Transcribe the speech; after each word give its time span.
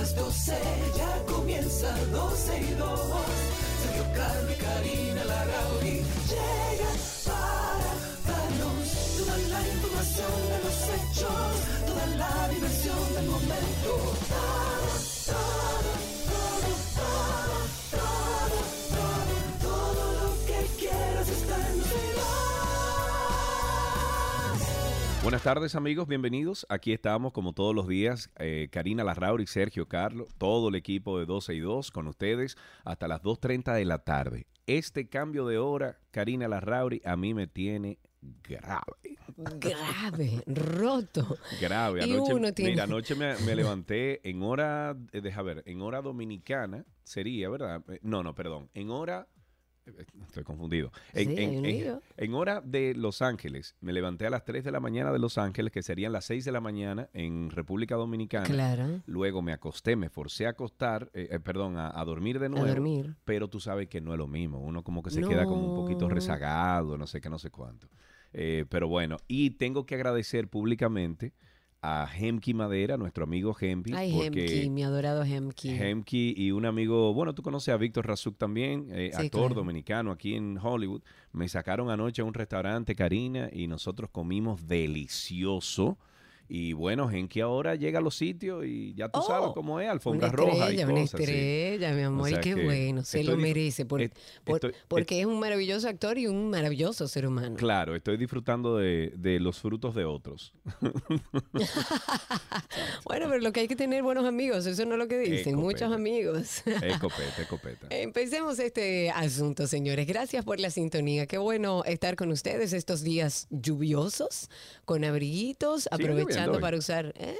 Las 0.00 0.14
12, 0.16 0.52
ya 0.96 1.32
comienza 1.34 1.94
12 2.10 2.58
y 2.58 2.74
2. 2.74 3.00
Sergio 3.82 4.04
y 4.50 4.56
Karina 4.64 5.24
Larrauri 5.24 5.96
llegan 6.30 6.98
para 7.26 7.92
darnos 8.28 8.88
toda 9.18 9.36
la 9.52 9.60
información 9.68 10.34
de 10.52 10.58
los 10.64 10.78
hechos, 10.94 11.52
toda 11.86 12.06
la 12.16 12.48
diversión 12.48 13.14
del 13.14 13.26
momento. 13.26 14.99
Buenas 25.30 25.44
tardes 25.44 25.76
amigos, 25.76 26.08
bienvenidos. 26.08 26.66
Aquí 26.68 26.92
estamos 26.92 27.32
como 27.32 27.52
todos 27.52 27.72
los 27.72 27.86
días, 27.86 28.30
eh, 28.40 28.66
Karina 28.72 29.04
Larrauri, 29.04 29.46
Sergio 29.46 29.86
Carlos, 29.86 30.34
todo 30.38 30.70
el 30.70 30.74
equipo 30.74 31.20
de 31.20 31.24
12 31.24 31.54
y 31.54 31.60
2 31.60 31.92
con 31.92 32.08
ustedes 32.08 32.56
hasta 32.84 33.06
las 33.06 33.22
2.30 33.22 33.72
de 33.76 33.84
la 33.84 33.98
tarde. 33.98 34.48
Este 34.66 35.08
cambio 35.08 35.46
de 35.46 35.58
hora, 35.58 36.00
Karina 36.10 36.48
Larrauri, 36.48 37.00
a 37.04 37.14
mí 37.16 37.32
me 37.32 37.46
tiene 37.46 38.00
grave. 38.42 39.18
Grave, 39.36 40.42
roto. 40.48 41.36
Grave. 41.60 42.00
Y 42.04 42.12
Anoche, 42.12 42.34
uno 42.34 42.52
tiene- 42.52 42.72
Mira, 42.72 42.82
anoche 42.82 43.14
me, 43.14 43.36
me 43.46 43.54
levanté 43.54 44.28
en 44.28 44.42
hora, 44.42 44.96
eh, 45.12 45.20
deja 45.20 45.42
ver, 45.42 45.62
en 45.64 45.80
hora 45.80 46.02
dominicana 46.02 46.84
sería, 47.04 47.48
¿verdad? 47.48 47.84
Eh, 47.88 48.00
No, 48.02 48.24
no, 48.24 48.34
perdón. 48.34 48.68
En 48.74 48.90
hora, 48.90 49.28
estoy 50.26 50.44
confundido. 50.44 50.92
En, 51.12 51.28
Sí, 51.28 51.42
en- 51.42 51.64
en- 51.66 52.00
en 52.16 52.34
hora 52.34 52.60
de 52.60 52.94
Los 52.94 53.22
Ángeles, 53.22 53.74
me 53.80 53.92
levanté 53.92 54.26
a 54.26 54.30
las 54.30 54.44
3 54.44 54.62
de 54.64 54.70
la 54.70 54.80
mañana 54.80 55.12
de 55.12 55.18
Los 55.18 55.38
Ángeles, 55.38 55.72
que 55.72 55.82
serían 55.82 56.12
las 56.12 56.24
6 56.26 56.44
de 56.44 56.52
la 56.52 56.60
mañana 56.60 57.08
en 57.12 57.50
República 57.50 57.96
Dominicana. 57.96 58.46
Claro. 58.46 59.00
Luego 59.06 59.42
me 59.42 59.52
acosté, 59.52 59.96
me 59.96 60.08
forcé 60.10 60.46
a 60.46 60.50
acostar, 60.50 61.10
eh, 61.14 61.28
eh, 61.32 61.40
perdón, 61.40 61.76
a, 61.76 61.90
a 61.98 62.04
dormir 62.04 62.38
de 62.38 62.48
nuevo. 62.48 62.66
dormir. 62.66 63.16
Pero 63.24 63.48
tú 63.48 63.60
sabes 63.60 63.88
que 63.88 64.00
no 64.00 64.12
es 64.12 64.18
lo 64.18 64.26
mismo. 64.28 64.60
Uno 64.60 64.82
como 64.84 65.02
que 65.02 65.10
se 65.10 65.20
No. 65.20 65.28
queda 65.28 65.44
como 65.44 65.68
un 65.70 65.74
poquito 65.74 66.08
rezagado, 66.08 66.96
no 66.96 67.06
sé 67.06 67.20
qué, 67.20 67.28
no 67.30 67.38
sé 67.38 67.50
cuánto. 67.50 67.88
Eh, 68.32 68.64
pero 68.68 68.86
bueno, 68.86 69.16
y 69.26 69.50
tengo 69.50 69.86
que 69.86 69.96
agradecer 69.96 70.46
públicamente 70.48 71.32
a 71.82 72.06
Hemki 72.06 72.52
Madera, 72.52 72.96
nuestro 72.96 73.24
amigo 73.24 73.56
Hemki. 73.58 73.94
Ay, 73.94 74.12
Hemki, 74.20 74.68
mi 74.68 74.82
adorado 74.82 75.24
Hemki. 75.24 75.70
Hemki 75.70 76.34
y 76.36 76.50
un 76.50 76.66
amigo, 76.66 77.14
bueno, 77.14 77.34
tú 77.34 77.42
conoces 77.42 77.72
a 77.72 77.76
Víctor 77.78 78.06
Razuk 78.06 78.36
también, 78.36 78.88
eh, 78.90 79.10
Sí, 79.14 79.22
actor 79.24 79.46
claro. 79.48 79.54
dominicano 79.54 80.10
aquí 80.10 80.34
en 80.34 80.58
Hollywood. 80.62 81.02
Me 81.32 81.48
sacaron 81.48 81.90
anoche 81.90 82.20
a 82.20 82.24
un 82.24 82.34
restaurante, 82.34 82.94
Karina, 82.94 83.48
y 83.52 83.66
nosotros 83.66 84.10
comimos 84.10 84.68
delicioso. 84.68 85.96
Y 86.52 86.72
bueno, 86.72 87.08
Henki 87.08 87.40
ahora 87.40 87.76
llega 87.76 88.00
a 88.00 88.02
los 88.02 88.16
sitios 88.16 88.64
y 88.66 88.92
ya 88.94 89.08
tú 89.08 89.20
Oh, 89.20 89.26
sabes 89.26 89.50
cómo 89.54 89.78
es, 89.80 89.88
alfombra 89.88 90.26
una 90.26 90.36
roja 90.36 90.52
estrella, 90.64 90.82
y 90.82 90.84
una 90.84 91.00
cosas. 91.02 91.10
sí. 91.18 91.22
estrella, 91.22 91.92
mi 91.94 92.02
amor, 92.02 92.22
O 92.22 92.28
sea 92.28 92.38
y 92.38 92.40
qué 92.42 92.54
bueno, 92.56 93.04
se 93.04 93.22
lo 93.22 93.36
merece, 93.36 93.86
por- 93.86 94.02
est- 94.02 94.16
por- 94.42 94.56
estoy- 94.56 94.72
porque 94.88 95.20
es 95.20 95.26
un 95.26 95.38
maravilloso 95.38 95.88
actor 95.88 96.18
y 96.18 96.26
un 96.26 96.50
maravilloso 96.50 97.06
ser 97.06 97.24
humano. 97.28 97.54
Claro, 97.56 97.94
estoy 97.94 98.16
disfrutando 98.16 98.76
de, 98.78 99.12
de 99.16 99.38
los 99.38 99.60
frutos 99.60 99.94
de 99.94 100.04
otros. 100.04 100.52
Bueno, 103.04 103.26
pero 103.28 103.38
lo 103.40 103.52
que 103.52 103.60
hay 103.60 103.68
que 103.68 103.76
tener 103.76 104.02
buenos 104.02 104.24
amigos, 104.24 104.66
eso 104.66 104.84
no 104.84 104.92
es 104.94 104.98
lo 104.98 105.08
que 105.08 105.18
dicen, 105.18 105.56
muchos 105.56 105.92
amigos. 105.92 106.62
Escopeta, 106.66 107.34
escopeta. 107.42 107.86
Empecemos 107.90 108.58
este 108.58 109.10
asunto, 109.10 109.66
señores. 109.66 110.06
Gracias 110.06 110.44
por 110.44 110.60
la 110.60 110.70
sintonía. 110.70 111.26
Qué 111.26 111.38
bueno 111.38 111.82
estar 111.84 112.16
con 112.16 112.30
ustedes 112.30 112.72
estos 112.72 113.02
días 113.02 113.46
lluviosos, 113.50 114.48
con 114.84 115.04
abriguitos, 115.04 115.88
lloviendo 115.92 116.24
aprovechando 116.42 116.60
para 116.60 116.76
usar. 116.78 117.12
¿eh? 117.16 117.38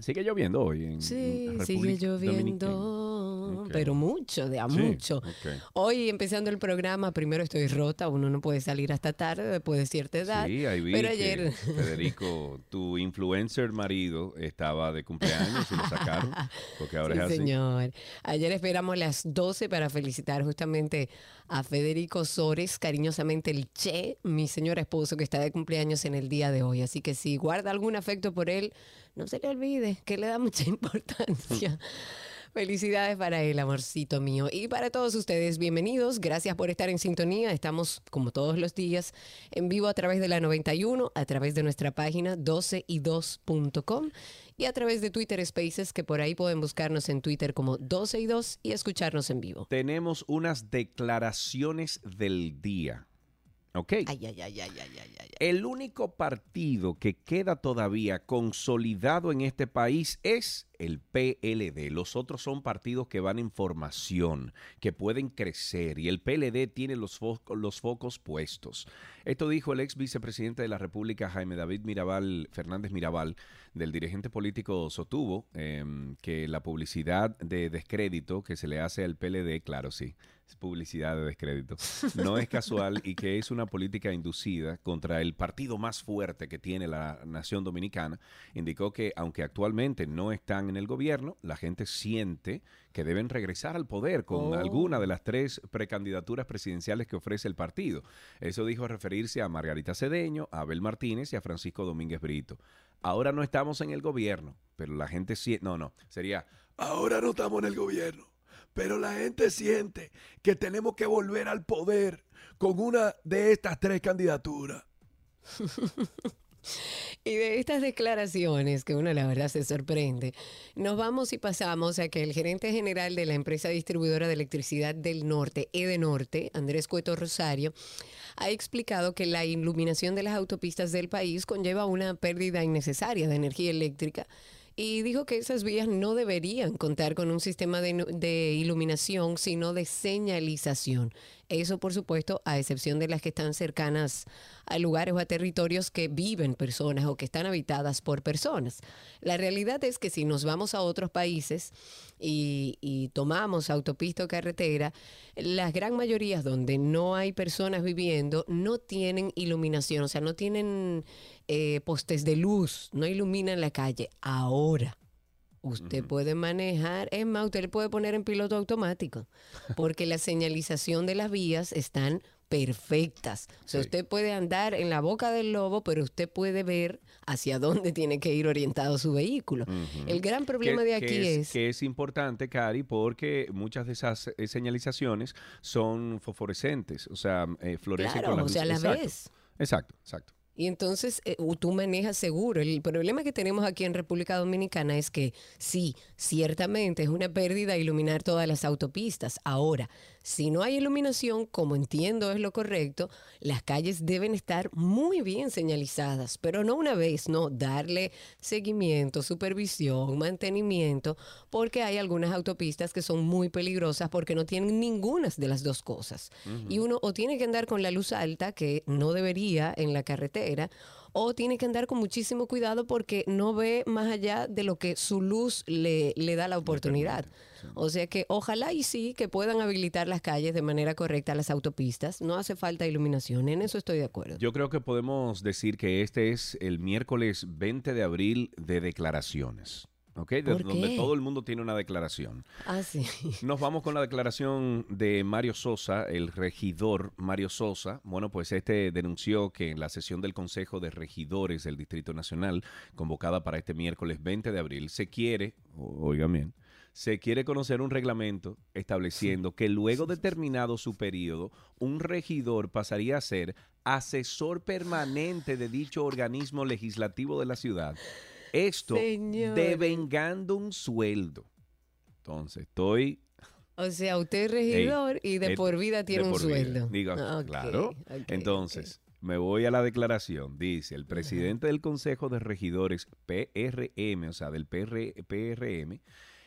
Sigue 0.00 0.24
lloviendo 0.24 0.60
hoy 0.60 0.84
en, 0.84 1.00
Sí, 1.02 1.46
en 1.52 1.64
sigue 1.64 1.96
lloviendo, 1.96 2.66
Dominicana. 2.66 3.60
Ok. 3.62 3.68
pero 3.72 3.94
mucho, 3.94 4.48
de 4.48 4.58
a 4.58 4.68
Sí, 4.68 4.76
mucho. 4.78 5.18
ok. 5.18 5.46
Hoy 5.74 6.08
empezando 6.10 6.50
el 6.50 6.58
programa, 6.58 7.12
primero 7.12 7.44
estoy 7.44 7.68
rota, 7.68 8.08
uno 8.08 8.28
no 8.28 8.40
puede 8.40 8.60
salir 8.60 8.92
hasta 8.92 9.12
tarde 9.12 9.44
después 9.44 9.78
de 9.78 9.86
cierta 9.86 10.18
edad. 10.18 10.46
Sí, 10.46 10.66
ahí 10.66 10.80
vi 10.80 10.92
pero 10.92 11.08
ayer, 11.10 11.52
Federico, 11.52 12.60
tu 12.70 12.98
influencer 12.98 13.70
marido, 13.72 14.34
estaba 14.36 14.90
de 14.92 15.04
cumpleaños 15.04 15.70
y 15.70 15.76
lo 15.76 15.88
sacaron, 15.88 16.32
porque 16.78 16.96
ahora 16.96 17.14
Sí, 17.14 17.20
es 17.20 17.26
así. 17.26 17.36
señor. 17.36 17.92
Ayer 18.24 18.50
esperamos 18.50 18.98
las 18.98 19.22
12 19.24 19.68
para 19.68 19.88
felicitar 19.90 20.42
justamente 20.42 21.08
a 21.48 21.62
Federico 21.62 22.24
Sores, 22.24 22.78
cariñosamente 22.78 23.50
el 23.50 23.70
Che, 23.72 24.18
mi 24.22 24.48
señor 24.48 24.78
esposo 24.78 25.16
que 25.16 25.24
está 25.24 25.38
de 25.38 25.52
cumpleaños 25.52 26.04
en 26.04 26.14
el 26.14 26.28
día 26.28 26.50
de 26.50 26.62
hoy. 26.62 26.82
Así 26.82 27.00
que 27.00 27.14
si 27.14 27.36
guarda 27.36 27.70
algún 27.70 27.96
afecto 27.96 28.32
por 28.32 28.50
él, 28.50 28.72
no 29.14 29.26
se 29.26 29.38
le 29.38 29.48
olvide 29.48 29.98
que 30.04 30.16
le 30.16 30.26
da 30.26 30.38
mucha 30.38 30.64
importancia. 30.68 31.78
Felicidades 32.54 33.16
para 33.16 33.42
él, 33.42 33.58
amorcito 33.58 34.20
mío. 34.20 34.46
Y 34.48 34.68
para 34.68 34.88
todos 34.88 35.16
ustedes, 35.16 35.58
bienvenidos. 35.58 36.20
Gracias 36.20 36.54
por 36.54 36.70
estar 36.70 36.88
en 36.88 37.00
sintonía. 37.00 37.50
Estamos, 37.50 38.00
como 38.12 38.30
todos 38.30 38.56
los 38.58 38.76
días, 38.76 39.12
en 39.50 39.68
vivo 39.68 39.88
a 39.88 39.92
través 39.92 40.20
de 40.20 40.28
la 40.28 40.38
91, 40.38 41.10
a 41.16 41.24
través 41.24 41.56
de 41.56 41.64
nuestra 41.64 41.90
página 41.90 42.36
12y2.com 42.36 44.10
y 44.56 44.66
a 44.66 44.72
través 44.72 45.00
de 45.00 45.10
Twitter 45.10 45.44
Spaces, 45.44 45.92
que 45.92 46.04
por 46.04 46.20
ahí 46.20 46.36
pueden 46.36 46.60
buscarnos 46.60 47.08
en 47.08 47.22
Twitter 47.22 47.54
como 47.54 47.76
12 47.76 48.20
y 48.20 48.26
2 48.26 48.60
y 48.62 48.70
escucharnos 48.70 49.30
en 49.30 49.40
vivo. 49.40 49.66
Tenemos 49.68 50.24
unas 50.28 50.70
declaraciones 50.70 52.00
del 52.04 52.62
día. 52.62 53.08
¿Ok? 53.76 53.92
Ay, 53.92 54.06
ay, 54.06 54.24
ay, 54.24 54.40
ay, 54.40 54.60
ay, 54.60 54.70
ay, 54.80 54.98
ay, 55.00 55.16
ay. 55.20 55.28
El 55.40 55.64
único 55.66 56.14
partido 56.14 56.94
que 56.96 57.14
queda 57.16 57.56
todavía 57.56 58.20
consolidado 58.20 59.32
en 59.32 59.40
este 59.40 59.66
país 59.66 60.20
es 60.22 60.68
el 60.78 61.00
PLD. 61.00 61.90
Los 61.90 62.14
otros 62.14 62.40
son 62.42 62.62
partidos 62.62 63.08
que 63.08 63.18
van 63.18 63.40
en 63.40 63.50
formación, 63.50 64.52
que 64.78 64.92
pueden 64.92 65.28
crecer 65.28 65.98
y 65.98 66.08
el 66.08 66.20
PLD 66.20 66.68
tiene 66.72 66.94
los, 66.94 67.20
fo- 67.20 67.40
los 67.56 67.80
focos 67.80 68.20
puestos. 68.20 68.86
Esto 69.24 69.48
dijo 69.48 69.72
el 69.72 69.80
ex 69.80 69.96
vicepresidente 69.96 70.62
de 70.62 70.68
la 70.68 70.78
República, 70.78 71.28
Jaime 71.28 71.56
David 71.56 71.80
Mirabal, 71.82 72.48
Fernández 72.52 72.92
Mirabal, 72.92 73.34
del 73.72 73.90
dirigente 73.90 74.30
político 74.30 74.88
Sotuvo, 74.88 75.46
em, 75.52 76.14
que 76.22 76.46
la 76.46 76.62
publicidad 76.62 77.36
de 77.38 77.70
descrédito 77.70 78.44
que 78.44 78.54
se 78.54 78.68
le 78.68 78.78
hace 78.78 79.02
al 79.02 79.16
PLD, 79.16 79.62
claro, 79.64 79.90
sí, 79.90 80.14
es 80.46 80.56
publicidad 80.56 81.16
de 81.16 81.24
descrédito, 81.24 81.76
no 82.22 82.36
es 82.38 82.48
casual 82.48 83.00
y 83.02 83.14
que 83.14 83.38
es 83.38 83.50
una 83.50 83.66
política 83.66 84.12
inducida 84.12 84.76
contra 84.78 85.20
el 85.20 85.34
partido 85.34 85.78
más 85.78 86.02
fuerte 86.02 86.48
que 86.48 86.58
tiene 86.58 86.86
la 86.86 87.20
nación 87.24 87.64
dominicana, 87.64 88.20
indicó 88.52 88.92
que 88.92 89.12
aunque 89.16 89.42
actualmente 89.42 90.06
no 90.06 90.32
están 90.32 90.68
en 90.68 90.76
el 90.76 90.86
gobierno, 90.86 91.38
la 91.42 91.56
gente 91.56 91.86
siente 91.86 92.62
que 92.92 93.04
deben 93.04 93.28
regresar 93.28 93.74
al 93.74 93.86
poder 93.86 94.24
con 94.24 94.44
Oh. 94.44 94.54
alguna 94.54 95.00
de 95.00 95.06
las 95.06 95.22
tres 95.24 95.60
precandidaturas 95.70 96.44
presidenciales 96.46 97.06
que 97.06 97.16
ofrece 97.16 97.48
el 97.48 97.54
partido. 97.54 98.02
Eso 98.40 98.66
dijo 98.66 98.84
a 98.84 98.88
referirse 98.88 99.40
a 99.40 99.48
Margarita 99.48 99.94
Cedeño, 99.94 100.48
a 100.52 100.60
Abel 100.60 100.80
Martínez 100.80 101.32
y 101.32 101.36
a 101.36 101.40
Francisco 101.40 101.84
Domínguez 101.84 102.20
Brito. 102.20 102.58
Ahora 103.00 103.32
no 103.32 103.42
estamos 103.42 103.80
en 103.80 103.90
el 103.90 104.02
gobierno, 104.02 104.56
pero 104.76 104.94
la 104.94 105.08
gente 105.08 105.36
siente... 105.36 105.64
No, 105.64 105.78
no, 105.78 105.94
sería... 106.08 106.46
Ahora 106.76 107.20
no 107.20 107.30
estamos 107.30 107.60
en 107.62 107.68
el 107.68 107.76
gobierno, 107.76 108.26
pero 108.74 108.98
la 108.98 109.14
gente 109.14 109.50
siente 109.50 110.12
que 110.42 110.56
tenemos 110.56 110.94
que 110.94 111.06
volver 111.06 111.48
al 111.48 111.64
poder 111.64 112.24
con 112.58 112.78
una 112.78 113.16
de 113.24 113.52
estas 113.52 113.80
tres 113.80 114.00
candidaturas. 114.00 114.84
Y 117.24 117.36
de 117.36 117.58
estas 117.58 117.82
declaraciones, 117.82 118.84
que 118.84 118.94
uno 118.94 119.12
la 119.12 119.26
verdad 119.26 119.48
se 119.48 119.64
sorprende, 119.64 120.34
nos 120.74 120.96
vamos 120.96 121.32
y 121.32 121.38
pasamos 121.38 121.98
a 121.98 122.08
que 122.08 122.22
el 122.22 122.32
gerente 122.32 122.72
general 122.72 123.14
de 123.14 123.26
la 123.26 123.34
empresa 123.34 123.68
distribuidora 123.68 124.26
de 124.26 124.34
electricidad 124.34 124.94
del 124.94 125.26
norte, 125.28 125.68
Edenorte, 125.72 126.50
Andrés 126.54 126.88
Cueto 126.88 127.16
Rosario, 127.16 127.72
ha 128.36 128.50
explicado 128.50 129.14
que 129.14 129.26
la 129.26 129.44
iluminación 129.44 130.14
de 130.14 130.22
las 130.22 130.34
autopistas 130.34 130.92
del 130.92 131.08
país 131.08 131.46
conlleva 131.46 131.86
una 131.86 132.14
pérdida 132.14 132.64
innecesaria 132.64 133.28
de 133.28 133.36
energía 133.36 133.70
eléctrica 133.70 134.26
y 134.76 135.02
dijo 135.02 135.24
que 135.24 135.38
esas 135.38 135.62
vías 135.62 135.86
no 135.86 136.14
deberían 136.14 136.76
contar 136.76 137.14
con 137.14 137.30
un 137.30 137.40
sistema 137.40 137.80
de, 137.80 138.04
de 138.12 138.52
iluminación, 138.54 139.38
sino 139.38 139.72
de 139.72 139.84
señalización. 139.84 141.12
Eso, 141.48 141.78
por 141.78 141.92
supuesto, 141.92 142.40
a 142.44 142.58
excepción 142.58 142.98
de 142.98 143.06
las 143.06 143.20
que 143.20 143.28
están 143.28 143.54
cercanas 143.54 144.24
a 144.66 144.78
lugares 144.78 145.14
o 145.14 145.18
a 145.18 145.26
territorios 145.26 145.90
que 145.90 146.08
viven 146.08 146.54
personas 146.54 147.04
o 147.04 147.16
que 147.16 147.26
están 147.26 147.46
habitadas 147.46 148.00
por 148.00 148.22
personas. 148.22 148.80
La 149.20 149.36
realidad 149.36 149.84
es 149.84 149.98
que 149.98 150.10
si 150.10 150.24
nos 150.24 150.44
vamos 150.44 150.74
a 150.74 150.80
otros 150.80 151.10
países 151.10 151.72
y, 152.18 152.78
y 152.80 153.08
tomamos 153.08 153.68
autopista 153.70 154.24
o 154.24 154.28
carretera, 154.28 154.92
las 155.36 155.72
gran 155.72 155.94
mayorías 155.94 156.44
donde 156.44 156.78
no 156.78 157.14
hay 157.14 157.32
personas 157.32 157.82
viviendo 157.82 158.44
no 158.48 158.78
tienen 158.78 159.30
iluminación, 159.34 160.04
o 160.04 160.08
sea, 160.08 160.22
no 160.22 160.34
tienen 160.34 161.04
eh, 161.48 161.80
postes 161.84 162.24
de 162.24 162.36
luz, 162.36 162.90
no 162.92 163.06
iluminan 163.06 163.60
la 163.60 163.70
calle. 163.70 164.10
Ahora, 164.20 164.96
usted 165.62 166.04
puede 166.04 166.34
manejar, 166.34 167.08
es 167.10 167.26
más, 167.26 167.46
usted 167.46 167.62
le 167.62 167.68
puede 167.68 167.88
poner 167.88 168.14
en 168.14 168.24
piloto 168.24 168.56
automático, 168.56 169.26
porque 169.76 170.06
la 170.06 170.18
señalización 170.18 171.06
de 171.06 171.14
las 171.14 171.30
vías 171.30 171.72
están 171.72 172.22
perfectas. 172.48 173.48
O 173.64 173.68
sea, 173.68 173.80
Sí. 173.80 173.86
usted 173.86 174.06
puede 174.06 174.32
andar 174.32 174.74
en 174.74 174.90
la 174.90 175.00
boca 175.00 175.30
del 175.30 175.52
lobo, 175.52 175.82
pero 175.82 176.04
usted 176.04 176.28
puede 176.30 176.62
ver 176.62 177.00
hacia 177.26 177.58
dónde 177.58 177.90
tiene 177.92 178.20
que 178.20 178.32
ir 178.34 178.46
orientado 178.46 178.98
su 178.98 179.12
vehículo. 179.12 179.64
El 180.06 180.20
gran 180.20 180.44
problema 180.44 180.82
que, 180.82 180.88
de 180.88 180.94
aquí 180.94 181.06
que 181.06 181.34
es, 181.36 181.50
que 181.50 181.68
es 181.70 181.82
importante, 181.82 182.48
Cari, 182.48 182.82
porque 182.82 183.48
muchas 183.52 183.86
de 183.86 183.94
esas 183.94 184.30
eh, 184.36 184.46
señalizaciones 184.46 185.34
son 185.62 186.20
fosforescentes, 186.20 187.06
o 187.08 187.16
sea, 187.16 187.46
eh, 187.60 187.78
florecen 187.78 188.12
claro, 188.20 188.28
con 188.28 188.36
la 188.36 188.44
o 188.44 188.48
sea, 188.48 188.64
la 188.64 188.78
ves. 188.78 189.30
Exacto, 189.58 189.94
exacto. 190.00 190.34
Y 190.56 190.66
entonces 190.66 191.20
eh, 191.24 191.36
tú 191.58 191.72
manejas 191.72 192.16
seguro. 192.16 192.60
El 192.60 192.80
problema 192.80 193.24
que 193.24 193.32
tenemos 193.32 193.64
aquí 193.64 193.84
en 193.84 193.94
República 193.94 194.36
Dominicana 194.36 194.96
es 194.96 195.10
que 195.10 195.34
sí, 195.58 195.96
ciertamente 196.16 197.02
es 197.02 197.08
una 197.08 197.28
pérdida 197.28 197.76
iluminar 197.76 198.22
todas 198.22 198.46
las 198.46 198.64
autopistas. 198.64 199.40
Ahora, 199.44 199.90
si 200.24 200.50
no 200.50 200.62
hay 200.62 200.76
iluminación, 200.76 201.44
como 201.44 201.76
entiendo 201.76 202.32
es 202.32 202.40
lo 202.40 202.50
correcto, 202.50 203.10
las 203.40 203.62
calles 203.62 204.06
deben 204.06 204.34
estar 204.34 204.70
muy 204.72 205.20
bien 205.20 205.50
señalizadas, 205.50 206.38
pero 206.38 206.64
no 206.64 206.76
una 206.76 206.94
vez, 206.94 207.28
no, 207.28 207.50
darle 207.50 208.10
seguimiento, 208.40 209.22
supervisión, 209.22 210.16
mantenimiento, 210.16 211.18
porque 211.50 211.82
hay 211.82 211.98
algunas 211.98 212.32
autopistas 212.32 212.94
que 212.94 213.02
son 213.02 213.22
muy 213.22 213.50
peligrosas 213.50 214.08
porque 214.08 214.34
no 214.34 214.46
tienen 214.46 214.80
ninguna 214.80 215.28
de 215.36 215.48
las 215.48 215.62
dos 215.62 215.82
cosas. 215.82 216.30
Y 216.70 216.78
uno 216.78 216.98
o 217.02 217.12
tiene 217.12 217.36
que 217.36 217.44
andar 217.44 217.66
con 217.66 217.82
la 217.82 217.90
luz 217.90 218.12
alta, 218.12 218.52
que 218.52 218.82
no 218.86 219.12
debería 219.12 219.74
en 219.76 219.92
la 219.92 220.02
carretera, 220.02 220.70
o 221.14 221.32
tiene 221.32 221.56
que 221.56 221.64
andar 221.64 221.86
con 221.86 221.98
muchísimo 221.98 222.46
cuidado 222.46 222.86
porque 222.86 223.24
no 223.26 223.54
ve 223.54 223.84
más 223.86 224.10
allá 224.10 224.46
de 224.48 224.64
lo 224.64 224.76
que 224.76 224.96
su 224.96 225.22
luz 225.22 225.62
le, 225.66 226.12
le 226.16 226.36
da 226.36 226.48
la 226.48 226.58
oportunidad. 226.58 227.24
O 227.74 227.88
sea 227.88 228.06
que 228.06 228.26
ojalá 228.28 228.72
y 228.72 228.82
sí 228.82 229.14
que 229.14 229.28
puedan 229.28 229.60
habilitar 229.60 230.08
las 230.08 230.20
calles 230.20 230.52
de 230.52 230.60
manera 230.60 230.94
correcta, 230.94 231.34
las 231.34 231.50
autopistas. 231.50 232.20
No 232.20 232.34
hace 232.34 232.56
falta 232.56 232.86
iluminación, 232.86 233.48
en 233.48 233.62
eso 233.62 233.78
estoy 233.78 233.98
de 233.98 234.04
acuerdo. 234.04 234.36
Yo 234.38 234.52
creo 234.52 234.68
que 234.68 234.80
podemos 234.80 235.42
decir 235.42 235.76
que 235.78 236.02
este 236.02 236.30
es 236.30 236.58
el 236.60 236.78
miércoles 236.78 237.46
20 237.48 237.94
de 237.94 238.02
abril 238.02 238.50
de 238.56 238.80
declaraciones, 238.80 239.88
¿ok? 240.16 240.30
De- 240.30 240.42
¿Por 240.42 240.62
donde 240.64 240.88
qué? 240.90 240.96
todo 240.96 241.14
el 241.14 241.20
mundo 241.20 241.42
tiene 241.42 241.62
una 241.62 241.74
declaración. 241.74 242.44
Ah, 242.66 242.82
sí. 242.82 243.04
Nos 243.42 243.60
vamos 243.60 243.82
con 243.82 243.94
la 243.94 244.00
declaración 244.00 244.86
de 244.88 245.24
Mario 245.24 245.54
Sosa, 245.54 246.04
el 246.04 246.28
regidor 246.28 247.12
Mario 247.16 247.48
Sosa. 247.48 248.00
Bueno, 248.04 248.30
pues 248.30 248.52
este 248.52 248.90
denunció 248.92 249.50
que 249.50 249.70
en 249.70 249.80
la 249.80 249.88
sesión 249.88 250.20
del 250.20 250.34
Consejo 250.34 250.80
de 250.80 250.90
Regidores 250.90 251.64
del 251.64 251.76
Distrito 251.76 252.12
Nacional, 252.12 252.64
convocada 252.94 253.42
para 253.44 253.58
este 253.58 253.74
miércoles 253.74 254.22
20 254.22 254.52
de 254.52 254.58
abril, 254.58 254.88
se 254.90 255.08
quiere, 255.08 255.54
oigan 255.76 256.32
bien, 256.32 256.54
se 256.92 257.18
quiere 257.18 257.44
conocer 257.44 257.80
un 257.80 257.90
reglamento 257.90 258.56
estableciendo 258.72 259.56
que 259.56 259.68
luego 259.68 260.06
de 260.06 260.16
terminado 260.16 260.78
su 260.78 260.96
periodo, 260.96 261.50
un 261.80 261.98
regidor 261.98 262.68
pasaría 262.70 263.16
a 263.16 263.20
ser 263.20 263.56
asesor 263.82 264.62
permanente 264.62 265.56
de 265.56 265.68
dicho 265.68 266.04
organismo 266.04 266.64
legislativo 266.64 267.40
de 267.40 267.46
la 267.46 267.56
ciudad. 267.56 267.96
Esto 268.54 268.96
Señores. 268.96 269.56
devengando 269.56 270.54
un 270.54 270.72
sueldo. 270.72 271.44
Entonces, 272.18 272.62
estoy 272.62 273.20
O 273.76 273.90
sea, 273.90 274.16
usted 274.18 274.44
es 274.44 274.50
regidor 274.50 275.20
y 275.22 275.38
de 275.38 275.52
eh, 275.52 275.56
por 275.56 275.76
vida 275.76 276.04
tiene 276.04 276.22
un 276.22 276.30
vida. 276.30 276.40
sueldo. 276.40 276.86
Digo, 276.88 277.14
claro. 277.46 277.94
Entonces, 278.28 279.02
me 279.20 279.36
voy 279.38 279.64
a 279.64 279.70
la 279.70 279.82
declaración. 279.82 280.56
Dice, 280.58 280.94
el 280.94 281.04
presidente 281.04 281.66
del 281.66 281.80
Consejo 281.80 282.28
de 282.28 282.38
Regidores 282.38 283.08
PRM, 283.26 284.28
o 284.28 284.32
sea, 284.32 284.50
del 284.50 284.66
PR 284.66 285.14
PRM, 285.26 286.00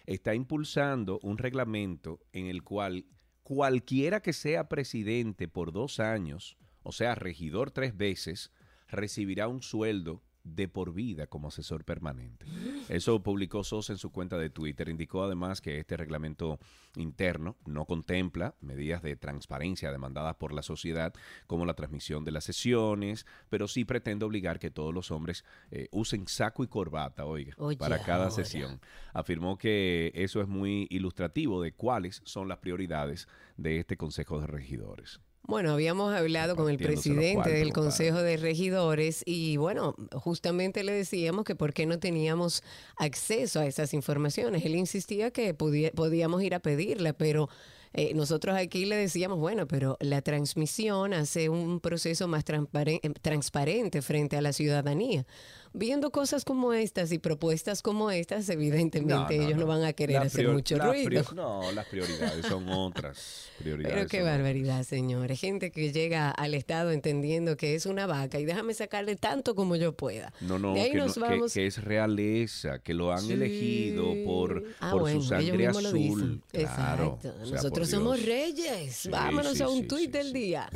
está 0.05 0.33
impulsando 0.33 1.19
un 1.23 1.37
reglamento 1.37 2.21
en 2.31 2.45
el 2.45 2.63
cual 2.63 3.05
cualquiera 3.43 4.21
que 4.21 4.31
sea 4.31 4.69
presidente 4.69 5.47
por 5.47 5.73
dos 5.73 5.99
años, 5.99 6.57
o 6.83 6.91
sea, 6.91 7.15
regidor 7.15 7.71
tres 7.71 7.97
veces, 7.97 8.51
recibirá 8.87 9.47
un 9.47 9.61
sueldo 9.61 10.23
de 10.55 10.67
por 10.67 10.93
vida 10.93 11.27
como 11.27 11.49
asesor 11.49 11.83
permanente. 11.83 12.45
Eso 12.89 13.21
publicó 13.21 13.63
Sosa 13.63 13.93
en 13.93 13.99
su 13.99 14.11
cuenta 14.11 14.37
de 14.37 14.49
Twitter. 14.49 14.89
Indicó 14.89 15.23
además 15.23 15.61
que 15.61 15.79
este 15.79 15.97
reglamento 15.97 16.59
interno 16.95 17.57
no 17.65 17.85
contempla 17.85 18.55
medidas 18.61 19.01
de 19.01 19.15
transparencia 19.15 19.91
demandadas 19.91 20.35
por 20.35 20.53
la 20.53 20.61
sociedad, 20.61 21.13
como 21.45 21.65
la 21.65 21.73
transmisión 21.73 22.23
de 22.23 22.31
las 22.31 22.45
sesiones, 22.45 23.25
pero 23.49 23.67
sí 23.67 23.85
pretende 23.85 24.25
obligar 24.25 24.59
que 24.59 24.71
todos 24.71 24.93
los 24.93 25.11
hombres 25.11 25.43
eh, 25.71 25.87
usen 25.91 26.27
saco 26.27 26.63
y 26.63 26.67
corbata, 26.67 27.25
oiga, 27.25 27.53
Oye, 27.57 27.77
para 27.77 27.99
cada 27.99 28.25
ahora. 28.25 28.31
sesión. 28.31 28.79
Afirmó 29.13 29.57
que 29.57 30.11
eso 30.15 30.41
es 30.41 30.47
muy 30.47 30.87
ilustrativo 30.89 31.61
de 31.61 31.73
cuáles 31.73 32.21
son 32.25 32.47
las 32.47 32.59
prioridades 32.59 33.27
de 33.57 33.79
este 33.79 33.97
Consejo 33.97 34.39
de 34.39 34.47
Regidores. 34.47 35.19
Bueno, 35.47 35.71
habíamos 35.71 36.13
hablado 36.13 36.57
con 36.57 36.69
el 36.69 36.77
presidente 36.77 37.49
del 37.51 37.71
Consejo 37.73 38.21
de 38.21 38.35
Regidores 38.35 39.23
y 39.25 39.55
bueno, 39.55 39.95
justamente 40.13 40.83
le 40.83 40.91
decíamos 40.91 41.45
que 41.45 41.55
por 41.55 41.73
qué 41.73 41.85
no 41.85 41.99
teníamos 41.99 42.63
acceso 42.97 43.61
a 43.61 43.65
esas 43.65 43.93
informaciones. 43.93 44.65
Él 44.65 44.75
insistía 44.75 45.31
que 45.31 45.53
podía- 45.53 45.91
podíamos 45.91 46.43
ir 46.43 46.53
a 46.53 46.59
pedirla, 46.59 47.13
pero 47.13 47.47
eh, 47.93 48.13
nosotros 48.13 48.57
aquí 48.57 48.83
le 48.85 48.97
decíamos, 48.97 49.39
bueno, 49.39 49.65
pero 49.69 49.95
la 50.01 50.21
transmisión 50.21 51.13
hace 51.13 51.47
un 51.47 51.79
proceso 51.79 52.27
más 52.27 52.43
transparen- 52.45 52.99
transparente 53.21 54.01
frente 54.01 54.35
a 54.35 54.41
la 54.41 54.51
ciudadanía. 54.51 55.25
Viendo 55.73 56.11
cosas 56.11 56.43
como 56.45 56.73
estas 56.73 57.11
y 57.11 57.19
propuestas 57.19 57.81
como 57.81 58.09
estas, 58.11 58.49
evidentemente 58.49 59.35
ellos 59.35 59.57
no, 59.57 59.65
van 59.67 59.83
a 59.83 59.93
querer 59.93 60.17
hacer 60.17 60.47
mucho 60.49 60.77
ruido. 60.79 61.23
no, 61.35 61.71
las 61.71 61.85
prioridades 61.87 62.45
son 62.45 62.67
otras. 62.69 63.49
Prioridades 63.59 63.95
Pero 63.95 64.07
qué 64.09 64.21
otras. 64.21 64.37
barbaridad, 64.37 64.83
señores. 64.83 65.39
Gente 65.39 65.71
que 65.71 65.91
llega 65.91 66.31
al 66.31 66.53
Estado 66.53 66.91
entendiendo 66.91 67.57
que 67.57 67.75
es 67.75 67.85
una 67.85 68.05
vaca 68.07 68.39
y 68.39 68.45
déjame 68.45 68.73
sacarle 68.73 69.15
tanto 69.15 69.55
como 69.55 69.75
yo 69.75 69.93
pueda. 69.93 70.33
No, 70.41 70.57
no, 70.59 70.73
De 70.73 70.81
ahí 70.81 70.91
que, 70.91 70.97
nos 70.97 71.17
no- 71.17 71.23
que- 71.25 71.29
vamos. 71.31 71.53
que 71.53 71.67
es 71.67 71.83
realeza, 71.83 72.79
que 72.79 72.93
lo 72.93 73.11
han 73.11 73.21
Sí. 73.21 73.33
elegido 73.33 74.13
por, 74.25 74.63
Ah, 74.79 74.91
por 74.91 75.01
bueno, 75.01 75.21
su 75.21 75.27
sangre 75.29 75.67
azul. 75.67 76.41
Claro. 76.51 77.19
Exacto. 77.21 77.33
o 77.41 77.45
sea, 77.45 77.55
Nosotros 77.55 77.89
somos 77.89 78.23
reyes. 78.23 78.95
Sí, 78.95 79.09
Vámonos 79.09 79.57
sí, 79.57 79.63
a 79.63 79.69
un 79.69 79.87
tuit 79.87 80.11
del 80.11 80.33
día. 80.33 80.69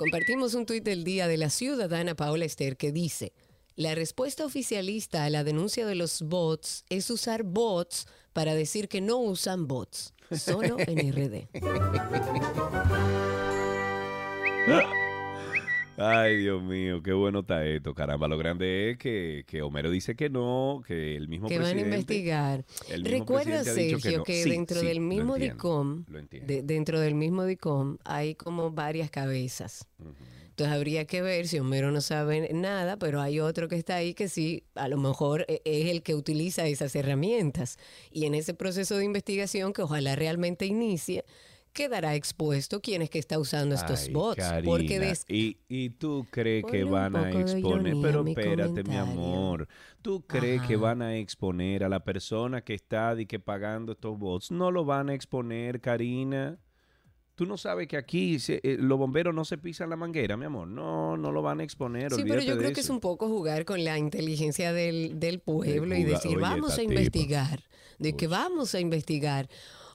Compartimos 0.00 0.54
un 0.54 0.64
tuit 0.64 0.82
del 0.82 1.04
día 1.04 1.28
de 1.28 1.36
la 1.36 1.50
ciudadana 1.50 2.14
Paola 2.14 2.46
Esther 2.46 2.78
que 2.78 2.90
dice, 2.90 3.34
la 3.76 3.94
respuesta 3.94 4.46
oficialista 4.46 5.24
a 5.26 5.30
la 5.30 5.44
denuncia 5.44 5.84
de 5.84 5.94
los 5.94 6.22
bots 6.22 6.86
es 6.88 7.10
usar 7.10 7.42
bots 7.42 8.06
para 8.32 8.54
decir 8.54 8.88
que 8.88 9.02
no 9.02 9.18
usan 9.18 9.68
bots, 9.68 10.14
solo 10.30 10.78
en 10.78 11.12
RD. 11.12 11.48
Ay, 15.96 16.36
Dios 16.38 16.62
mío, 16.62 17.02
qué 17.02 17.12
bueno 17.12 17.40
está 17.40 17.66
esto, 17.66 17.94
caramba. 17.94 18.26
Lo 18.26 18.38
grande 18.38 18.90
es 18.92 18.98
que, 18.98 19.44
que 19.46 19.60
Homero 19.60 19.90
dice 19.90 20.16
que 20.16 20.30
no, 20.30 20.82
que 20.86 21.14
el 21.14 21.28
mismo 21.28 21.46
que 21.48 21.58
van 21.58 21.66
a 21.66 21.70
presidente... 21.72 21.94
investigar. 21.94 22.64
Recuerda, 23.02 23.62
presidente 23.62 24.00
Sergio, 24.00 24.18
no. 24.18 24.24
que, 24.24 24.42
Sí, 24.42 24.50
dentro 24.50 24.80
sí, 24.80 24.86
del 24.86 25.00
mismo 25.00 25.36
entiendo, 25.36 25.54
DICOM, 25.56 26.04
de- 26.30 26.62
dentro 26.62 27.00
del 27.00 27.14
mismo 27.14 27.44
DICOM, 27.44 27.98
hay 28.04 28.34
como 28.34 28.70
varias 28.70 29.10
cabezas. 29.10 29.86
Entonces 30.48 30.74
habría 30.74 31.04
que 31.06 31.20
ver 31.22 31.46
si 31.48 31.58
Homero 31.58 31.90
no 31.90 32.00
sabe 32.00 32.48
nada, 32.52 32.98
pero 32.98 33.20
hay 33.20 33.40
otro 33.40 33.68
que 33.68 33.76
está 33.76 33.96
ahí 33.96 34.14
que 34.14 34.28
sí, 34.28 34.64
a 34.74 34.88
lo 34.88 34.96
mejor 34.96 35.44
e- 35.48 35.60
es 35.64 35.86
el 35.90 36.02
que 36.02 36.14
utiliza 36.14 36.66
esas 36.66 36.94
herramientas. 36.96 37.78
Y 38.10 38.24
en 38.24 38.34
ese 38.34 38.54
proceso 38.54 38.96
de 38.96 39.04
investigación, 39.04 39.72
que 39.74 39.82
ojalá 39.82 40.16
realmente 40.16 40.64
inicie, 40.66 41.24
quedará 41.72 42.14
expuesto 42.14 42.80
quién 42.80 43.02
es 43.02 43.10
que 43.10 43.18
está 43.18 43.38
usando 43.38 43.74
estos 43.74 44.06
Ay, 44.06 44.12
bots. 44.12 44.42
Porque 44.64 44.86
Karina, 44.86 45.06
des- 45.06 45.24
y, 45.28 45.58
y 45.68 45.90
tú 45.90 46.26
crees 46.30 46.64
que 46.64 46.84
Ponle 46.84 46.84
van 46.84 47.16
a 47.16 47.30
exponer, 47.30 47.96
pero 48.02 48.24
mi 48.24 48.32
espérate, 48.32 48.84
mi 48.84 48.96
amor, 48.96 49.68
tú 50.02 50.22
crees 50.26 50.62
que 50.62 50.76
van 50.76 51.02
a 51.02 51.16
exponer 51.16 51.84
a 51.84 51.88
la 51.88 52.02
persona 52.04 52.62
que 52.62 52.74
está 52.74 53.14
di 53.14 53.26
que 53.26 53.38
pagando 53.38 53.92
estos 53.92 54.18
bots, 54.18 54.50
no 54.50 54.70
lo 54.70 54.84
van 54.84 55.10
a 55.10 55.14
exponer, 55.14 55.80
Karina. 55.80 56.58
Tú 57.34 57.46
no 57.46 57.56
sabes 57.56 57.88
que 57.88 57.96
aquí 57.96 58.38
se- 58.38 58.60
eh, 58.62 58.76
los 58.78 58.98
bomberos 58.98 59.34
no 59.34 59.46
se 59.46 59.56
pisan 59.56 59.88
la 59.88 59.96
manguera, 59.96 60.36
mi 60.36 60.44
amor. 60.44 60.68
No, 60.68 61.16
no 61.16 61.32
lo 61.32 61.40
van 61.40 61.60
a 61.60 61.62
exponer. 61.64 62.12
Sí, 62.12 62.22
pero 62.28 62.42
yo 62.42 62.58
creo 62.58 62.72
que 62.74 62.80
es 62.80 62.90
un 62.90 63.00
poco 63.00 63.28
jugar 63.28 63.64
con 63.64 63.82
la 63.82 63.96
inteligencia 63.96 64.74
del, 64.74 65.18
del 65.18 65.40
pueblo 65.40 65.96
y 65.96 66.04
decir, 66.04 66.32
oye, 66.32 66.40
vamos 66.42 66.76
a 66.78 66.82
investigar, 66.82 67.62
de 67.98 68.14
que 68.14 68.26
vamos 68.26 68.74
a 68.74 68.80
investigar. 68.80 69.48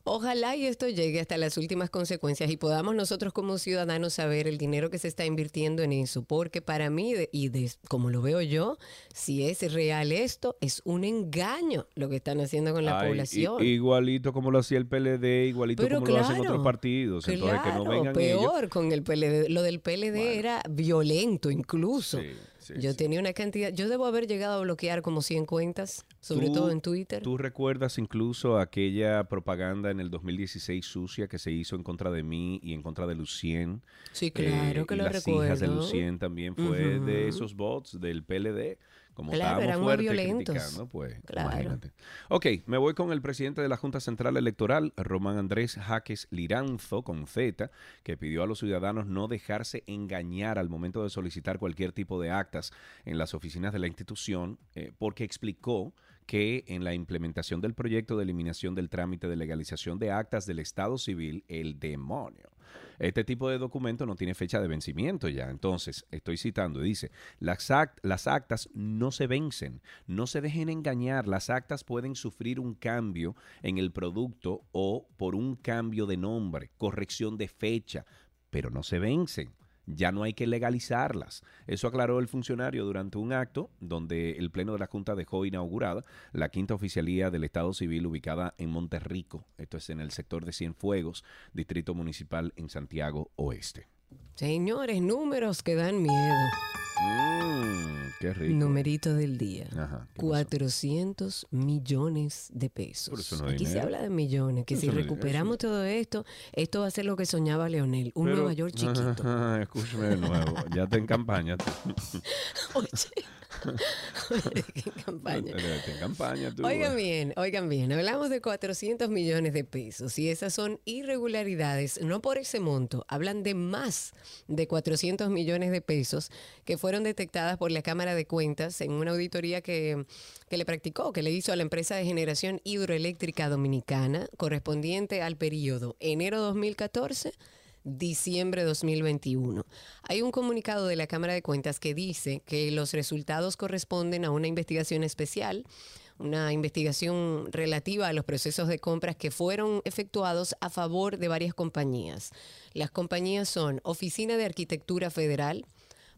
Ojalá 0.08 0.56
y 0.56 0.68
esto 0.68 0.88
llegue 0.88 1.20
hasta 1.20 1.36
las 1.36 1.58
últimas 1.58 1.90
consecuencias 1.90 2.52
y 2.52 2.58
podamos 2.58 2.94
nosotros 2.94 3.34
como 3.34 3.58
ciudadanos 3.58 4.14
saber 4.14 4.48
el 4.48 4.60
dinero 4.60 4.92
que 4.92 5.00
se 5.00 5.08
está 5.08 5.26
invirtiendo 5.26 5.82
en 5.82 5.92
eso, 5.94 6.22
porque 6.24 6.62
para 6.62 6.92
mí, 6.92 7.16
y 7.32 7.50
de, 7.50 7.72
como 7.88 8.12
lo 8.12 8.22
veo 8.22 8.40
yo, 8.42 8.78
si 9.14 9.48
es 9.50 9.74
real 9.74 10.12
esto, 10.12 10.58
es 10.62 10.84
un 10.86 11.04
engaño 11.06 11.88
lo 11.96 12.08
que 12.08 12.18
están 12.18 12.40
haciendo 12.40 12.72
con 12.72 12.86
la 12.86 13.00
Ay, 13.00 13.10
población. 13.10 13.64
igualito 13.66 14.32
como 14.32 14.52
lo 14.52 14.60
hacía 14.60 14.78
el 14.78 14.86
PLD, 14.86 15.48
igualito 15.48 15.82
Pero 15.82 16.02
como 16.02 16.12
lo 16.12 16.20
hacen 16.24 16.40
otros 16.42 16.64
partidos. 16.64 17.28
Entonces, 17.28 17.60
que 17.64 17.70
no 17.72 17.84
Claro, 17.84 18.02
ellos. 18.02 18.14
peor 18.14 18.70
con 18.70 18.92
el 18.92 19.02
PLD. 19.02 19.50
Lo 19.50 19.64
del 19.64 19.80
PLD 19.80 20.38
era 20.38 20.62
violento 20.70 21.50
incluso. 21.50 22.20
Sí, 22.20 22.28
sí, 22.66 22.74
yo 22.80 22.92
sí. 22.92 22.98
tenía 22.98 23.20
una 23.20 23.34
cantidad, 23.34 23.72
yo 23.72 23.88
debo 23.90 24.06
haber 24.06 24.28
llegado 24.28 24.60
a 24.60 24.62
bloquear 24.64 25.02
como 25.02 25.22
100 25.22 25.46
cuentas, 25.46 26.06
sobre 26.22 26.50
todo 26.50 26.72
en 26.72 26.82
Twitter. 26.82 27.22
¿Tú 27.24 27.38
recuerdas 27.38 27.98
incluso 27.98 28.58
aquella 28.60 29.24
propaganda 29.26 29.92
en 29.92 30.00
el 30.00 30.10
2016 30.10 30.86
sucia 30.86 31.28
que 31.28 31.38
se 31.40 31.52
hizo 31.52 31.76
en 31.76 31.84
contra 31.84 32.12
de 32.12 32.24
mí 32.24 32.60
y 32.64 32.74
en 32.74 32.82
contra 32.82 33.06
de 33.08 33.16
Lucien? 33.16 33.82
sí, 34.12 34.32
claro 34.32 34.82
Eh, 34.84 34.86
que 34.88 34.96
y 34.96 34.98
lo 34.98 35.04
las 35.06 35.14
recuerdo. 35.14 35.44
hijas 35.46 35.60
de 35.60 35.68
Lucien 35.68 36.20
también 36.20 36.56
fue 36.56 37.00
de 37.00 37.28
Ujú. 37.28 37.30
esos 37.30 37.56
bots 37.56 38.00
del 38.00 38.24
PLD. 38.24 38.78
Como 39.16 39.32
Claro, 39.32 39.62
estábamos 39.62 39.64
eran 39.64 39.80
muy 39.80 39.86
fuertes 39.86 40.04
violentos. 40.06 40.56
criticando, 40.56 40.88
pues, 40.88 41.20
Claro. 41.26 41.50
imagínate. 41.50 41.92
Ok, 42.30 42.46
me 42.68 42.78
voy 42.78 42.94
con 42.94 43.12
el 43.12 43.22
presidente 43.22 43.62
de 43.62 43.70
la 43.70 43.78
Junta 43.78 44.00
Central 44.02 44.36
Electoral, 44.38 44.94
Román 44.98 45.38
Andrés 45.38 45.76
Jaques 45.82 46.28
Liranzo, 46.32 47.02
con 47.02 47.26
Z, 47.26 47.72
que 48.04 48.18
pidió 48.18 48.44
a 48.44 48.48
los 48.48 48.60
ciudadanos 48.60 49.08
no 49.08 49.28
dejarse 49.28 49.84
engañar 49.88 50.60
al 50.60 50.70
momento 50.70 51.02
de 51.02 51.10
solicitar 51.10 51.58
cualquier 51.60 51.94
tipo 51.94 52.22
de 52.22 52.30
actas 52.30 52.72
en 53.06 53.18
las 53.18 53.34
oficinas 53.34 53.72
de 53.74 53.80
la 53.80 53.88
institución, 53.88 54.60
eh, 54.76 54.92
porque 54.98 55.24
explicó 55.24 55.94
que 56.26 56.66
en 56.68 56.84
la 56.84 56.94
implementación 56.94 57.62
del 57.62 57.74
proyecto 57.74 58.18
de 58.18 58.24
eliminación 58.24 58.76
del 58.76 58.90
trámite 58.90 59.28
de 59.30 59.36
legalización 59.38 59.98
de 59.98 60.12
actas 60.12 60.46
del 60.46 60.60
Estado 60.60 60.98
civil, 60.98 61.44
el 61.48 61.80
demonio. 61.80 62.50
Este 63.00 63.24
tipo 63.24 63.50
de 63.50 63.58
documento 63.58 64.06
no 64.06 64.16
tiene 64.16 64.36
fecha 64.36 64.62
de 64.62 64.68
vencimiento 64.68 65.28
ya. 65.30 65.50
Entonces, 65.50 66.06
estoy 66.12 66.38
citando, 66.38 66.82
dice, 66.82 67.12
las, 67.40 67.70
act- 67.72 68.00
las 68.02 68.28
actas 68.28 68.70
no 68.74 69.12
se 69.12 69.28
vencen, 69.28 69.82
no 70.08 70.28
se 70.28 70.42
dejen 70.42 70.70
engañar, 70.70 71.28
las 71.28 71.50
actas 71.50 71.84
pueden 71.84 72.16
sufrir 72.16 72.60
un 72.60 72.74
cambio 72.76 73.36
en 73.64 73.78
el 73.78 73.92
producto 73.92 74.62
o 74.72 75.08
por 75.18 75.36
un 75.36 75.56
cambio 75.56 76.06
de 76.06 76.18
nombre, 76.18 76.72
corrección 76.78 77.38
de 77.38 77.48
fecha, 77.48 78.06
pero 78.50 78.70
no 78.70 78.84
se 78.84 79.00
vencen. 79.00 79.52
Ya 79.86 80.12
no 80.12 80.24
hay 80.24 80.34
que 80.34 80.48
legalizarlas. 80.48 81.44
Eso 81.68 81.88
aclaró 81.88 82.20
el 82.20 82.28
funcionario 82.28 82.86
durante 82.86 83.18
un 83.18 83.34
acto 83.34 83.70
donde 83.80 84.32
el 84.34 84.52
Pleno 84.52 84.74
de 84.74 84.80
la 84.80 84.88
Junta 84.88 85.16
dejó 85.16 85.46
inaugurada 85.46 86.04
la 86.32 86.50
quinta 86.50 86.74
oficialía 86.74 87.30
del 87.32 87.44
Estado 87.44 87.74
Civil 87.74 88.06
ubicada 88.06 88.54
en 88.58 88.70
Monterrico. 88.70 89.46
Esto 89.58 89.78
es 89.78 89.90
en 89.90 90.00
el 90.00 90.12
sector 90.12 90.46
de 90.46 90.54
Cienfuegos, 90.54 91.24
Distrito 91.54 91.94
Municipal 91.94 92.54
en 92.56 92.70
Santiago 92.70 93.32
Oeste. 93.36 93.95
Señores, 94.36 95.02
números 95.02 95.64
que 95.64 95.76
dan 95.76 96.02
miedo. 96.02 96.36
Mmm, 97.02 98.10
qué 98.20 98.34
rico. 98.34 98.54
Numerito 98.56 99.14
del 99.14 99.38
día. 99.38 99.68
Ajá, 99.74 100.08
¿qué 100.14 100.20
pasó? 100.20 100.28
400 100.28 101.48
millones 101.52 102.50
de 102.54 102.70
pesos. 102.70 103.20
eso 103.20 103.38
no 103.44 103.50
Aquí 103.50 103.60
se 103.60 103.70
dinero. 103.70 103.84
habla 103.86 104.02
de 104.02 104.10
millones, 104.10 104.66
que 104.66 104.76
si 104.76 104.88
no 104.88 104.94
recuperamos 104.94 105.58
todo 105.58 105.84
esto, 105.84 106.26
esto 106.54 106.82
va 106.82 106.88
a 106.88 106.92
ser 106.92 107.06
lo 107.06 107.16
que 107.16 107.26
soñaba 107.26 107.70
Leonel, 107.70 108.12
un 108.16 108.26
Pero- 108.26 108.38
Nueva 108.38 108.54
York 108.54 108.74
chiquito. 108.76 109.58
Escúchame 109.62 110.08
de 110.10 110.18
nuevo. 110.18 110.54
Ya 110.76 110.84
está 110.84 110.98
en 110.98 111.06
campaña. 111.08 111.56
Oye, 112.74 112.90
oye, 113.70 114.64
qué 114.74 114.92
campaña. 115.06 115.56
Está 115.56 115.92
en 115.92 116.00
campaña 116.00 116.56
tú. 116.56 116.66
Oigan 116.66 116.96
bien, 116.96 117.34
oigan 117.38 117.70
bien, 117.70 117.92
hablamos 117.92 118.30
de 118.30 118.42
400 118.42 119.10
millones 119.10 119.54
de 119.54 119.64
pesos 119.64 120.18
y 120.20 120.30
esas 120.30 120.54
son 120.54 120.80
irregularidades, 120.86 122.02
no 122.02 122.22
por 122.22 122.38
ese 122.38 122.60
monto, 122.60 123.06
hablan 123.08 123.44
de 123.44 123.54
más 123.56 124.14
de 124.48 124.68
400 124.68 125.30
millones 125.30 125.72
de 125.72 125.82
pesos 125.82 126.32
que 126.64 126.78
fueron 126.78 127.04
detectadas 127.04 127.58
por 127.58 127.72
la 127.72 127.82
Cámara 127.82 128.16
de 128.16 128.26
Cuentas 128.26 128.82
en 128.82 128.92
una 128.92 129.12
auditoría 129.12 129.62
que, 129.62 130.06
que 130.50 130.58
le 130.58 130.66
practicó, 130.66 131.14
que 131.14 131.24
le 131.24 131.32
hizo 131.32 131.52
a 131.52 131.56
la 131.56 131.64
empresa 131.64 131.96
de 131.96 132.06
generación 132.06 132.62
hidroeléctrica 132.64 133.50
dominicana 133.50 134.28
correspondiente 134.38 135.22
al 135.22 135.38
periodo 135.38 135.96
enero 136.00 136.40
2014 136.42 137.34
diciembre 137.86 138.64
2021. 138.64 139.66
Hay 140.04 140.22
un 140.22 140.32
comunicado 140.32 140.88
de 140.88 140.96
la 140.96 141.08
Cámara 141.08 141.34
de 141.34 141.44
Cuentas 141.44 141.80
que 141.80 141.94
dice 141.94 142.42
que 142.46 142.72
los 142.72 142.92
resultados 142.92 143.56
corresponden 143.56 144.26
a 144.26 144.32
una 144.32 144.48
investigación 144.48 145.04
especial, 145.04 145.66
una 146.18 146.52
investigación 146.52 147.52
relativa 147.52 148.08
a 148.08 148.14
los 148.14 148.26
procesos 148.26 148.68
de 148.68 148.80
compras 148.80 149.16
que 149.16 149.32
fueron 149.32 149.82
efectuados 149.86 150.56
a 150.62 150.70
favor 150.70 151.18
de 151.18 151.28
varias 151.28 151.54
compañías. 151.54 152.32
Las 152.74 152.90
compañías 152.90 153.48
son 153.48 153.82
Oficina 153.84 154.36
de 154.36 154.46
Arquitectura 154.46 155.10
Federal, 155.12 155.66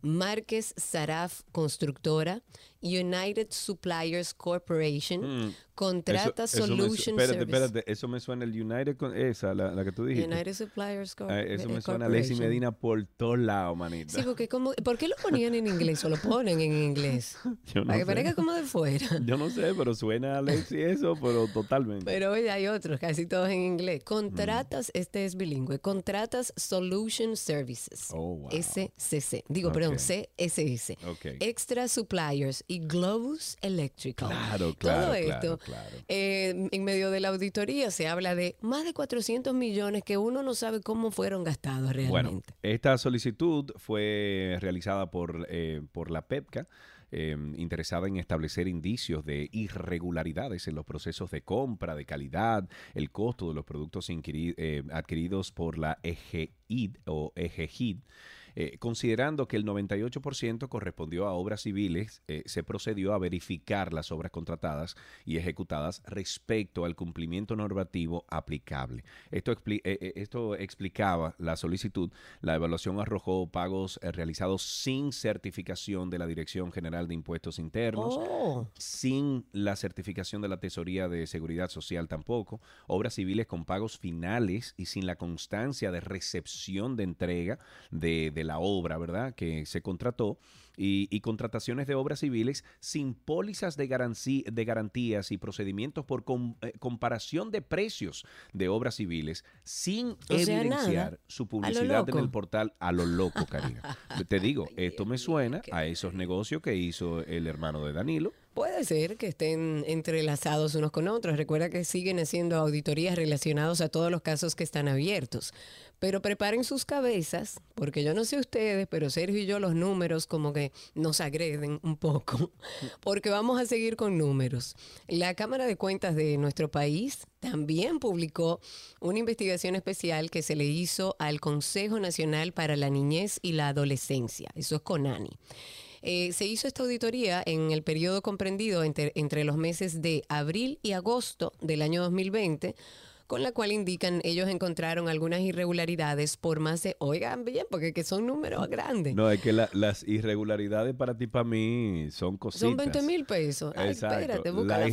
Márquez 0.02 0.74
Saraf 0.78 1.42
Constructora, 1.52 2.42
United 2.82 3.48
Suppliers 3.52 4.34
Corporation, 4.34 5.48
Mm, 5.48 5.54
Contrata 5.78 6.46
Eso- 6.46 6.58
eso 6.64 6.68
me 6.76 6.78
Solution 6.78 7.20
espérate, 7.20 7.40
Service. 7.40 7.64
espérate, 7.66 7.92
eso 7.92 8.08
me 8.08 8.20
suena 8.20 8.46
el 8.46 8.62
United, 8.62 8.98
esa, 9.16 9.54
la, 9.54 9.72
la 9.72 9.84
que 9.84 9.92
tú 9.92 10.06
dijiste. 10.06 10.28
United 10.28 10.54
Suppliers 10.56 11.16
Corp- 11.16 11.30
Ah, 11.30 11.40
eso 11.42 11.70
me 11.70 11.78
eh, 11.78 11.82
suena 11.84 12.08
a 12.08 12.10
Lacey. 12.10 12.36
Medina 12.36 12.72
por 12.72 13.06
todos 13.06 13.38
lados, 13.38 13.78
manita. 13.78 14.14
Sí, 14.14 14.24
porque 14.26 14.48
como, 14.48 14.74
¿por 14.84 14.98
qué 14.98 15.08
lo 15.08 15.16
ponían 15.22 15.54
en 15.54 15.68
inglés 15.68 16.04
o 16.04 16.10
lo 16.10 16.18
ponen 16.18 16.60
en 16.62 16.74
inglés? 16.74 17.38
Yo 17.76 17.82
no 17.82 17.86
Para 17.88 18.00
que 18.00 18.00
sé. 18.00 18.06
parezca 18.08 18.34
como 18.34 18.54
de 18.54 18.64
fuera. 18.64 19.06
Yo 19.24 19.38
no 19.38 19.52
sé, 19.52 19.74
pero 19.78 19.94
suena 19.94 20.40
a 20.40 20.42
Lacey 20.42 20.82
eso, 20.82 21.14
pero 21.22 21.48
totalmente. 21.48 22.06
Pero 22.06 22.32
oye, 22.32 22.50
hay 22.50 22.66
otros, 22.66 23.00
casi 23.00 23.28
todos 23.28 23.50
en 23.50 23.62
inglés. 23.62 24.04
Contratas, 24.04 24.88
Mm. 24.88 24.98
este 24.98 25.26
es 25.26 25.36
bilingüe, 25.36 25.78
Contratas 25.80 26.54
Solution 26.56 27.38
Services. 27.38 28.08
Oh, 28.14 28.36
wow. 28.38 28.50
SCC. 28.52 29.44
Digo, 29.48 29.72
perdón, 29.72 29.94
Ok. 29.94 30.00
CSS. 30.00 30.98
Ok. 31.08 31.26
Extra 31.40 31.88
Suppliers 31.88 32.64
y 32.68 32.80
Globus 32.80 33.58
Electrical. 33.62 34.30
Claro, 34.30 34.74
claro, 34.78 35.06
Todo 35.06 35.14
esto, 35.14 35.58
claro. 35.60 35.98
eh, 36.08 36.70
en 36.72 36.84
medio 36.84 37.10
de 37.12 37.20
la 37.20 37.30
auditoría 37.30 37.92
se 37.92 38.08
habla 38.08 38.36
de 38.36 38.58
más 38.62 38.84
de 38.84 38.94
400 38.94 39.54
millones 39.54 40.04
que 40.04 40.18
uno 40.18 40.44
no 40.44 40.54
sabe 40.54 40.82
cómo 40.82 41.12
fueron 41.12 41.44
gastados 41.44 41.94
realmente. 41.94 42.10
Bueno, 42.10 42.42
esta 42.62 42.98
solicitud 42.98 43.72
fue 43.78 44.58
realizada 44.60 45.10
por, 45.10 45.48
eh, 45.50 45.82
por 45.92 46.12
la 46.12 46.28
PEPCA, 46.28 46.68
eh, 47.10 47.38
interesada 47.56 48.08
en 48.08 48.18
establecer 48.18 48.68
indicios 48.68 49.24
de 49.24 49.48
irregularidades 49.54 50.68
en 50.68 50.76
los 50.76 50.86
procesos 50.86 51.32
de 51.32 51.42
compra, 51.42 51.96
de 51.96 52.06
calidad, 52.06 52.68
el 52.94 53.12
costo 53.12 53.48
de 53.48 53.56
los 53.56 53.64
productos 53.64 54.10
eh, 54.10 54.84
adquiridos 54.92 55.54
por 55.54 55.78
la 55.78 56.00
EGID 56.04 56.98
o 57.06 57.32
EGID. 57.36 58.00
Eh, 58.60 58.78
considerando 58.80 59.48
que 59.48 59.56
el 59.56 59.66
98% 59.66 60.68
correspondió 60.68 61.28
a 61.28 61.34
obras 61.34 61.62
civiles, 61.62 62.24
eh, 62.28 62.42
se 62.48 62.64
procedió 62.64 63.14
a 63.14 63.20
verificar 63.20 63.94
las 63.94 64.12
obras 64.12 64.32
contratadas 64.32 64.96
y 65.26 65.38
ejecutadas 65.38 66.02
respecto 66.08 66.84
al 66.84 66.96
cumplimiento 66.96 67.56
normativo 67.56 68.26
aplicable. 68.30 69.04
Esto, 69.30 69.52
expli- 69.52 69.82
eh, 69.84 70.00
eh, 70.02 70.14
esto 70.16 70.56
explicaba 70.56 71.36
la 71.38 71.56
solicitud. 71.56 72.10
La 72.42 72.56
evaluación 72.56 73.00
arrojó 73.00 73.46
pagos 73.46 74.00
realizados 74.02 74.64
sin 74.64 75.12
certificación 75.12 76.10
de 76.10 76.18
la 76.18 76.26
Dirección 76.26 76.72
General 76.72 77.08
de 77.08 77.14
Impuestos 77.14 77.60
Internos, 77.60 78.16
Oh, 78.18 78.68
sin 78.80 79.46
la 79.52 79.76
certificación 79.76 80.42
de 80.42 80.48
la 80.48 80.60
Tesoría 80.60 81.08
de 81.08 81.28
Seguridad 81.28 81.70
Social 81.70 82.08
tampoco, 82.08 82.60
obras 82.88 83.14
civiles 83.14 83.46
con 83.46 83.66
pagos 83.66 84.00
finales 84.00 84.74
y 84.78 84.88
sin 84.88 85.06
la 85.06 85.16
constancia 85.16 85.92
de 85.92 86.00
recepción 86.00 86.96
de 86.96 87.04
entrega 87.04 87.60
de, 87.92 88.32
de 88.34 88.47
la 88.48 88.60
obra, 88.60 88.98
¿verdad? 88.98 89.36
Que 89.36 89.66
se 89.66 89.82
contrató. 89.82 90.40
Y, 90.78 91.08
y 91.10 91.22
contrataciones 91.22 91.88
de 91.88 91.96
obras 91.96 92.20
civiles 92.20 92.64
sin 92.80 93.16
pólizas 93.16 93.76
de, 93.78 93.90
garancí- 93.90 94.46
de 94.46 94.64
garantías 94.64 95.32
y 95.32 95.38
procedimientos 95.40 96.06
por 96.06 96.24
com- 96.24 96.56
eh, 96.62 96.74
comparación 96.80 97.50
de 97.50 97.64
precios 97.64 98.26
de 98.54 98.70
obras 98.70 98.96
civiles 98.96 99.44
sin 99.64 100.10
O 100.10 100.18
evidenciar 100.30 101.20
su 101.28 101.48
publicidad 101.48 102.08
en 102.10 102.18
el 102.20 102.30
portal 102.30 102.74
a 102.80 102.92
lo 102.92 103.06
loco, 103.06 103.46
Karina. 103.48 103.82
Te 104.30 104.40
digo, 104.40 104.68
esto 104.78 105.06
me 105.06 105.18
suena 105.18 105.62
a 105.72 105.86
esos 105.86 106.14
negocios 106.14 106.62
que 106.62 106.76
hizo 106.76 107.22
el 107.24 107.48
hermano 107.48 107.84
de 107.84 107.94
Danilo. 107.94 108.32
Puede 108.54 108.84
ser 108.86 109.18
que 109.18 109.28
estén 109.28 109.84
entrelazados 109.88 110.74
unos 110.76 110.92
con 110.92 111.08
otros. 111.08 111.38
Recuerda 111.38 111.70
que 111.70 111.84
siguen 111.84 112.20
haciendo 112.20 112.56
auditorías 112.56 113.16
relacionadas 113.16 113.82
a 113.82 113.90
todos 113.90 114.10
los 114.10 114.22
casos 114.22 114.56
que 114.56 114.64
están 114.64 114.88
abiertos. 114.88 115.54
Pero 116.00 116.22
preparen 116.24 116.64
sus 116.64 116.86
cabezas, 116.86 117.60
porque 117.76 118.04
yo 118.04 118.14
no 118.16 118.24
sé 118.26 118.40
ustedes, 118.40 118.88
pero 118.88 119.10
Sergio 119.10 119.40
y 119.40 119.46
yo 119.46 119.60
los 119.60 119.76
números 119.76 120.26
como 120.28 120.54
que 120.54 120.67
nos 120.96 121.22
agreden 121.22 121.80
un 121.84 121.98
poco, 121.98 122.52
porque 123.02 123.30
vamos 123.30 123.60
a 123.60 123.66
seguir 123.66 123.96
con 123.96 124.18
números. 124.18 124.76
La 125.08 125.34
Cámara 125.34 125.66
de 125.66 125.76
Cuentas 125.76 126.16
de 126.16 126.38
nuestro 126.38 126.70
país 126.70 127.28
también 127.40 128.00
publicó 128.00 128.60
una 129.00 129.20
investigación 129.20 129.76
especial 129.76 130.32
que 130.32 130.42
se 130.42 130.56
le 130.56 130.66
hizo 130.66 131.16
al 131.20 131.40
Consejo 131.40 132.00
Nacional 132.00 132.54
para 132.54 132.76
la 132.76 132.90
Niñez 132.90 133.40
y 133.42 133.54
la 133.54 133.70
Adolescencia, 133.70 134.50
eso 134.56 134.76
es 134.76 134.82
CONANI. 134.82 135.32
Eh, 136.04 136.32
se 136.32 136.46
hizo 136.46 136.68
esta 136.68 136.84
auditoría 136.84 137.44
en 137.46 137.72
el 137.72 137.84
periodo 137.84 138.22
comprendido 138.22 138.84
entre, 138.84 139.12
entre 139.16 139.44
los 139.44 139.58
meses 139.58 140.02
de 140.02 140.24
abril 140.30 140.80
y 140.84 140.92
agosto 140.92 141.54
del 141.60 141.82
año 141.82 142.02
2020 142.04 142.76
con 143.28 143.44
la 143.44 143.52
cual 143.52 143.72
indican 143.74 144.22
ellos 144.24 144.48
encontraron 144.50 145.10
algunas 145.10 145.42
irregularidades 145.42 146.38
por 146.38 146.60
más 146.60 146.82
de, 146.84 146.96
oigan 147.00 147.44
bien, 147.46 147.66
porque 147.70 147.94
que 147.94 148.04
son 148.04 148.26
números 148.26 148.68
grandes. 148.70 149.16
No, 149.16 149.30
es 149.30 149.42
que 149.42 149.52
la- 149.54 149.70
las 149.74 150.08
irregularidades 150.08 150.96
para 150.96 151.18
ti, 151.18 151.28
para 151.28 151.44
mí, 151.44 152.08
son 152.12 152.38
cositas. 152.38 152.68
Son 152.70 152.78
20 152.78 153.02
mil 153.02 153.26
pesos. 153.26 153.74
Ay, 153.76 153.90
Exacto. 153.90 154.20
espérate, 154.20 154.52
busca 154.52 154.78
la 154.78 154.86
de 154.86 154.90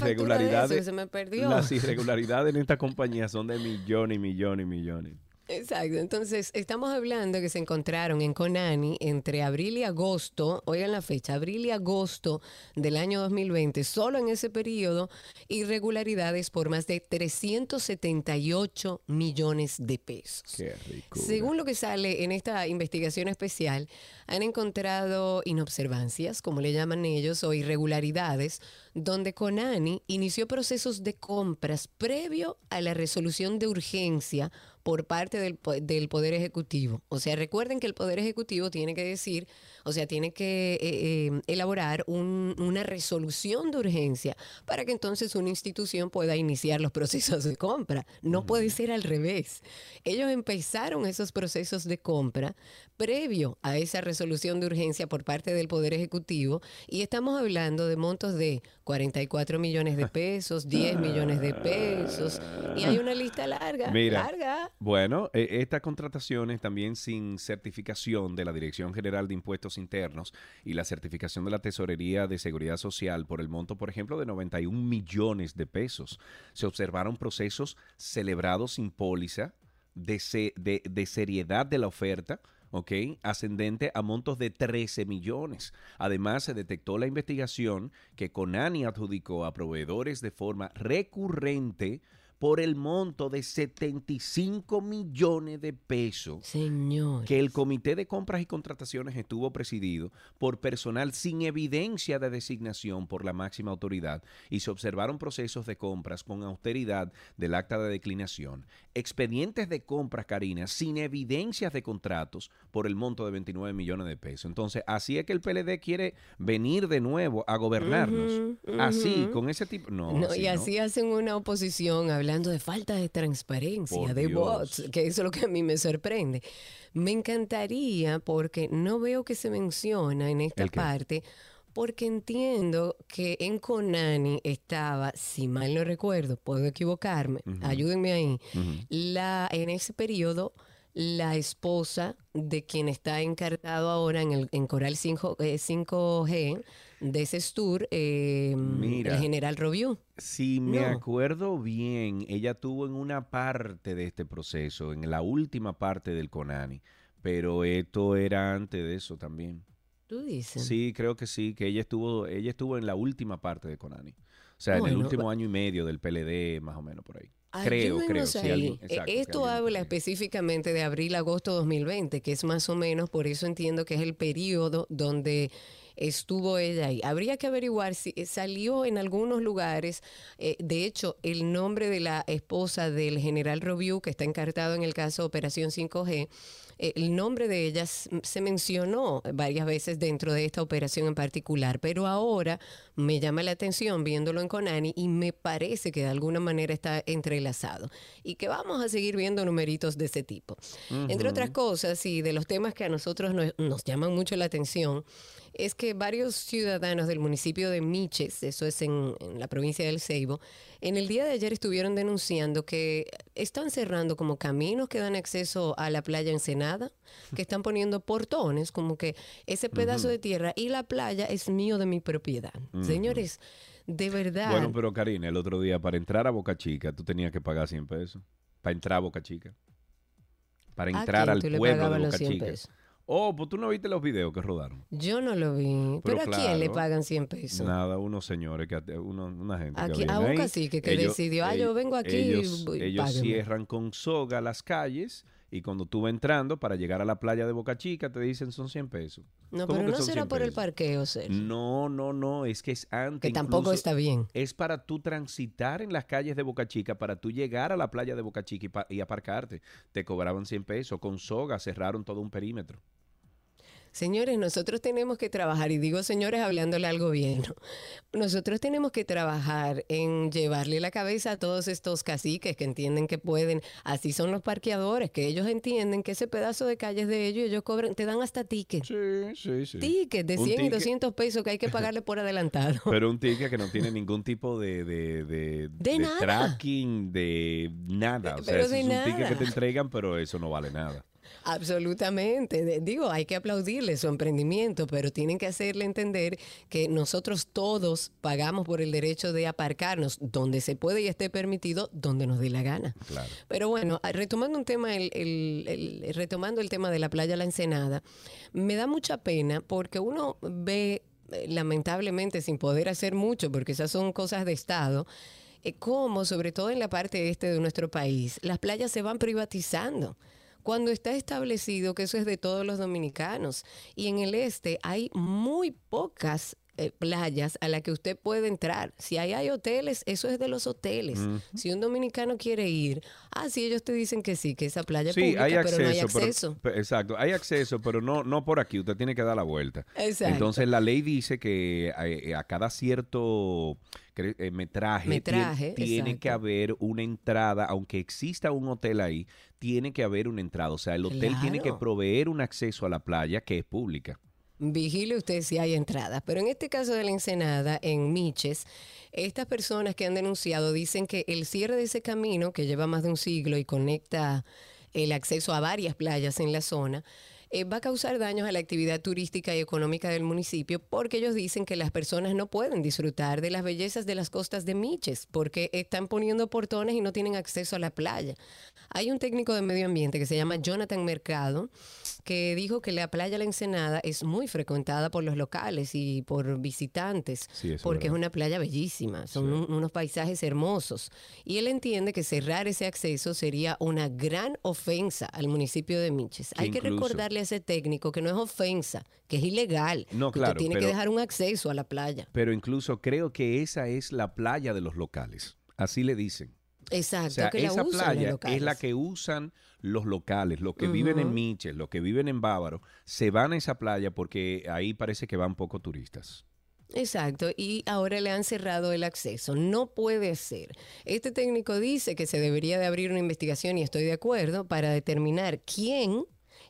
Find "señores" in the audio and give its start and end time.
222.83-223.41, 238.25-238.67, 263.95-264.37, 266.03-266.41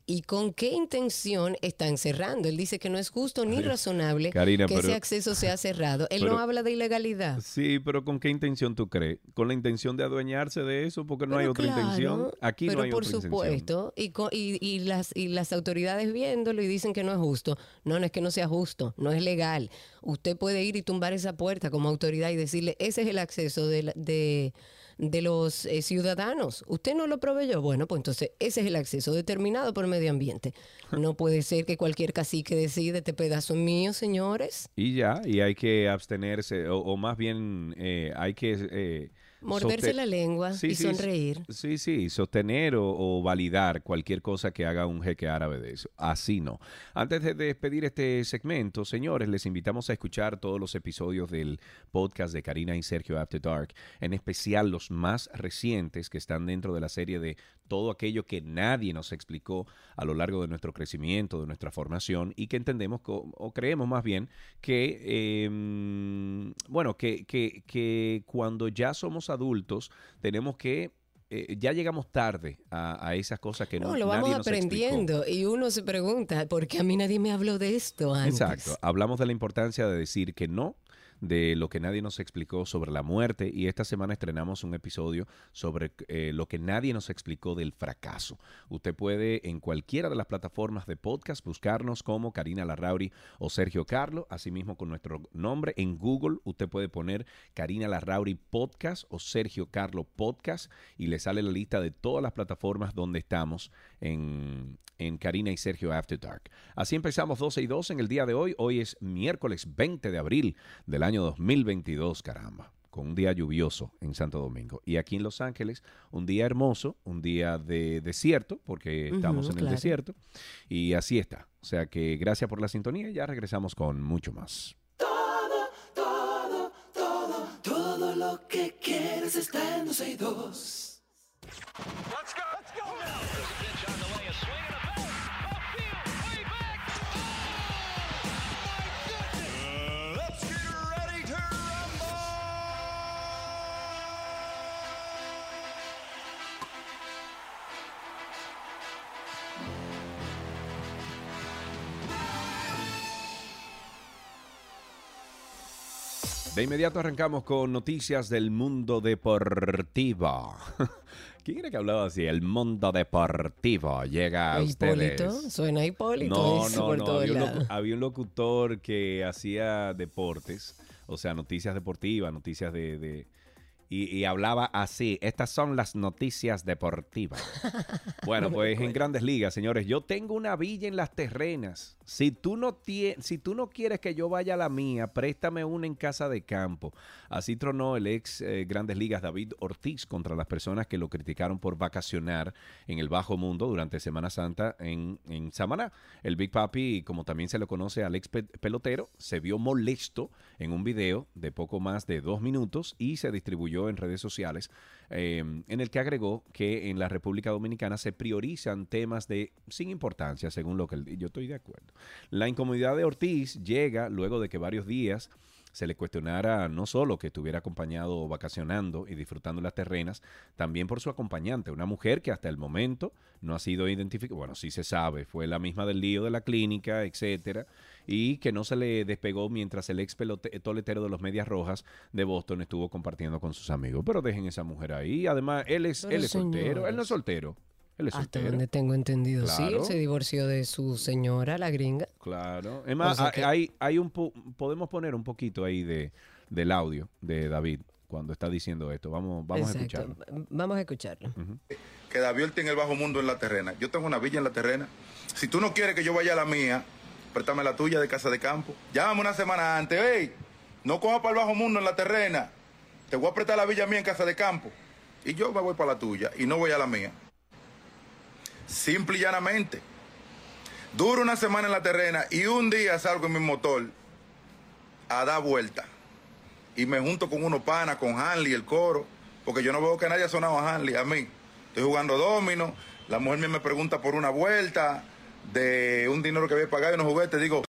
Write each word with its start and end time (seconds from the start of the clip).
y 0.07 0.21
con 0.23 0.53
qué 0.53 0.69
intención 0.73 1.57
están 1.63 1.97
cerrando. 1.97 2.49
Él 2.49 2.57
dice 2.57 2.79
que 2.79 2.91
no 2.91 2.99
es 2.99 3.09
justo 3.09 3.45
ni 3.47 3.61
razonable 3.63 4.31
Karina, 4.31 4.67
que 4.67 4.75
pero- 4.75 4.89
ese 4.89 4.95
acceso 4.97 5.35
sea 5.35 5.57
cerrado. 5.57 6.07
Él 6.11 6.21
pero- 6.21 6.33
no 6.35 6.39
habla 6.41 6.63
de 6.63 6.73
ilegalidad. 6.73 7.41
Sí, 7.41 7.79
pero 7.79 8.05
¿con 8.05 8.21
qué 8.21 8.29
intención 8.29 8.75
tú 8.75 8.89
crees? 8.89 9.19
¿Con 9.33 9.49
la 9.49 9.55
intención 9.55 9.97
de 9.97 10.05
adueñarse 10.05 10.61
de 10.63 10.87
eso? 10.87 11.07
Porque 11.07 11.27
no 11.27 11.39
hay 11.39 11.47
otra 11.47 11.65
claro, 11.65 11.81
intención. 11.81 12.31
Aquí 12.41 12.67
no 12.67 12.83
hay 12.83 12.91
por 12.91 13.03
otra 13.03 13.17
intención. 13.17 13.23
supuesto, 13.23 13.93
y, 13.97 14.11
co- 14.11 14.29
y, 14.31 14.59
y 14.61 14.81
las, 14.81 15.11
y 15.15 15.29
las 15.29 15.53
autoridades 15.53 16.13
viéndolo 16.13 16.63
y 16.63 16.67
dicen 16.67 16.93
que 16.93 17.03
no 17.03 17.13
es 17.13 17.19
justo. 17.19 17.57
No, 17.85 17.99
no 17.99 18.05
es 18.05 18.13
que 18.13 18.21
no 18.21 18.31
sea 18.31 18.47
justo, 18.47 18.93
no 18.99 19.11
es 19.13 19.23
legal. 19.23 19.71
Usted 20.03 20.37
puede 20.37 20.65
ir 20.65 20.77
y 20.77 20.83
tumbar 20.83 21.13
esa 21.15 21.37
puerta 21.37 21.71
como 21.71 21.89
autoridad 21.89 22.31
y 22.31 22.37
decirle, 22.37 22.77
ese 22.79 23.03
es 23.03 23.09
el 23.09 23.19
acceso 23.19 23.67
de, 23.69 23.83
la- 23.85 23.93
de, 23.97 24.53
de 24.99 25.23
los 25.23 25.67
eh, 25.67 25.83
ciudadanos. 25.83 26.65
Usted 26.67 26.95
no 26.95 27.07
lo 27.07 27.19
proveyó. 27.19 27.61
Bueno, 27.61 27.87
pues 27.87 27.99
entonces 27.99 28.31
ese 28.39 28.61
es 28.61 28.67
el 28.67 28.77
acceso 28.77 29.13
determinado 29.13 29.75
por 29.75 29.87
medio 29.87 30.11
ambiente. 30.11 30.55
No 30.93 31.15
puede 31.15 31.43
ser 31.43 31.65
que 31.65 31.77
cualquier 31.77 32.13
cacique 32.13 32.55
decide, 32.55 32.99
este 32.99 33.13
pedazo 33.15 33.55
mío, 33.55 33.93
señores. 33.93 34.69
Y 34.77 34.95
ya, 34.95 35.21
y 35.25 35.41
hay 35.41 35.55
que 35.55 35.89
abstenerse, 35.89 36.69
o, 36.69 36.79
o 36.79 36.97
más 36.97 37.17
bien 37.17 37.75
eh, 37.79 38.13
hay 38.17 38.35
que... 38.35 38.69
eh, 38.71 39.11
Morderse 39.45 39.93
la 39.93 40.07
lengua 40.07 40.53
Sí, 40.53 40.69
y 40.69 40.75
sí, 40.75 40.85
sonreír. 40.85 41.43
Sí, 41.49 41.79
sí, 41.79 42.11
sostener 42.11 42.77
o, 42.77 42.85
o 42.87 43.23
validar 43.23 43.83
cualquier 43.83 44.23
cosa 44.23 44.51
que 44.53 44.67
haga 44.67 44.87
un 44.87 45.03
jeque 45.03 45.29
árabe 45.29 45.61
de 45.61 45.73
eso. 45.73 45.91
Así 45.97 46.41
no. 46.41 46.61
Antes 46.95 47.23
de 47.23 47.35
despedir 47.35 47.85
este 47.85 48.25
segmento, 48.25 48.85
señores, 48.85 49.29
les 49.29 49.47
invitamos 49.47 49.91
a 49.91 49.93
escuchar 49.93 50.39
todos 50.41 50.59
los 50.59 50.75
episodios 50.75 51.31
del 51.31 51.61
podcast 51.91 52.33
de 52.33 52.43
Karina 52.43 52.77
y 52.77 52.83
Sergio 52.83 53.19
After 53.21 53.41
Dark, 53.41 53.75
en 54.01 54.15
especial 54.15 54.71
los 54.71 54.91
más 54.91 55.31
recientes 55.35 56.11
que 56.11 56.19
están 56.19 56.47
dentro 56.47 56.75
de 56.75 56.81
la 56.81 56.89
serie 56.89 57.19
de 57.19 57.37
todo 57.69 57.91
aquello 57.91 58.25
que 58.25 58.41
nadie 58.41 58.93
nos 58.93 59.13
explicó 59.13 59.67
a 59.97 60.05
lo 60.05 60.15
largo 60.15 60.43
de 60.43 60.49
nuestro 60.49 60.73
crecimiento, 60.73 61.41
de 61.41 61.47
nuestra 61.47 61.71
formación 61.71 62.33
y 62.37 62.47
que 62.49 62.57
entendemos 62.57 63.01
o 63.05 63.53
creemos 63.53 63.89
más 63.89 64.03
bien 64.03 64.29
que, 64.61 65.01
eh, 65.05 66.53
bueno, 66.69 66.97
que, 66.97 67.25
que, 67.25 67.63
que 67.67 68.23
cuando 68.27 68.69
ya 68.69 68.95
somos 68.95 69.31
adultos 69.31 69.91
tenemos 70.21 70.57
que, 70.57 70.93
eh, 71.31 71.57
ya 71.59 71.73
llegamos 71.73 72.11
tarde 72.13 72.59
a, 72.71 73.09
a 73.09 73.15
esas 73.17 73.41
cosas 73.41 73.67
que 73.69 73.81
no, 73.81 73.89
No, 73.89 73.97
lo 73.97 74.07
nadie 74.07 74.21
vamos 74.33 74.47
explicó. 74.47 74.51
aprendiendo 74.51 75.25
y 75.27 75.45
uno 75.47 75.71
se 75.71 75.83
pregunta, 75.83 76.47
¿por 76.47 76.67
qué 76.67 76.79
a 76.81 76.83
mí 76.85 76.97
nadie 76.97 77.19
me 77.19 77.33
habló 77.33 77.59
de 77.59 77.75
esto 77.77 78.15
antes? 78.15 78.41
Exacto. 78.41 78.79
Hablamos 78.83 79.19
de 79.19 79.27
la 79.27 79.33
importancia 79.33 79.87
de 79.89 79.99
decir 79.99 80.35
que 80.35 80.49
no, 80.49 80.77
de 81.21 81.57
lo 81.57 81.69
que 81.69 81.81
nadie 81.81 82.03
nos 82.03 82.21
explicó 82.21 82.67
sobre 82.67 82.93
la 82.93 83.03
muerte 83.03 83.51
y 83.53 83.67
esta 83.67 83.85
semana 83.85 84.13
estrenamos 84.13 84.65
un 84.65 84.75
episodio 84.75 85.27
sobre 85.53 85.93
eh, 86.09 86.33
lo 86.33 86.47
que 86.47 86.59
nadie 86.59 86.93
nos 86.93 87.11
explicó 87.11 87.55
del 87.55 87.73
fracaso. 87.73 88.39
Usted 88.69 88.95
puede 88.95 89.49
en 89.49 89.61
cualquiera 89.61 90.09
de 90.09 90.17
las 90.17 90.27
plataformas 90.27 90.87
de 90.87 90.97
podcast 90.97 91.45
buscarnos 91.45 92.03
como 92.03 92.33
Karina 92.33 92.65
Larrauri 92.65 93.13
o 93.39 93.51
Sergio 93.51 93.85
Carlo, 93.85 94.27
asimismo 94.31 94.77
con 94.77 94.89
nuestro 94.89 95.23
nombre 95.33 95.75
en 95.77 95.99
Google 95.99 96.39
usted 96.45 96.69
puede 96.69 96.89
poner 96.89 97.27
Karina 97.55 97.89
Larrauri 97.89 98.35
Podcast 98.35 99.05
o 99.09 99.19
Sergio 99.19 99.67
Carlo 99.67 100.05
Podcast 100.05 100.71
y 100.97 101.07
le 101.07 101.19
sale 101.19 101.43
la 101.43 101.51
lista 101.51 101.81
de 101.81 101.91
todas 101.91 102.23
las 102.23 102.33
plataformas 102.33 102.95
donde 102.95 103.19
estamos 103.19 103.71
en, 104.05 104.79
en 104.99 105.19
Karina 105.19 105.51
y 105.51 105.57
Sergio 105.57 105.93
After 105.93 106.19
Dark. 106.21 106.51
Así 106.77 106.95
empezamos 106.95 107.39
12 107.39 107.63
y 107.63 107.67
2 107.67 107.91
en 107.91 108.01
el 108.01 108.09
día 108.09 108.27
de 108.27 108.35
hoy. 108.35 108.55
Hoy 108.59 108.81
es 108.81 108.97
miércoles 109.01 109.67
20 109.75 110.11
de 110.11 110.19
abril 110.19 110.57
del 110.87 111.03
año 111.03 111.23
2022, 111.23 112.23
caramba. 112.23 112.71
con 112.91 113.09
un 113.09 113.15
día 113.17 113.33
lluvioso 113.33 113.91
en 114.01 114.15
Santo 114.15 114.39
Domingo. 114.39 114.81
Y 114.85 114.99
aquí 114.99 115.17
en 115.17 115.25
Los 115.25 115.41
Ángeles, 115.41 115.83
un 116.13 116.27
día 116.27 116.47
hermoso, 116.47 116.97
un 117.03 117.21
día 117.23 117.59
de 117.59 118.01
desierto, 118.01 118.61
porque 118.65 119.09
estamos 119.09 119.47
Ujú, 119.47 119.53
en 119.55 119.59
el 119.59 119.65
claro. 119.65 119.75
desierto. 119.75 120.15
Y 120.69 120.93
así 120.93 121.19
está. 121.19 121.49
O 121.61 121.65
sea 121.65 121.87
que 121.87 122.17
gracias 122.17 122.49
por 122.49 122.61
la 122.61 122.69
sintonía 122.69 123.09
y 123.11 123.15
ya 123.15 123.27
regresamos 123.27 123.75
con 123.75 124.01
mucho 124.01 124.31
más. 124.33 124.77
Todo, 124.97 125.69
todo, 125.93 126.73
todo, 126.93 127.49
todo 127.63 128.15
lo 128.15 128.47
que 128.47 128.77
quieres 128.81 129.35
está 129.35 129.79
en 129.81 129.87
12 129.87 130.11
y 130.11 130.15
2. 130.17 130.84
De 156.55 156.63
inmediato 156.63 157.01
arrancamos 157.01 157.43
con 157.43 157.73
noticias 157.73 158.29
del 158.29 158.53
mundo 158.53 159.01
deportivo. 159.01 160.55
¿Quién 161.45 161.59
era 161.59 161.71
que 161.71 161.77
hablaba 161.77 162.07
así? 162.07 162.25
El 162.25 162.41
mundo 162.41 162.91
deportivo 162.91 164.03
llega 164.05 164.55
a 164.55 164.63
Hipólito, 164.63 165.27
ustedes. 165.29 165.53
suena 165.53 165.85
Hipólito. 165.85 166.35
No, 166.35 166.69
no, 166.71 166.87
por 166.87 166.99
no. 166.99 167.05
Había 167.19 167.45
un, 167.45 167.67
había 167.69 167.97
locutor 167.97 168.81
que 168.81 169.25
hacía 169.25 169.93
deportes, 169.93 170.75
o 171.07 171.19
sea, 171.19 171.35
noticias 171.35 171.75
deportivas, 171.75 172.33
noticias 172.33 172.73
de... 172.73 172.99
de- 172.99 173.27
y, 173.89 174.05
y 174.17 174.25
hablaba 174.25 174.67
así, 174.67 175.19
estas 175.23 175.51
son 175.51 175.77
las 175.77 175.95
noticias 175.95 176.65
deportivas. 176.65 177.43
Bueno, 178.25 178.51
pues 178.51 178.81
en 178.81 178.93
grandes 178.95 179.23
ligas, 179.23 179.53
señores, 179.53 179.87
yo 179.87 180.01
tengo 180.01 180.33
una 180.35 180.57
villa 180.57 180.89
en 180.89 180.97
las 180.97 181.15
terrenas. 181.15 181.99
Si 182.07 182.31
tú 182.31 182.57
no, 182.57 182.79
si 183.19 183.37
tú 183.39 183.55
no 183.55 183.69
quieres 183.69 184.01
que 184.01 184.15
yo 184.15 184.31
vaya 184.31 184.55
a 184.55 184.57
la 184.57 184.71
mía, 184.71 185.09
préstame 185.09 185.63
una 185.65 185.87
en 185.87 185.95
casa 185.95 186.31
de 186.31 186.41
campo. 186.43 186.95
Así 187.29 187.57
tronó 187.57 187.97
el 187.99 188.07
ex 188.07 188.41
eh, 188.41 188.65
Grandes 188.67 188.97
Ligas 188.97 189.21
David 189.21 189.53
Ortiz 189.59 190.07
contra 190.07 190.35
las 190.37 190.47
personas 190.47 190.87
que 190.87 190.97
lo 190.97 191.11
criticaron 191.11 191.59
por 191.59 191.77
vacacionar 191.77 192.55
en 192.87 192.99
el 192.99 193.11
bajo 193.11 193.37
mundo 193.37 193.67
durante 193.67 194.01
Semana 194.01 194.31
Santa 194.31 194.75
en, 194.79 195.19
en 195.29 195.53
Samaná. 195.53 195.93
El 196.23 196.37
Big 196.37 196.51
Papi, 196.51 197.03
como 197.03 197.25
también 197.25 197.51
se 197.51 197.59
lo 197.59 197.67
conoce 197.67 198.05
al 198.05 198.15
ex 198.15 198.29
pe- 198.29 198.43
pelotero, 198.45 199.11
se 199.19 199.41
vio 199.41 199.59
molesto 199.59 200.31
en 200.59 200.73
un 200.73 200.83
video 200.83 201.27
de 201.35 201.53
poco 201.53 201.79
más 201.79 202.07
de 202.07 202.23
dos 202.23 202.41
minutos 202.41 202.95
y 202.99 203.19
se 203.19 203.31
distribuyó 203.31 203.74
en 203.89 203.97
redes 203.97 204.21
sociales 204.21 204.71
eh, 205.11 205.39
en 205.69 205.81
el 205.81 205.91
que 205.91 205.99
agregó 205.99 206.45
que 206.53 206.91
en 206.91 206.99
la 206.99 207.09
República 207.09 207.51
Dominicana 207.51 207.99
se 207.99 208.13
priorizan 208.13 208.87
temas 208.87 209.29
de 209.29 209.53
sin 209.69 209.91
importancia, 209.91 210.51
según 210.51 210.77
lo 210.77 210.87
que 210.87 211.17
yo 211.17 211.27
estoy 211.27 211.47
de 211.47 211.55
acuerdo. 211.55 211.93
La 212.31 212.49
incomodidad 212.49 212.97
de 212.97 213.05
Ortiz 213.05 213.63
llega 213.63 214.09
luego 214.09 214.41
de 214.41 214.49
que 214.49 214.59
varios 214.59 214.87
días 214.87 215.31
se 215.75 215.89
le 215.89 215.97
cuestionara 215.97 216.69
no 216.69 216.87
solo 216.87 217.19
que 217.19 217.27
estuviera 217.27 217.59
acompañado 217.59 218.29
vacacionando 218.29 219.07
y 219.09 219.17
disfrutando 219.17 219.61
las 219.61 219.75
terrenas, 219.75 220.23
también 220.55 220.87
por 220.87 221.01
su 221.01 221.11
acompañante, 221.11 221.73
una 221.73 221.85
mujer 221.85 222.23
que 222.23 222.31
hasta 222.31 222.49
el 222.49 222.57
momento 222.57 223.13
no 223.41 223.57
ha 223.57 223.59
sido 223.59 223.89
identificada, 223.89 224.39
bueno, 224.39 224.55
sí 224.55 224.71
se 224.71 224.85
sabe, 224.85 225.25
fue 225.25 225.49
la 225.49 225.59
misma 225.59 225.85
del 225.85 226.01
lío 226.01 226.23
de 226.23 226.31
la 226.31 226.43
clínica, 226.43 227.03
etcétera, 227.03 227.67
y 228.07 228.39
que 228.39 228.53
no 228.53 228.65
se 228.65 228.77
le 228.77 229.05
despegó 229.05 229.49
mientras 229.49 229.89
el 229.91 230.01
ex 230.01 230.17
pelote- 230.17 230.61
toletero 230.63 231.03
de 231.03 231.09
los 231.09 231.21
Medias 231.21 231.49
Rojas 231.49 231.85
de 232.13 232.25
Boston 232.25 232.63
estuvo 232.63 232.89
compartiendo 232.89 233.41
con 233.41 233.55
sus 233.55 233.71
amigos. 233.71 234.03
Pero 234.05 234.23
dejen 234.23 234.47
esa 234.47 234.63
mujer 234.65 234.93
ahí, 234.93 235.27
además, 235.27 235.65
él 235.69 235.87
es, 235.87 236.03
Pero 236.03 236.17
él 236.17 236.25
es 236.25 236.31
soltero, 236.31 236.87
él 236.87 236.97
no 236.97 237.03
es 237.03 237.09
soltero, 237.09 237.57
él 237.99 238.09
es 238.09 238.15
Hasta 238.15 238.23
soltero. 238.25 238.51
donde 238.51 238.67
tengo 238.67 238.95
entendido, 238.95 239.47
sí, 239.47 239.63
él 239.63 239.85
se 239.85 239.95
divorció 239.95 240.47
de 240.47 240.65
su 240.65 240.97
señora, 240.99 241.57
la 241.59 241.71
gringa. 241.71 242.09
Claro. 242.21 242.85
Es 242.87 242.97
más, 242.97 243.17
sea 243.17 243.27
hay- 243.27 243.33
que- 243.33 243.45
hay, 243.45 243.71
hay 243.79 243.99
un 243.99 244.11
po- 244.11 244.33
podemos 244.57 244.89
poner 244.89 245.15
un 245.15 245.25
poquito 245.25 245.65
ahí 245.65 245.83
de, 245.83 246.13
del 246.51 246.73
audio 246.73 247.09
de 247.21 247.49
David 247.49 247.81
cuando 248.09 248.33
está 248.33 248.49
diciendo 248.51 248.93
esto. 248.93 249.11
Vamos, 249.11 249.47
vamos 249.47 249.69
a 249.69 249.73
escucharlo. 249.79 250.17
Vamos 250.51 250.77
a 250.77 250.81
escucharlo. 250.81 251.33
que 252.11 252.21
David 252.21 252.51
tiene 252.55 252.71
el 252.71 252.77
bajo 252.77 252.95
mundo 252.95 253.19
en 253.19 253.27
la 253.27 253.39
terrena. 253.41 253.75
Yo 253.81 253.91
tengo 253.91 254.07
una 254.07 254.19
villa 254.19 254.39
en 254.39 254.45
la 254.45 254.51
terrena. 254.51 254.87
Si 255.35 255.49
tú 255.49 255.61
no 255.61 255.75
quieres 255.75 255.97
que 255.97 256.05
yo 256.05 256.15
vaya 256.15 256.35
a 256.35 256.37
la 256.37 256.45
mía, 256.45 256.85
préstame 257.35 257.63
la 257.65 257.77
tuya 257.77 258.01
de 258.01 258.09
casa 258.09 258.31
de 258.31 258.39
campo. 258.39 258.75
Llámame 258.95 259.21
una 259.21 259.35
semana 259.35 259.77
antes, 259.77 260.01
hey, 260.03 260.33
no 260.85 261.01
cojas 261.01 261.19
para 261.19 261.31
el 261.31 261.37
bajo 261.37 261.55
mundo 261.55 261.81
en 261.81 261.85
la 261.85 261.97
terrena. 261.97 262.51
Te 263.11 263.17
voy 263.17 263.31
a 263.31 263.35
prestar 263.35 263.59
la 263.59 263.67
villa 263.67 263.87
mía 263.87 263.99
en 263.99 264.05
casa 264.05 264.25
de 264.25 264.35
campo. 264.35 264.71
Y 265.25 265.35
yo 265.35 265.53
me 265.53 265.61
voy 265.61 265.75
para 265.75 265.93
la 265.93 265.99
tuya 265.99 266.31
y 266.39 266.47
no 266.47 266.57
voy 266.57 266.71
a 266.71 266.79
la 266.79 266.87
mía. 266.87 267.11
Simple 268.67 269.19
y 269.19 269.21
llanamente. 269.21 269.83
Duro 270.97 271.21
una 271.23 271.37
semana 271.37 271.67
en 271.67 271.73
la 271.73 271.83
terrena 271.83 272.25
y 272.31 272.47
un 272.47 272.71
día 272.71 272.99
salgo 272.99 273.27
en 273.27 273.33
mi 273.33 273.41
motor 273.41 273.91
a 275.09 275.25
dar 275.25 275.43
vuelta. 275.43 275.85
Y 276.77 276.87
me 276.87 277.01
junto 277.01 277.29
con 277.29 277.45
unos 277.45 277.63
panas, 277.63 277.97
con 277.97 278.19
Hanley, 278.19 278.53
el 278.53 278.65
coro, 278.65 279.07
porque 279.45 279.63
yo 279.63 279.73
no 279.73 279.81
veo 279.81 279.99
que 279.99 280.09
nadie 280.09 280.25
ha 280.25 280.29
sonado 280.29 280.59
a 280.59 280.75
Hanley, 280.75 280.95
a 280.95 281.05
mí. 281.05 281.29
Estoy 281.69 281.85
jugando 281.85 282.17
domino, 282.17 282.75
la 283.09 283.19
mujer 283.19 283.41
mía 283.41 283.49
me 283.49 283.61
pregunta 283.61 284.01
por 284.01 284.15
una 284.15 284.31
vuelta 284.31 285.05
de 285.53 286.09
un 286.09 286.23
dinero 286.23 286.49
que 286.49 286.55
había 286.55 286.69
pagado 286.71 286.93
y 286.93 287.01
unos 287.01 287.13
juguetes. 287.13 287.41
Digo, 287.41 287.63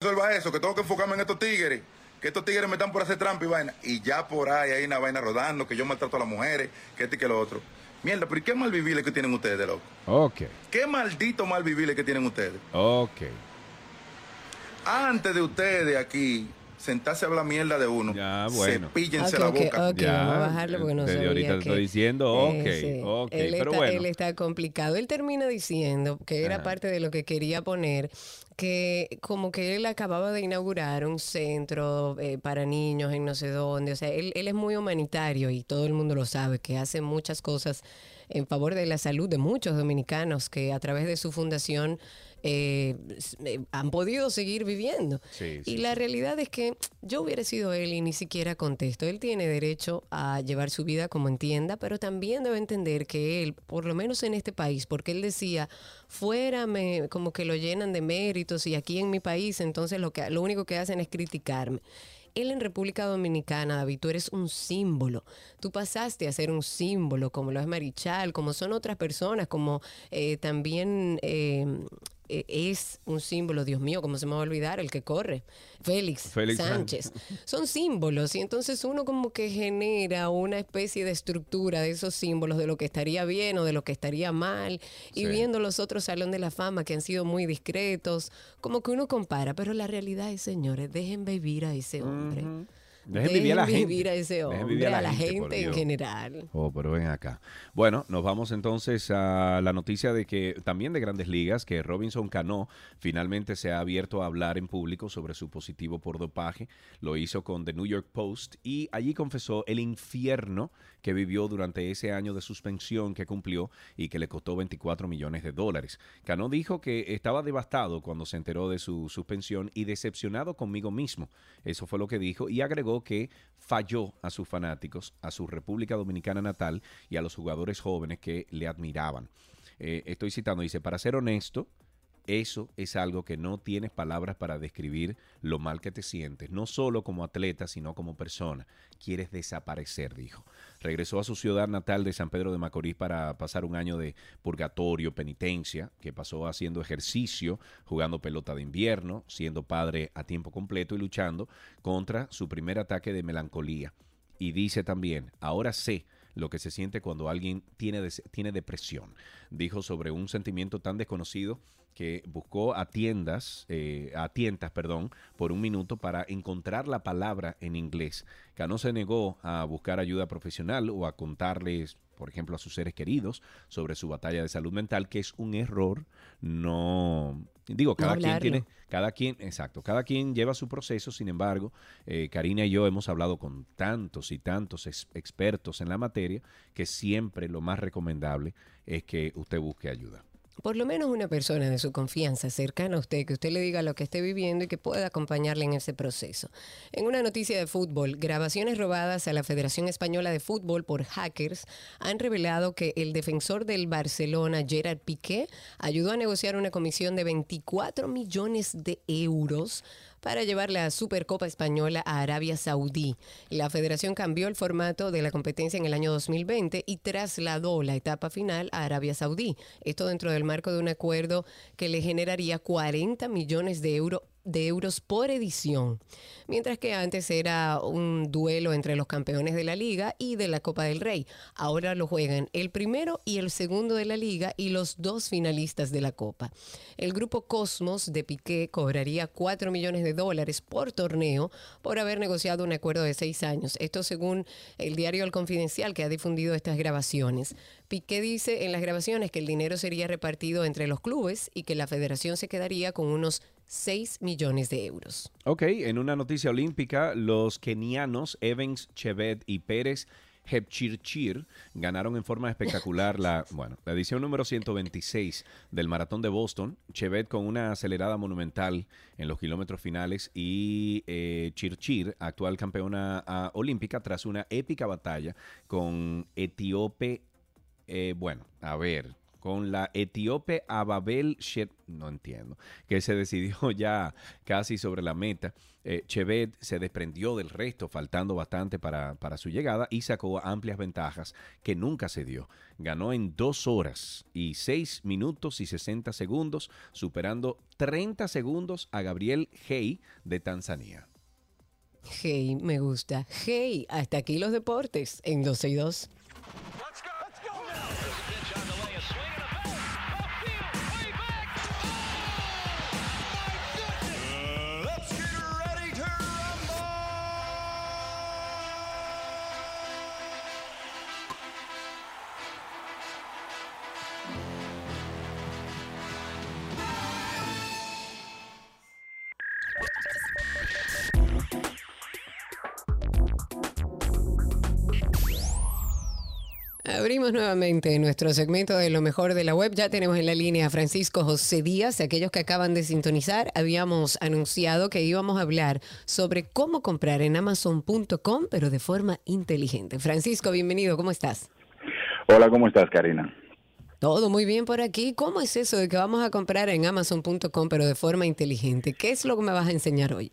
resuelva 0.00 0.34
eso, 0.34 0.52
que 0.52 0.60
tengo 0.60 0.74
que 0.74 0.82
enfocarme 0.82 1.14
en 1.14 1.20
estos 1.20 1.38
tigres, 1.38 1.82
que 2.20 2.28
estos 2.28 2.44
tigres 2.44 2.68
me 2.68 2.74
están 2.74 2.92
por 2.92 3.02
hacer 3.02 3.18
trampa 3.18 3.44
y 3.44 3.48
vaina. 3.48 3.74
Y 3.82 4.00
ya 4.00 4.26
por 4.28 4.50
ahí 4.50 4.70
hay 4.72 4.84
una 4.84 4.98
vaina 4.98 5.20
rodando, 5.20 5.66
que 5.66 5.76
yo 5.76 5.84
maltrato 5.84 6.16
a 6.16 6.20
las 6.20 6.28
mujeres, 6.28 6.70
que 6.96 7.04
este 7.04 7.16
y 7.16 7.18
que 7.18 7.28
lo 7.28 7.38
otro. 7.38 7.60
Mierda, 8.02 8.26
pero 8.26 8.40
¿y 8.40 8.42
qué 8.42 8.54
mal 8.54 8.72
vivir 8.72 9.02
que 9.04 9.12
tienen 9.12 9.32
ustedes, 9.32 9.64
loco? 9.66 9.80
Ok, 10.06 10.42
¿Qué 10.72 10.86
maldito 10.88 11.46
mal 11.46 11.62
vivir 11.62 11.94
que 11.94 12.02
tienen 12.02 12.26
ustedes? 12.26 12.54
ok. 12.72 13.10
Antes 14.84 15.32
de 15.34 15.40
ustedes 15.42 15.96
aquí 15.96 16.50
sentarse 16.82 17.24
a 17.24 17.28
hablar 17.28 17.44
mierda 17.44 17.78
de 17.78 17.86
uno, 17.86 18.12
Ya, 18.14 18.48
bueno. 18.50 18.88
cepíllense 18.88 19.36
Ok, 19.36 19.40
la 19.40 19.48
boca. 19.48 19.88
ok, 19.90 20.02
vamos 20.02 20.34
a 20.34 20.38
bajarlo 20.38 20.78
porque 20.80 20.94
no 20.94 21.06
sabía 21.06 21.28
ahorita 21.28 21.52
que- 21.52 21.58
estoy 21.58 21.80
diciendo, 21.80 22.32
ok, 22.34 22.54
Eh, 22.54 22.80
sí. 22.80 23.00
ok, 23.04 23.28
Él 23.32 23.54
pero 23.56 23.70
está, 23.70 23.76
bueno. 23.76 23.98
Él 24.00 24.06
está 24.06 24.34
complicado. 24.34 24.96
Él 24.96 25.06
termina 25.06 25.46
diciendo, 25.46 26.18
que 26.26 26.44
era 26.44 26.56
Ajá. 26.56 26.64
parte 26.64 26.88
de 26.88 26.98
lo 27.00 27.10
que 27.12 27.24
quería 27.24 27.62
poner, 27.62 28.10
que 28.56 29.18
como 29.20 29.50
que 29.52 29.76
él 29.76 29.86
acababa 29.86 30.32
de 30.32 30.40
inaugurar 30.40 31.06
un 31.06 31.18
centro 31.18 32.16
eh, 32.20 32.38
para 32.38 32.66
niños 32.66 33.12
en 33.14 33.24
no 33.24 33.34
sé 33.34 33.48
dónde. 33.50 33.92
O 33.92 33.96
sea, 33.96 34.08
él, 34.08 34.32
él 34.34 34.48
es 34.48 34.54
muy 34.54 34.76
humanitario 34.76 35.50
y 35.50 35.62
todo 35.62 35.86
el 35.86 35.92
mundo 35.92 36.14
lo 36.14 36.26
sabe, 36.26 36.58
que 36.58 36.78
hace 36.78 37.00
muchas 37.00 37.42
cosas 37.42 37.82
en 38.28 38.46
favor 38.46 38.74
de 38.74 38.86
la 38.86 38.98
salud 38.98 39.28
de 39.28 39.38
muchos 39.38 39.76
dominicanos 39.76 40.48
que 40.50 40.72
a 40.72 40.80
través 40.80 41.06
de 41.06 41.16
su 41.16 41.32
fundación 41.32 41.98
eh, 42.42 42.96
eh, 43.44 43.60
han 43.70 43.90
podido 43.90 44.30
seguir 44.30 44.64
viviendo. 44.64 45.20
Sí, 45.30 45.60
y 45.64 45.64
sí, 45.64 45.76
la 45.78 45.90
sí. 45.90 45.98
realidad 45.98 46.38
es 46.38 46.48
que 46.48 46.76
yo 47.00 47.22
hubiera 47.22 47.44
sido 47.44 47.72
él 47.72 47.92
y 47.92 48.00
ni 48.00 48.12
siquiera 48.12 48.54
contesto. 48.54 49.06
Él 49.06 49.20
tiene 49.20 49.46
derecho 49.46 50.04
a 50.10 50.40
llevar 50.40 50.70
su 50.70 50.84
vida 50.84 51.08
como 51.08 51.28
entienda, 51.28 51.76
pero 51.76 51.98
también 51.98 52.42
debe 52.42 52.58
entender 52.58 53.06
que 53.06 53.42
él, 53.42 53.54
por 53.54 53.84
lo 53.84 53.94
menos 53.94 54.22
en 54.22 54.34
este 54.34 54.52
país, 54.52 54.86
porque 54.86 55.12
él 55.12 55.22
decía, 55.22 55.68
fuera 56.08 56.66
me, 56.66 57.08
como 57.08 57.32
que 57.32 57.44
lo 57.44 57.54
llenan 57.54 57.92
de 57.92 58.00
méritos 58.00 58.66
y 58.66 58.74
aquí 58.74 58.98
en 58.98 59.10
mi 59.10 59.20
país, 59.20 59.60
entonces 59.60 60.00
lo, 60.00 60.12
que, 60.12 60.28
lo 60.30 60.42
único 60.42 60.64
que 60.64 60.78
hacen 60.78 61.00
es 61.00 61.08
criticarme. 61.08 61.80
Él 62.34 62.50
en 62.50 62.60
República 62.60 63.04
Dominicana, 63.04 63.76
David, 63.76 63.98
tú 64.00 64.08
eres 64.08 64.30
un 64.30 64.48
símbolo. 64.48 65.24
Tú 65.60 65.70
pasaste 65.70 66.26
a 66.28 66.32
ser 66.32 66.50
un 66.50 66.62
símbolo, 66.62 67.30
como 67.30 67.52
lo 67.52 67.60
es 67.60 67.66
Marichal, 67.66 68.32
como 68.32 68.54
son 68.54 68.72
otras 68.72 68.96
personas, 68.96 69.48
como 69.48 69.82
eh, 70.10 70.38
también 70.38 71.18
eh, 71.22 71.66
es 72.48 73.00
un 73.04 73.20
símbolo, 73.20 73.64
Dios 73.64 73.80
mío, 73.80 74.00
¿cómo 74.02 74.16
se 74.18 74.26
me 74.26 74.32
va 74.32 74.38
a 74.38 74.42
olvidar? 74.42 74.80
El 74.80 74.90
que 74.90 75.02
corre, 75.02 75.42
Félix, 75.82 76.22
Félix 76.30 76.58
Sánchez. 76.58 77.12
Son 77.44 77.66
símbolos 77.66 78.34
y 78.34 78.40
entonces 78.40 78.84
uno 78.84 79.04
como 79.04 79.30
que 79.30 79.50
genera 79.50 80.28
una 80.30 80.58
especie 80.58 81.04
de 81.04 81.10
estructura 81.10 81.80
de 81.80 81.90
esos 81.90 82.14
símbolos 82.14 82.58
de 82.58 82.66
lo 82.66 82.76
que 82.76 82.84
estaría 82.84 83.24
bien 83.24 83.58
o 83.58 83.64
de 83.64 83.72
lo 83.72 83.82
que 83.84 83.92
estaría 83.92 84.32
mal 84.32 84.80
y 85.14 85.20
Sí. 85.22 85.26
viendo 85.26 85.58
los 85.58 85.78
otros 85.78 86.04
Salón 86.04 86.30
de 86.30 86.38
la 86.38 86.50
Fama 86.50 86.84
que 86.84 86.94
han 86.94 87.02
sido 87.02 87.24
muy 87.24 87.46
discretos, 87.46 88.32
como 88.60 88.80
que 88.82 88.90
uno 88.90 89.08
compara, 89.08 89.54
pero 89.54 89.72
la 89.74 89.86
realidad 89.86 90.30
es, 90.30 90.42
señores, 90.42 90.92
dejen 90.92 91.24
vivir 91.24 91.64
a 91.66 91.74
ese 91.74 92.02
hombre. 92.02 92.44
Dejen 93.04 93.32
vivir 93.32 93.52
a 93.52 93.56
la 93.56 93.66
gente. 93.66 93.86
vivir 93.86 94.08
a 94.08 94.14
ese 94.14 94.34
Dejen 94.34 94.44
hombre, 94.44 94.64
vivir 94.64 94.86
a 94.86 95.00
la 95.00 95.00
por 95.02 95.12
gente 95.12 95.62
en 95.62 95.74
general. 95.74 96.48
Oh, 96.52 96.72
pero 96.72 96.92
ven 96.92 97.06
acá. 97.06 97.40
Bueno, 97.74 98.04
nos 98.08 98.22
vamos 98.22 98.52
entonces 98.52 99.10
a 99.10 99.60
la 99.62 99.72
noticia 99.72 100.12
de 100.12 100.26
que 100.26 100.56
también 100.64 100.92
de 100.92 101.00
grandes 101.00 101.28
ligas, 101.28 101.64
que 101.64 101.82
Robinson 101.82 102.28
Cano 102.28 102.68
finalmente 102.98 103.56
se 103.56 103.72
ha 103.72 103.80
abierto 103.80 104.22
a 104.22 104.26
hablar 104.26 104.58
en 104.58 104.68
público 104.68 105.08
sobre 105.08 105.34
su 105.34 105.50
positivo 105.50 105.98
por 105.98 106.18
dopaje. 106.18 106.68
Lo 107.00 107.16
hizo 107.16 107.42
con 107.42 107.64
The 107.64 107.72
New 107.72 107.86
York 107.86 108.06
Post 108.12 108.56
y 108.62 108.88
allí 108.92 109.14
confesó 109.14 109.64
el 109.66 109.80
infierno 109.80 110.70
que 111.02 111.12
vivió 111.12 111.48
durante 111.48 111.90
ese 111.90 112.12
año 112.12 112.32
de 112.32 112.40
suspensión 112.40 113.14
que 113.14 113.26
cumplió 113.26 113.70
y 113.96 114.08
que 114.08 114.18
le 114.18 114.28
costó 114.28 114.56
24 114.56 115.08
millones 115.08 115.42
de 115.42 115.52
dólares. 115.52 115.98
Cano 116.24 116.48
dijo 116.48 116.80
que 116.80 117.14
estaba 117.14 117.42
devastado 117.42 118.00
cuando 118.00 118.24
se 118.24 118.36
enteró 118.36 118.70
de 118.70 118.78
su 118.78 119.08
suspensión 119.08 119.70
y 119.74 119.84
decepcionado 119.84 120.54
conmigo 120.54 120.90
mismo. 120.90 121.28
Eso 121.64 121.86
fue 121.86 121.98
lo 121.98 122.06
que 122.06 122.18
dijo 122.18 122.48
y 122.48 122.60
agregó 122.60 123.04
que 123.04 123.30
falló 123.58 124.14
a 124.22 124.30
sus 124.30 124.48
fanáticos, 124.48 125.14
a 125.20 125.30
su 125.30 125.46
República 125.46 125.96
Dominicana 125.96 126.40
natal 126.40 126.82
y 127.10 127.16
a 127.16 127.22
los 127.22 127.34
jugadores 127.34 127.80
jóvenes 127.80 128.18
que 128.18 128.46
le 128.50 128.66
admiraban. 128.66 129.28
Eh, 129.78 130.02
estoy 130.06 130.30
citando, 130.30 130.62
dice, 130.62 130.80
para 130.80 130.98
ser 130.98 131.16
honesto, 131.16 131.68
eso 132.26 132.70
es 132.76 132.94
algo 132.94 133.24
que 133.24 133.36
no 133.36 133.58
tienes 133.58 133.90
palabras 133.90 134.36
para 134.36 134.58
describir 134.58 135.16
lo 135.40 135.58
mal 135.58 135.80
que 135.80 135.90
te 135.90 136.02
sientes, 136.02 136.50
no 136.50 136.66
solo 136.66 137.02
como 137.02 137.24
atleta, 137.24 137.66
sino 137.66 137.94
como 137.94 138.16
persona. 138.16 138.66
Quieres 139.02 139.32
desaparecer, 139.32 140.14
dijo. 140.14 140.44
Regresó 140.80 141.18
a 141.18 141.24
su 141.24 141.34
ciudad 141.34 141.66
natal 141.66 142.04
de 142.04 142.12
San 142.12 142.30
Pedro 142.30 142.52
de 142.52 142.58
Macorís 142.58 142.94
para 142.94 143.36
pasar 143.38 143.64
un 143.64 143.74
año 143.74 143.98
de 143.98 144.14
purgatorio, 144.42 145.14
penitencia, 145.14 145.90
que 146.00 146.12
pasó 146.12 146.46
haciendo 146.46 146.80
ejercicio, 146.80 147.58
jugando 147.84 148.20
pelota 148.20 148.54
de 148.54 148.62
invierno, 148.62 149.24
siendo 149.26 149.64
padre 149.64 150.12
a 150.14 150.24
tiempo 150.24 150.52
completo 150.52 150.94
y 150.94 150.98
luchando 150.98 151.48
contra 151.82 152.28
su 152.30 152.48
primer 152.48 152.78
ataque 152.78 153.12
de 153.12 153.24
melancolía. 153.24 153.92
Y 154.38 154.52
dice 154.52 154.84
también, 154.84 155.32
ahora 155.40 155.72
sé 155.72 156.06
lo 156.34 156.50
que 156.50 156.58
se 156.58 156.70
siente 156.70 157.00
cuando 157.00 157.28
alguien 157.28 157.62
tiene, 157.76 158.06
tiene 158.30 158.52
depresión. 158.52 159.14
Dijo 159.50 159.82
sobre 159.82 160.10
un 160.10 160.28
sentimiento 160.28 160.80
tan 160.80 160.98
desconocido 160.98 161.60
que 161.94 162.22
buscó 162.26 162.74
a 162.74 162.86
tiendas, 162.86 163.66
eh, 163.68 164.12
a 164.16 164.28
tientas, 164.30 164.70
perdón, 164.70 165.10
por 165.36 165.52
un 165.52 165.60
minuto 165.60 165.96
para 165.96 166.24
encontrar 166.28 166.88
la 166.88 167.02
palabra 167.02 167.56
en 167.60 167.76
inglés. 167.76 168.24
Cano 168.54 168.78
se 168.78 168.92
negó 168.92 169.38
a 169.42 169.64
buscar 169.64 170.00
ayuda 170.00 170.26
profesional 170.26 170.90
o 170.90 171.06
a 171.06 171.16
contarles, 171.16 171.98
por 172.16 172.28
ejemplo, 172.28 172.56
a 172.56 172.58
sus 172.58 172.74
seres 172.74 172.94
queridos 172.94 173.42
sobre 173.68 173.94
su 173.94 174.08
batalla 174.08 174.42
de 174.42 174.48
salud 174.48 174.72
mental, 174.72 175.08
que 175.08 175.18
es 175.18 175.34
un 175.36 175.54
error. 175.54 176.06
No, 176.40 177.44
digo, 177.66 177.94
cada 177.94 178.16
quien 178.16 178.38
tiene, 178.38 178.64
cada 178.88 179.12
quien, 179.12 179.36
exacto, 179.38 179.82
cada 179.82 180.02
quien 180.02 180.34
lleva 180.34 180.54
su 180.54 180.68
proceso. 180.68 181.10
Sin 181.10 181.28
embargo, 181.28 181.72
eh, 182.06 182.28
Karina 182.30 182.64
y 182.64 182.70
yo 182.70 182.86
hemos 182.86 183.08
hablado 183.08 183.38
con 183.38 183.66
tantos 183.76 184.32
y 184.32 184.38
tantos 184.38 184.86
expertos 184.86 185.80
en 185.80 185.88
la 185.88 185.98
materia 185.98 186.42
que 186.74 186.86
siempre 186.86 187.48
lo 187.48 187.60
más 187.60 187.78
recomendable 187.78 188.54
es 188.86 189.04
que 189.04 189.32
usted 189.34 189.58
busque 189.58 189.88
ayuda 189.88 190.24
por 190.60 190.76
lo 190.76 190.84
menos 190.86 191.08
una 191.08 191.28
persona 191.28 191.70
de 191.70 191.78
su 191.78 191.92
confianza 191.92 192.50
cercana 192.50 192.96
a 192.96 193.00
usted, 193.00 193.24
que 193.24 193.32
usted 193.32 193.50
le 193.50 193.60
diga 193.60 193.82
lo 193.82 193.94
que 193.94 194.04
esté 194.04 194.20
viviendo 194.20 194.64
y 194.64 194.68
que 194.68 194.78
pueda 194.78 195.06
acompañarle 195.06 195.64
en 195.64 195.72
ese 195.72 195.94
proceso. 195.94 196.50
En 196.92 197.06
una 197.06 197.22
noticia 197.22 197.58
de 197.58 197.66
fútbol, 197.66 198.16
grabaciones 198.16 198.78
robadas 198.78 199.26
a 199.28 199.32
la 199.32 199.42
Federación 199.42 199.88
Española 199.88 200.30
de 200.30 200.40
Fútbol 200.40 200.84
por 200.84 201.04
hackers 201.04 201.64
han 201.98 202.18
revelado 202.18 202.74
que 202.74 202.92
el 202.96 203.12
defensor 203.12 203.64
del 203.64 203.86
Barcelona, 203.86 204.64
Gerard 204.66 204.98
Piqué, 204.98 205.48
ayudó 205.78 206.12
a 206.12 206.16
negociar 206.16 206.56
una 206.56 206.70
comisión 206.70 207.16
de 207.16 207.24
24 207.24 208.08
millones 208.08 208.70
de 208.74 209.00
euros 209.06 209.84
para 210.22 210.44
llevar 210.44 210.70
la 210.70 210.90
Supercopa 210.90 211.46
Española 211.46 212.02
a 212.06 212.20
Arabia 212.20 212.56
Saudí. 212.56 213.16
La 213.50 213.68
federación 213.68 214.14
cambió 214.14 214.48
el 214.48 214.54
formato 214.54 215.10
de 215.10 215.20
la 215.20 215.32
competencia 215.32 215.76
en 215.76 215.84
el 215.84 215.92
año 215.92 216.12
2020 216.12 216.84
y 216.86 216.96
trasladó 216.98 217.82
la 217.82 217.96
etapa 217.96 218.30
final 218.30 218.68
a 218.72 218.84
Arabia 218.84 219.14
Saudí. 219.14 219.56
Esto 219.82 220.06
dentro 220.06 220.30
del 220.30 220.44
marco 220.44 220.72
de 220.72 220.78
un 220.78 220.88
acuerdo 220.88 221.44
que 221.76 221.88
le 221.88 222.00
generaría 222.00 222.60
40 222.60 223.28
millones 223.28 223.82
de 223.82 223.96
euros 223.96 224.22
de 224.44 224.66
euros 224.66 225.00
por 225.00 225.30
edición, 225.30 226.00
mientras 226.48 226.78
que 226.78 226.94
antes 226.94 227.30
era 227.30 227.80
un 227.80 228.30
duelo 228.30 228.72
entre 228.72 228.96
los 228.96 229.06
campeones 229.06 229.54
de 229.54 229.64
la 229.64 229.76
liga 229.76 230.14
y 230.18 230.36
de 230.36 230.48
la 230.48 230.60
Copa 230.60 230.84
del 230.84 231.00
Rey. 231.00 231.26
Ahora 231.54 231.94
lo 231.94 232.06
juegan 232.06 232.48
el 232.52 232.70
primero 232.70 233.20
y 233.24 233.38
el 233.38 233.50
segundo 233.50 233.94
de 233.94 234.04
la 234.04 234.16
liga 234.16 234.54
y 234.56 234.70
los 234.70 234.96
dos 234.98 235.28
finalistas 235.28 235.90
de 235.90 236.00
la 236.00 236.12
Copa. 236.12 236.52
El 236.96 237.12
grupo 237.12 237.42
Cosmos 237.42 238.12
de 238.12 238.24
Piqué 238.24 238.68
cobraría 238.70 239.26
4 239.26 239.70
millones 239.70 240.04
de 240.04 240.14
dólares 240.14 240.60
por 240.60 240.92
torneo 240.92 241.50
por 241.82 241.98
haber 241.98 242.18
negociado 242.18 242.64
un 242.64 242.72
acuerdo 242.72 243.02
de 243.02 243.14
seis 243.14 243.42
años. 243.42 243.76
Esto 243.80 244.02
según 244.02 244.46
el 244.78 244.96
diario 244.96 245.24
El 245.24 245.32
Confidencial 245.32 245.94
que 245.94 246.04
ha 246.04 246.08
difundido 246.08 246.54
estas 246.54 246.76
grabaciones. 246.76 247.54
Piqué 247.88 248.20
dice 248.20 248.64
en 248.64 248.72
las 248.72 248.80
grabaciones 248.80 249.30
que 249.30 249.38
el 249.38 249.46
dinero 249.46 249.76
sería 249.76 250.06
repartido 250.06 250.64
entre 250.64 250.86
los 250.86 251.00
clubes 251.00 251.50
y 251.54 251.64
que 251.64 251.74
la 251.74 251.86
federación 251.86 252.36
se 252.36 252.48
quedaría 252.48 252.92
con 252.92 253.06
unos 253.08 253.42
6 253.72 254.20
millones 254.20 254.68
de 254.68 254.84
euros. 254.84 255.32
Ok, 255.46 255.62
en 255.62 255.96
una 255.96 256.14
noticia 256.14 256.50
olímpica, 256.50 257.14
los 257.14 257.58
kenianos 257.58 258.36
Evans, 258.42 258.90
Chevet 258.94 259.42
y 259.46 259.60
Pérez 259.60 260.06
Hepchirchir 260.44 261.46
ganaron 261.72 262.16
en 262.16 262.22
forma 262.22 262.50
espectacular 262.50 263.18
la, 263.18 263.46
bueno, 263.50 263.78
la 263.86 263.94
edición 263.94 264.20
número 264.20 264.44
126 264.44 265.46
del 265.70 265.88
Maratón 265.88 266.20
de 266.20 266.28
Boston. 266.28 266.76
Chevet 266.92 267.28
con 267.28 267.46
una 267.46 267.72
acelerada 267.72 268.18
monumental 268.18 268.86
en 269.16 269.26
los 269.26 269.38
kilómetros 269.38 269.80
finales 269.80 270.30
y 270.34 271.02
eh, 271.06 271.52
Chirchir, 271.54 272.14
actual 272.18 272.58
campeona 272.58 273.24
ah, 273.26 273.50
olímpica, 273.54 274.00
tras 274.02 274.26
una 274.26 274.46
épica 274.50 274.86
batalla 274.86 275.34
con 275.66 276.26
Etíope. 276.36 277.22
Eh, 277.86 278.14
bueno, 278.18 278.44
a 278.60 278.76
ver, 278.76 279.16
con 279.42 279.72
la 279.72 279.90
etíope 279.92 280.62
Ababel 280.68 281.36
Shet, 281.40 281.68
no 281.88 282.08
entiendo, 282.08 282.56
que 282.86 283.00
se 283.00 283.16
decidió 283.16 283.56
ya 283.76 284.14
casi 284.44 284.78
sobre 284.78 285.02
la 285.02 285.14
meta. 285.14 285.52
Eh, 285.82 286.04
Chevet 286.06 286.54
se 286.60 286.78
desprendió 286.78 287.34
del 287.34 287.50
resto, 287.50 287.88
faltando 287.88 288.36
bastante 288.36 288.78
para, 288.78 289.16
para, 289.16 289.36
su 289.36 289.48
llegada 289.48 289.88
y 289.90 290.02
sacó 290.02 290.38
amplias 290.38 290.78
ventajas 290.78 291.34
que 291.64 291.74
nunca 291.74 292.08
se 292.08 292.24
dio. 292.24 292.48
Ganó 292.78 293.12
en 293.12 293.34
dos 293.34 293.66
horas 293.66 294.24
y 294.32 294.54
seis 294.54 295.00
minutos 295.02 295.60
y 295.60 295.66
60 295.66 296.12
segundos, 296.12 296.70
superando 296.92 297.58
30 297.78 298.28
segundos 298.28 298.88
a 298.92 299.02
Gabriel 299.02 299.48
Hey 299.66 300.00
de 300.22 300.38
Tanzania. 300.38 301.08
Hey, 302.04 302.54
me 302.62 302.78
gusta. 302.78 303.26
Hey, 303.44 303.86
hasta 303.88 304.18
aquí 304.18 304.38
los 304.38 304.52
deportes 304.52 305.20
en 305.24 305.42
12 305.42 305.68
y 305.68 305.74
2. 305.74 306.10
Abrimos 336.98 337.32
nuevamente 337.32 337.98
nuestro 337.98 338.30
segmento 338.30 338.76
de 338.76 338.90
lo 338.90 339.00
mejor 339.00 339.32
de 339.32 339.44
la 339.44 339.54
web. 339.54 339.72
Ya 339.74 339.88
tenemos 339.88 340.18
en 340.18 340.26
la 340.26 340.34
línea 340.34 340.66
a 340.66 340.70
Francisco 340.70 341.24
José 341.24 341.62
Díaz. 341.62 342.00
Aquellos 342.00 342.30
que 342.30 342.40
acaban 342.40 342.74
de 342.74 342.82
sintonizar, 342.82 343.50
habíamos 343.54 344.18
anunciado 344.20 344.90
que 344.90 345.02
íbamos 345.02 345.38
a 345.38 345.42
hablar 345.42 345.80
sobre 346.04 346.44
cómo 346.44 346.82
comprar 346.82 347.22
en 347.22 347.36
amazon.com, 347.36 348.46
pero 348.50 348.68
de 348.68 348.78
forma 348.78 349.18
inteligente. 349.24 349.98
Francisco, 350.00 350.50
bienvenido. 350.50 350.98
¿Cómo 350.98 351.10
estás? 351.10 351.50
Hola, 352.28 352.50
¿cómo 352.50 352.68
estás, 352.68 352.90
Karina? 352.90 353.34
Todo 353.98 354.28
muy 354.28 354.44
bien 354.44 354.66
por 354.66 354.82
aquí. 354.82 355.14
¿Cómo 355.14 355.40
es 355.40 355.56
eso 355.56 355.78
de 355.78 355.88
que 355.88 355.96
vamos 355.96 356.22
a 356.22 356.30
comprar 356.30 356.68
en 356.68 356.84
amazon.com, 356.84 357.68
pero 357.70 357.86
de 357.86 357.94
forma 357.94 358.26
inteligente? 358.26 358.92
¿Qué 358.92 359.12
es 359.12 359.24
lo 359.24 359.36
que 359.36 359.42
me 359.42 359.52
vas 359.52 359.68
a 359.68 359.72
enseñar 359.72 360.12
hoy? 360.12 360.30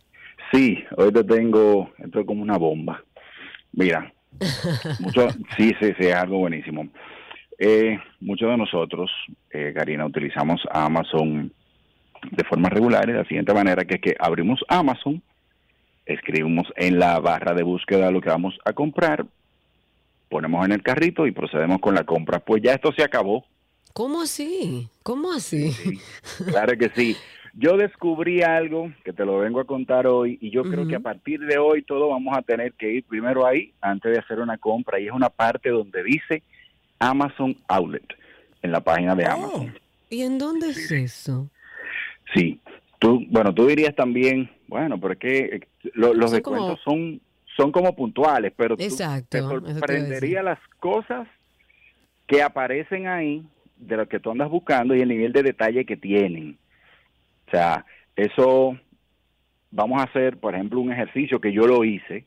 Sí, 0.52 0.76
hoy 0.96 1.10
te 1.10 1.24
tengo, 1.24 1.90
esto 1.98 2.20
es 2.20 2.26
como 2.26 2.42
una 2.42 2.58
bomba. 2.58 3.02
Mira, 3.72 4.12
mucho, 5.00 5.30
sí, 5.56 5.72
sí, 5.80 5.92
sí, 5.98 6.06
es 6.06 6.14
algo 6.14 6.38
buenísimo. 6.38 6.88
Eh, 7.58 7.98
muchos 8.20 8.50
de 8.50 8.56
nosotros, 8.56 9.10
eh, 9.50 9.72
Karina, 9.74 10.06
utilizamos 10.06 10.62
Amazon 10.70 11.52
de 12.30 12.44
forma 12.44 12.68
regular 12.68 13.06
de 13.06 13.14
la 13.14 13.24
siguiente 13.24 13.52
manera, 13.52 13.84
que 13.84 13.96
es 13.96 14.00
que 14.00 14.16
abrimos 14.18 14.60
Amazon, 14.68 15.22
escribimos 16.06 16.66
en 16.76 16.98
la 16.98 17.18
barra 17.18 17.54
de 17.54 17.62
búsqueda 17.62 18.10
lo 18.10 18.20
que 18.20 18.30
vamos 18.30 18.58
a 18.64 18.72
comprar, 18.72 19.26
ponemos 20.28 20.64
en 20.64 20.72
el 20.72 20.82
carrito 20.82 21.26
y 21.26 21.32
procedemos 21.32 21.80
con 21.80 21.94
la 21.94 22.04
compra. 22.04 22.40
Pues 22.40 22.62
ya 22.62 22.72
esto 22.72 22.92
se 22.92 23.02
acabó. 23.02 23.44
¿Cómo 23.92 24.22
así? 24.22 24.88
¿Cómo 25.02 25.32
así? 25.32 25.76
claro 26.46 26.78
que 26.78 26.90
sí. 26.90 27.16
Yo 27.54 27.76
descubrí 27.76 28.42
algo 28.42 28.92
que 29.04 29.12
te 29.12 29.24
lo 29.24 29.38
vengo 29.38 29.60
a 29.60 29.64
contar 29.64 30.06
hoy 30.06 30.38
y 30.40 30.50
yo 30.50 30.62
creo 30.62 30.86
que 30.86 30.96
a 30.96 31.00
partir 31.00 31.40
de 31.40 31.58
hoy 31.58 31.82
todo 31.82 32.08
vamos 32.08 32.36
a 32.36 32.42
tener 32.42 32.72
que 32.74 32.92
ir 32.92 33.04
primero 33.04 33.46
ahí 33.46 33.72
antes 33.80 34.12
de 34.12 34.18
hacer 34.18 34.38
una 34.38 34.56
compra 34.56 35.00
y 35.00 35.06
es 35.06 35.12
una 35.12 35.30
parte 35.30 35.70
donde 35.70 36.02
dice 36.04 36.42
Amazon 36.98 37.56
Outlet 37.68 38.14
en 38.62 38.72
la 38.72 38.80
página 38.80 39.14
de 39.16 39.24
oh, 39.24 39.30
Amazon. 39.30 39.74
¿Y 40.10 40.22
en 40.22 40.38
dónde 40.38 40.70
es 40.70 40.90
eso? 40.92 41.50
Sí, 42.34 42.60
tú, 42.98 43.24
bueno, 43.28 43.52
tú 43.52 43.66
dirías 43.66 43.94
también, 43.96 44.48
bueno, 44.68 45.00
porque 45.00 45.56
eh, 45.56 45.60
los 45.94 46.30
descuentos 46.30 46.78
son 46.84 47.20
son 47.56 47.72
como 47.72 47.94
puntuales, 47.94 48.52
pero 48.56 48.74
Exacto, 48.78 49.28
te 49.30 49.40
sorprendería 49.40 50.42
las 50.42 50.58
cosas 50.78 51.28
que 52.26 52.42
aparecen 52.42 53.06
ahí 53.06 53.44
de 53.76 53.96
lo 53.96 54.08
que 54.08 54.20
tú 54.20 54.30
andas 54.30 54.48
buscando 54.48 54.94
y 54.94 55.00
el 55.00 55.08
nivel 55.08 55.32
de 55.32 55.42
detalle 55.42 55.84
que 55.84 55.96
tienen. 55.96 56.56
O 57.50 57.56
sea, 57.56 57.84
eso 58.14 58.78
vamos 59.72 60.00
a 60.00 60.04
hacer, 60.04 60.38
por 60.38 60.54
ejemplo, 60.54 60.80
un 60.80 60.92
ejercicio 60.92 61.40
que 61.40 61.52
yo 61.52 61.66
lo 61.66 61.82
hice 61.84 62.26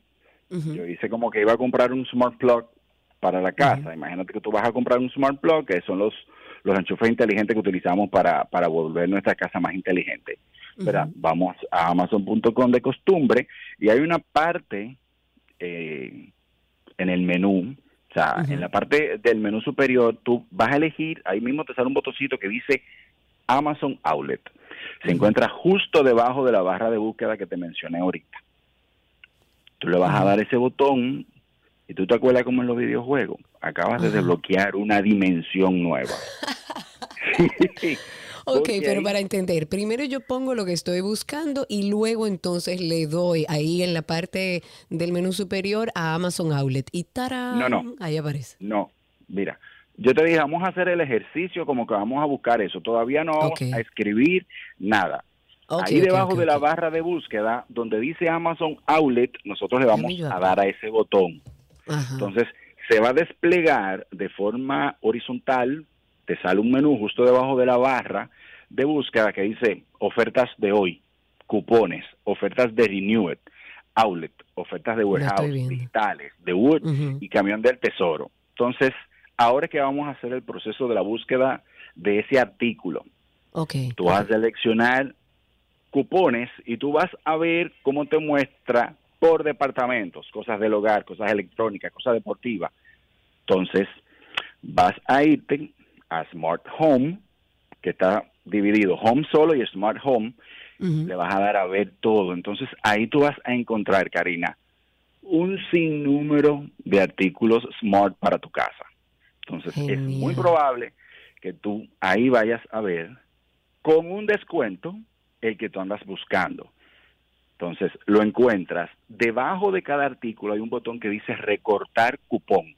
Yo 0.50 0.86
hice 0.86 1.08
como 1.08 1.30
que 1.30 1.40
iba 1.40 1.52
a 1.54 1.56
comprar 1.56 1.92
un 1.92 2.04
smart 2.04 2.36
plug 2.36 2.66
para 3.20 3.40
la 3.40 3.52
casa. 3.52 3.94
Imagínate 3.94 4.34
que 4.34 4.40
tú 4.40 4.50
vas 4.52 4.68
a 4.68 4.72
comprar 4.72 4.98
un 4.98 5.10
smart 5.10 5.40
plug, 5.40 5.64
que 5.64 5.80
son 5.80 5.98
los, 5.98 6.14
los 6.62 6.78
enchufes 6.78 7.08
inteligentes 7.08 7.54
que 7.54 7.60
utilizamos 7.60 8.10
para, 8.10 8.44
para 8.44 8.68
volver 8.68 9.08
nuestra 9.08 9.34
casa 9.34 9.58
más 9.58 9.74
inteligente. 9.74 10.38
¿verdad? 10.76 11.08
Vamos 11.14 11.56
a 11.70 11.88
amazon.com 11.88 12.70
de 12.70 12.82
costumbre 12.82 13.48
y 13.78 13.88
hay 13.88 14.00
una 14.00 14.18
parte 14.18 14.96
eh, 15.58 16.30
en 16.98 17.08
el 17.08 17.22
menú, 17.22 17.74
o 18.10 18.12
sea, 18.12 18.44
en 18.48 18.60
la 18.60 18.68
parte 18.68 19.18
del 19.18 19.38
menú 19.38 19.60
superior, 19.60 20.16
tú 20.22 20.46
vas 20.50 20.72
a 20.72 20.76
elegir, 20.76 21.22
ahí 21.24 21.40
mismo 21.40 21.64
te 21.64 21.74
sale 21.74 21.88
un 21.88 21.94
botoncito 21.94 22.38
que 22.38 22.48
dice 22.48 22.82
Amazon 23.46 23.98
Outlet. 24.02 24.40
Se 25.02 25.10
encuentra 25.10 25.48
justo 25.48 26.02
debajo 26.02 26.44
de 26.44 26.52
la 26.52 26.62
barra 26.62 26.90
de 26.90 26.98
búsqueda 26.98 27.36
que 27.36 27.46
te 27.46 27.56
mencioné 27.56 27.98
ahorita. 27.98 28.38
Tú 29.78 29.88
le 29.88 29.98
vas 29.98 30.18
a 30.18 30.24
dar 30.24 30.40
ese 30.40 30.56
botón 30.56 31.26
y 31.86 31.94
tú 31.94 32.06
te 32.06 32.14
acuerdas 32.14 32.44
como 32.44 32.62
en 32.62 32.68
los 32.68 32.76
videojuegos, 32.76 33.38
acabas 33.60 34.00
de 34.00 34.10
desbloquear 34.10 34.76
una 34.76 35.02
dimensión 35.02 35.82
nueva. 35.82 36.14
Ok, 38.46 38.68
pero 38.80 39.02
para 39.02 39.20
entender, 39.20 39.68
primero 39.68 40.04
yo 40.04 40.20
pongo 40.20 40.54
lo 40.54 40.66
que 40.66 40.72
estoy 40.72 41.00
buscando 41.00 41.64
y 41.68 41.88
luego 41.88 42.26
entonces 42.26 42.80
le 42.80 43.06
doy 43.06 43.46
ahí 43.48 43.82
en 43.82 43.94
la 43.94 44.02
parte 44.02 44.62
del 44.90 45.12
menú 45.12 45.32
superior 45.32 45.90
a 45.94 46.14
Amazon 46.14 46.52
Outlet 46.52 46.86
y 46.92 47.04
¡tarán! 47.04 47.58
No, 47.58 47.68
no. 47.68 47.94
Ahí 48.00 48.18
aparece. 48.18 48.56
No, 48.60 48.90
mira, 49.28 49.58
yo 49.96 50.14
te 50.14 50.24
dije, 50.24 50.38
vamos 50.38 50.62
a 50.62 50.68
hacer 50.68 50.88
el 50.88 51.00
ejercicio 51.00 51.66
como 51.66 51.86
que 51.86 51.94
vamos 51.94 52.22
a 52.22 52.26
buscar 52.26 52.60
eso. 52.60 52.80
Todavía 52.80 53.24
no 53.24 53.38
vamos 53.38 53.60
a 53.60 53.80
escribir 53.80 54.46
nada. 54.78 55.24
Ahí 55.68 56.00
debajo 56.00 56.34
de 56.34 56.46
la 56.46 56.58
barra 56.58 56.90
de 56.90 57.00
búsqueda, 57.00 57.64
donde 57.68 57.98
dice 57.98 58.28
Amazon 58.28 58.76
Outlet, 58.86 59.32
nosotros 59.44 59.80
le 59.80 59.86
vamos 59.86 60.12
a 60.30 60.38
dar 60.38 60.60
a 60.60 60.66
ese 60.66 60.90
botón. 60.90 61.40
Ajá. 61.88 62.12
Entonces, 62.12 62.44
se 62.88 63.00
va 63.00 63.10
a 63.10 63.12
desplegar 63.14 64.06
de 64.10 64.28
forma 64.28 64.96
horizontal, 65.00 65.86
te 66.26 66.38
sale 66.42 66.60
un 66.60 66.70
menú 66.70 66.98
justo 66.98 67.24
debajo 67.24 67.56
de 67.56 67.66
la 67.66 67.76
barra 67.76 68.30
de 68.68 68.84
búsqueda 68.84 69.32
que 69.32 69.42
dice 69.42 69.84
ofertas 69.98 70.50
de 70.58 70.72
hoy, 70.72 71.02
cupones, 71.46 72.04
ofertas 72.24 72.74
de 72.74 72.86
Renewed, 72.86 73.38
Outlet, 73.94 74.32
ofertas 74.54 74.96
de 74.96 75.04
warehouse, 75.04 75.52
digitales, 75.52 76.32
de 76.40 76.52
Wood 76.52 77.20
y 77.20 77.28
camión 77.28 77.62
del 77.62 77.78
tesoro. 77.78 78.30
Entonces, 78.50 78.90
ahora 79.36 79.66
es 79.66 79.70
que 79.70 79.80
vamos 79.80 80.06
a 80.06 80.12
hacer 80.12 80.32
el 80.32 80.42
proceso 80.42 80.88
de 80.88 80.94
la 80.94 81.00
búsqueda 81.00 81.62
de 81.94 82.20
ese 82.20 82.38
artículo. 82.38 83.04
Ok. 83.52 83.74
Tú 83.96 84.04
vas 84.04 84.22
a 84.22 84.26
seleccionar 84.26 85.14
cupones 85.90 86.50
y 86.66 86.76
tú 86.76 86.92
vas 86.92 87.10
a 87.24 87.36
ver 87.36 87.72
cómo 87.82 88.06
te 88.06 88.18
muestra 88.18 88.96
por 89.20 89.44
departamentos, 89.44 90.26
cosas 90.32 90.58
del 90.60 90.74
hogar, 90.74 91.04
cosas 91.04 91.30
electrónicas, 91.30 91.92
cosas 91.92 92.14
deportivas. 92.14 92.72
Entonces, 93.46 93.88
vas 94.60 94.94
a 95.06 95.22
irte 95.22 95.70
a 96.08 96.24
Smart 96.30 96.64
Home, 96.78 97.18
que 97.80 97.90
está 97.90 98.24
dividido 98.44 98.96
Home 98.96 99.26
solo 99.30 99.54
y 99.54 99.64
Smart 99.66 99.98
Home, 100.02 100.34
le 100.78 101.14
vas 101.14 101.34
a 101.34 101.40
dar 101.40 101.56
a 101.56 101.66
ver 101.66 101.92
todo. 102.00 102.34
Entonces, 102.34 102.68
ahí 102.82 103.06
tú 103.06 103.20
vas 103.20 103.36
a 103.44 103.54
encontrar, 103.54 104.10
Karina, 104.10 104.58
un 105.22 105.58
sinnúmero 105.70 106.66
de 106.78 107.00
artículos 107.00 107.66
Smart 107.80 108.16
para 108.18 108.38
tu 108.38 108.50
casa. 108.50 108.84
Entonces, 109.46 109.76
es 109.88 110.00
muy 110.00 110.34
probable 110.34 110.92
que 111.40 111.52
tú 111.52 111.86
ahí 112.00 112.28
vayas 112.28 112.62
a 112.70 112.80
ver 112.80 113.10
con 113.82 114.10
un 114.10 114.26
descuento 114.26 114.96
el 115.40 115.58
que 115.58 115.68
tú 115.68 115.80
andas 115.80 116.04
buscando. 116.06 116.72
Entonces, 117.52 117.92
lo 118.06 118.22
encuentras. 118.22 118.90
Debajo 119.08 119.70
de 119.70 119.82
cada 119.82 120.06
artículo 120.06 120.54
hay 120.54 120.60
un 120.60 120.70
botón 120.70 120.98
que 120.98 121.08
dice 121.08 121.36
recortar 121.36 122.18
cupón. 122.26 122.74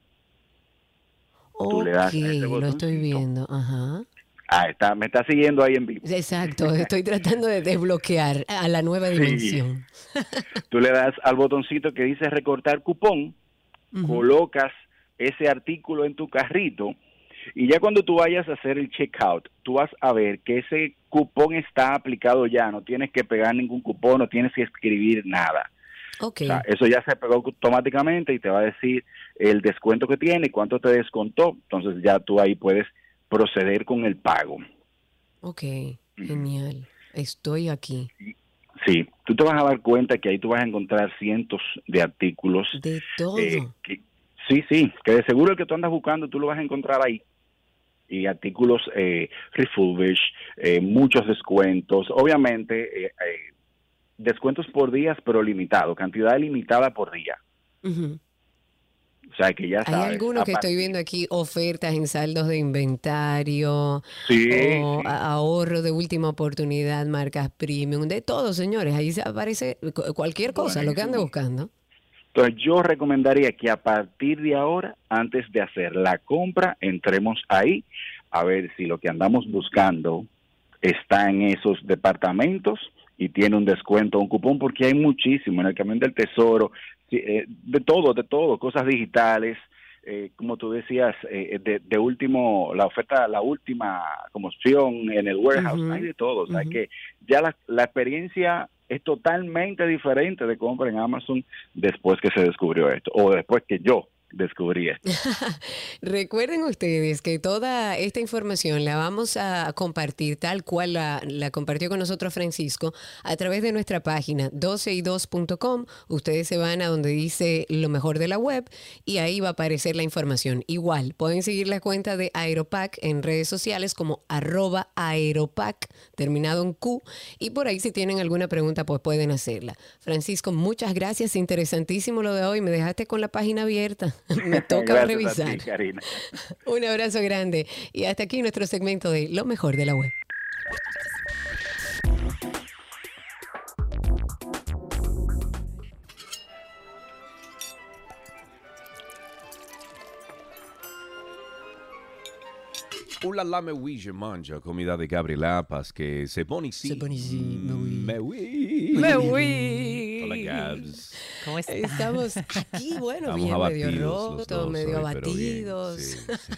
tú 1.59 1.83
le 1.83 1.93
das 1.93 2.13
a 2.13 2.17
ese 2.17 2.41
lo 2.41 2.67
estoy 2.67 2.97
viendo. 2.99 3.47
Ajá. 3.49 4.03
Ah, 4.49 4.69
está, 4.69 4.95
me 4.95 5.07
está 5.07 5.25
siguiendo 5.25 5.63
ahí 5.63 5.75
en 5.75 5.87
vivo. 5.87 6.07
Exacto, 6.09 6.73
estoy 6.75 7.03
tratando 7.03 7.49
de 7.49 7.63
desbloquear 7.63 8.45
a 8.49 8.69
la 8.69 8.83
nueva 8.83 9.09
dimensión. 9.09 9.85
Tú 10.69 10.79
le 10.79 10.91
das 10.91 11.15
al 11.23 11.37
botoncito 11.37 11.93
que 11.93 12.05
dice 12.05 12.31
recortar 12.31 12.83
cupón, 12.83 13.35
colocas 14.07 14.73
ese 15.19 15.49
artículo 15.49 16.05
en 16.05 16.15
tu 16.15 16.29
carrito 16.29 16.95
y 17.55 17.71
ya 17.71 17.79
cuando 17.79 18.03
tú 18.03 18.17
vayas 18.17 18.49
a 18.49 18.55
hacer 18.55 18.77
el 18.79 18.91
checkout, 18.91 19.49
tú 19.63 19.75
vas 19.75 19.91
a 20.01 20.13
ver 20.13 20.41
que 20.41 20.59
ese 20.59 20.95
cupón 21.09 21.55
está 21.55 21.95
aplicado 21.95 22.47
ya, 22.47 22.71
no 22.73 22.83
tienes 22.83 23.11
que 23.13 23.23
pegar 23.25 23.55
ningún 23.55 23.81
cupón, 23.81 24.19
no 24.19 24.29
tienes 24.29 24.53
que 24.53 24.63
escribir 24.63 25.23
nada. 25.25 25.71
Ok. 26.21 26.41
O 26.43 26.47
sea, 26.47 26.63
eso 26.67 26.87
ya 26.87 27.03
se 27.07 27.15
pegó 27.15 27.35
automáticamente 27.35 28.33
y 28.35 28.39
te 28.41 28.49
va 28.49 28.61
a 28.61 28.65
decir 28.65 29.05
el 29.37 29.61
descuento 29.61 30.09
que 30.09 30.17
tiene 30.17 30.47
y 30.49 30.51
cuánto 30.51 30.81
te 30.81 30.89
descontó. 30.91 31.57
Entonces 31.71 32.03
ya 32.03 32.19
tú 32.19 32.41
ahí 32.41 32.55
puedes 32.57 32.87
proceder 33.29 33.85
con 33.85 34.05
el 34.05 34.17
pago. 34.17 34.57
Ok, 35.41 35.63
genial. 36.17 36.89
Estoy 37.15 37.69
aquí. 37.69 38.09
Sí, 38.87 39.07
tú 39.25 39.37
te 39.37 39.45
vas 39.45 39.63
a 39.63 39.67
dar 39.67 39.81
cuenta 39.81 40.19
que 40.19 40.31
ahí 40.31 40.39
tú 40.39 40.49
vas 40.49 40.63
a 40.63 40.67
encontrar 40.67 41.13
cientos 41.19 41.61
de 41.87 42.03
artículos. 42.03 42.67
De 42.83 43.01
todo. 43.17 43.39
eh, 43.39 43.69
que- 43.83 44.01
sí, 44.49 44.65
sí, 44.69 44.93
que 45.05 45.13
de 45.17 45.25
seguro 45.25 45.53
el 45.53 45.57
que 45.59 45.67
tú 45.67 45.75
andas 45.75 45.91
buscando 45.91 46.29
tú 46.29 46.39
lo 46.41 46.47
vas 46.49 46.59
a 46.59 46.63
encontrar 46.63 47.01
ahí. 47.05 47.23
Y 48.09 48.27
artículos 48.27 48.83
eh, 48.95 49.29
refurbished, 49.53 50.23
eh, 50.59 50.81
muchos 50.81 51.27
descuentos, 51.27 52.07
obviamente 52.11 53.07
eh, 53.07 53.07
eh, 53.07 53.55
descuentos 54.17 54.67
por 54.73 54.93
días, 54.93 55.19
pero 55.25 55.43
limitado, 55.43 55.95
cantidad 55.95 56.39
limitada 56.39 56.95
por 56.95 57.11
día. 57.11 57.37
O 57.85 59.35
sea 59.37 59.53
que 59.53 59.69
ya 59.69 59.79
Hay 59.81 59.93
sabes. 59.93 60.13
algunos 60.13 60.45
que 60.45 60.53
estoy 60.53 60.77
viendo 60.77 60.99
aquí, 60.99 61.27
ofertas 61.31 61.95
en 61.95 62.07
saldos 62.07 62.47
de 62.47 62.59
inventario, 62.59 64.03
Sí, 64.29 64.49
o 64.53 65.01
sí. 65.03 65.09
a- 65.09 65.33
ahorro 65.33 65.83
de 65.83 65.91
última 65.91 66.29
oportunidad, 66.29 67.05
marcas 67.07 67.51
premium, 67.51 68.07
de 68.07 68.23
todo, 68.23 68.53
señores. 68.53 68.95
Ahí 68.95 69.11
se 69.13 69.23
aparece 69.23 69.79
cu- 69.95 70.15
cualquier 70.15 70.53
cosa, 70.55 70.83
lo 70.85 70.95
que 70.95 71.03
ande 71.03 71.19
buscando. 71.19 71.71
Entonces 72.37 72.63
yo 72.63 72.83
recomendaría 72.83 73.53
que 73.53 73.71
a 73.71 73.79
partir 73.79 74.43
de 74.43 74.55
ahora, 74.55 74.95
antes 75.09 75.51
de 75.53 75.63
hacer 75.63 75.97
la 75.97 76.19
compra, 76.19 76.77
entremos 76.83 77.43
ahí 77.49 77.83
a 78.31 78.45
ver 78.45 78.71
si 78.77 78.85
lo 78.85 78.99
que 78.99 79.09
andamos 79.09 79.51
buscando 79.51 80.27
está 80.83 81.31
en 81.31 81.41
esos 81.41 81.79
departamentos 81.87 82.79
y 83.17 83.31
tiene 83.31 83.57
un 83.57 83.65
descuento, 83.65 84.19
un 84.19 84.29
cupón, 84.29 84.59
porque 84.59 84.85
hay 84.85 84.93
muchísimo 84.93 85.63
en 85.63 85.69
el 85.69 85.75
camión 85.75 85.99
del 85.99 86.13
tesoro, 86.13 86.73
eh, 87.11 87.47
de 87.49 87.81
todo, 87.81 88.13
de 88.13 88.25
todo, 88.25 88.59
cosas 88.59 88.85
digitales, 88.85 89.57
eh, 90.05 90.31
como 90.37 90.59
tú 90.59 90.71
decías, 90.71 91.17
eh, 91.31 91.59
de, 91.65 91.81
de 91.83 91.99
último, 91.99 92.75
la 92.75 92.85
oferta, 92.85 93.27
la 93.29 93.41
última 93.41 94.03
como 94.33 94.49
opción 94.49 95.11
en 95.11 95.27
el 95.27 95.37
warehouse, 95.37 95.91
hay 95.91 96.03
de 96.03 96.13
todo, 96.13 96.43
o 96.43 96.47
sea 96.49 96.65
que 96.65 96.91
ya 97.27 97.41
la, 97.41 97.57
la 97.67 97.85
experiencia 97.85 98.69
es 98.89 99.03
totalmente 99.03 99.87
diferente 99.87 100.47
de 100.47 100.59
compra 100.59 100.89
en 100.89 100.99
Amazon 100.99 101.45
después 101.75 102.21
que 102.21 102.31
se 102.31 102.43
descubrió 102.43 102.91
esto, 102.91 103.11
o 103.15 103.31
después 103.31 103.65
que 103.67 103.79
yo 103.81 104.09
descubrí 104.33 104.89
esto. 104.91 105.11
Recuerden 106.03 106.63
ustedes 106.65 107.23
que 107.23 107.39
toda 107.39 107.97
esta 107.97 108.21
información 108.21 108.85
la 108.85 108.97
vamos 108.97 109.37
a 109.37 109.73
compartir 109.75 110.37
tal 110.37 110.65
cual 110.65 110.95
la, 110.95 111.23
la 111.27 111.51
compartió 111.51 111.89
con 111.89 111.99
nosotros 111.99 112.35
Francisco 112.35 112.93
a 113.23 113.37
través 113.37 113.63
de 113.63 113.73
nuestra 113.73 114.03
página 114.03 114.51
12y2.com. 114.51 115.87
Ustedes 116.09 116.49
se 116.49 116.57
van 116.59 116.83
a 116.83 116.89
donde 116.89 117.11
dice 117.11 117.67
lo 117.69 117.89
mejor 117.89 118.19
de 118.19 118.29
la 118.29 118.39
web 118.39 118.69
y 119.05 119.19
ahí 119.19 119.41
va 119.41 119.49
a 119.49 119.53
aparecer 119.53 119.97
la 119.97 120.03
información. 120.03 120.65
Igual, 120.67 121.15
pueden 121.17 121.43
seguir 121.43 121.69
la 121.69 121.81
cuenta 121.81 122.17
de 122.17 122.31
Aeropack 122.35 122.99
en 123.03 123.23
redes 123.23 123.49
sociales 123.49 123.95
como 123.95 124.25
arroba 124.29 124.89
Aeropack, 124.97 125.89
terminado 126.17 126.63
en 126.63 126.73
Q. 126.73 127.03
Y 127.39 127.51
por 127.51 127.69
ahí 127.69 127.81
si 127.81 127.93
tienen 127.93 128.21
alguna 128.21 128.49
pregunta, 128.49 128.85
pues 128.85 129.01
pueden 129.01 129.31
hacerla. 129.31 129.75
Francisco, 130.01 130.53
muchas 130.53 130.95
gracias. 130.95 131.37
Interesantísimo 131.37 132.23
lo 132.23 132.35
de 132.35 132.45
hoy. 132.45 132.61
Me 132.61 132.71
dejaste 132.71 133.07
con 133.07 133.21
la 133.21 133.29
página 133.29 133.63
abierta. 133.63 134.16
Me 134.45 134.61
toca 134.61 134.95
Gracias 134.95 135.03
a 135.03 135.07
revisar. 135.07 135.59
ti, 135.59 135.65
Karina. 135.65 136.03
Un 136.67 136.85
abrazo 136.85 137.21
grande. 137.23 137.67
Y 137.93 138.05
hasta 138.05 138.25
aquí 138.25 138.41
nuestro 138.41 138.67
segmento 138.67 139.11
de 139.11 139.29
Lo 139.29 139.45
mejor 139.45 139.77
de 139.77 139.87
la 139.87 139.95
web. 139.95 140.11
Ula 153.25 153.45
la 153.45 153.63
me 153.63 153.73
oui, 153.73 153.99
je 153.99 154.13
mange, 154.13 154.61
comida 154.61 154.97
de 154.97 155.07
Gabriela 155.07 155.67
Paz, 155.67 155.93
que 155.93 156.29
se 156.29 156.45
pone 156.45 156.69
ici. 156.69 156.89
Se 156.89 156.97
pone 156.97 157.15
ici, 157.15 157.37
me 157.37 157.73
oui. 157.75 157.91
Me 158.05 158.19
oui. 158.19 158.93
Me 158.95 159.17
oui. 159.17 160.21
Hola, 160.25 160.37
Gabs. 160.37 161.13
¿Cómo 161.45 161.59
estás? 161.59 161.77
Estamos 161.77 162.37
aquí, 162.37 162.95
bueno, 162.99 163.29
Estamos 163.29 163.43
bien 163.43 163.55
abatidos 163.55 163.93
medio 163.93 164.37
roto, 164.37 164.71
medio 164.71 164.87
hoy, 164.99 165.15
pero 165.15 165.33
bien, 165.33 165.69
abatidos. 165.69 166.01
sí, 166.01 166.19
sí. 166.19 166.53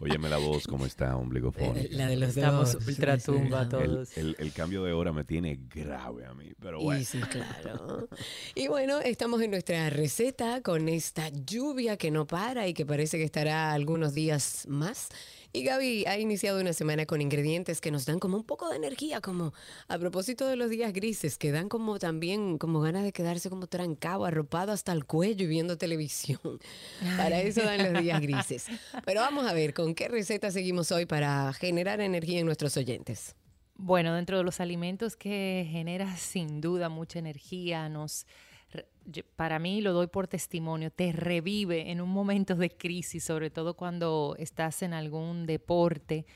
Óyeme 0.00 0.28
la 0.28 0.36
voz, 0.38 0.66
¿cómo 0.66 0.86
está, 0.86 1.16
ombligofónica? 1.16 1.80
Eh, 1.80 1.88
La 1.92 2.08
de 2.08 2.16
los 2.16 2.30
Estamos 2.36 2.72
dos. 2.74 2.86
ultratumba 2.86 3.60
Sí, 3.60 3.64
sí. 3.64 3.70
todos. 3.70 4.16
El, 4.18 4.26
el- 4.28 4.36
el 4.38 4.52
cambio 4.52 4.84
de 4.84 4.92
hora 4.92 5.12
me 5.12 5.24
tiene 5.24 5.58
grave 5.74 6.26
a 6.26 6.34
mí, 6.34 6.52
pero 6.60 6.80
bueno. 6.80 7.00
Y 7.00 7.04
sí, 7.04 7.18
claro. 7.20 8.08
Y 8.54 8.68
bueno, 8.68 9.00
estamos 9.00 9.40
en 9.40 9.50
nuestra 9.52 9.88
receta 9.90 10.60
con 10.62 10.88
esta 10.88 11.28
lluvia 11.30 11.96
que 11.96 12.10
no 12.10 12.26
para 12.26 12.68
y 12.68 12.74
que 12.74 12.84
parece 12.84 13.16
que 13.18 13.24
estará 13.24 13.72
algunos 13.72 14.14
días 14.14 14.66
más. 14.68 15.08
Y 15.54 15.64
Gaby 15.64 16.06
ha 16.06 16.18
iniciado 16.18 16.60
una 16.60 16.72
semana 16.72 17.04
con 17.04 17.20
ingredientes 17.20 17.82
que 17.82 17.90
nos 17.90 18.06
dan 18.06 18.18
como 18.18 18.38
un 18.38 18.44
poco 18.44 18.70
de 18.70 18.76
energía, 18.76 19.20
como 19.20 19.52
a 19.86 19.98
propósito 19.98 20.46
de 20.48 20.56
los 20.56 20.70
días 20.70 20.94
grises, 20.94 21.36
que 21.36 21.52
dan 21.52 21.68
como 21.68 21.98
también 21.98 22.56
como 22.56 22.80
ganas 22.80 23.04
de 23.04 23.12
quedarse 23.12 23.50
como 23.50 23.66
trancado, 23.66 24.24
arropado 24.24 24.72
hasta 24.72 24.92
el 24.92 25.04
cuello 25.04 25.44
y 25.44 25.48
viendo 25.48 25.76
televisión. 25.76 26.38
Para 27.18 27.40
eso 27.42 27.62
dan 27.62 27.92
los 27.92 28.02
días 28.02 28.20
grises. 28.22 28.66
Pero 29.04 29.20
vamos 29.20 29.46
a 29.46 29.52
ver, 29.52 29.74
¿con 29.74 29.94
qué 29.94 30.08
receta 30.08 30.50
seguimos 30.50 30.90
hoy 30.90 31.04
para 31.04 31.52
generar 31.52 32.00
energía 32.00 32.40
en 32.40 32.46
nuestros 32.46 32.76
oyentes? 32.78 33.36
Bueno, 33.74 34.14
dentro 34.14 34.38
de 34.38 34.44
los 34.44 34.60
alimentos 34.60 35.16
que 35.16 35.68
genera 35.70 36.16
sin 36.16 36.62
duda 36.62 36.88
mucha 36.88 37.18
energía, 37.18 37.90
nos 37.90 38.26
para 39.36 39.58
mí 39.58 39.80
lo 39.80 39.92
doy 39.92 40.06
por 40.06 40.28
testimonio, 40.28 40.90
te 40.90 41.12
revive 41.12 41.90
en 41.90 42.00
un 42.00 42.10
momento 42.10 42.54
de 42.54 42.70
crisis, 42.70 43.24
sobre 43.24 43.50
todo 43.50 43.74
cuando 43.74 44.36
estás 44.38 44.82
en 44.82 44.94
algún 44.94 45.46
deporte 45.46 46.26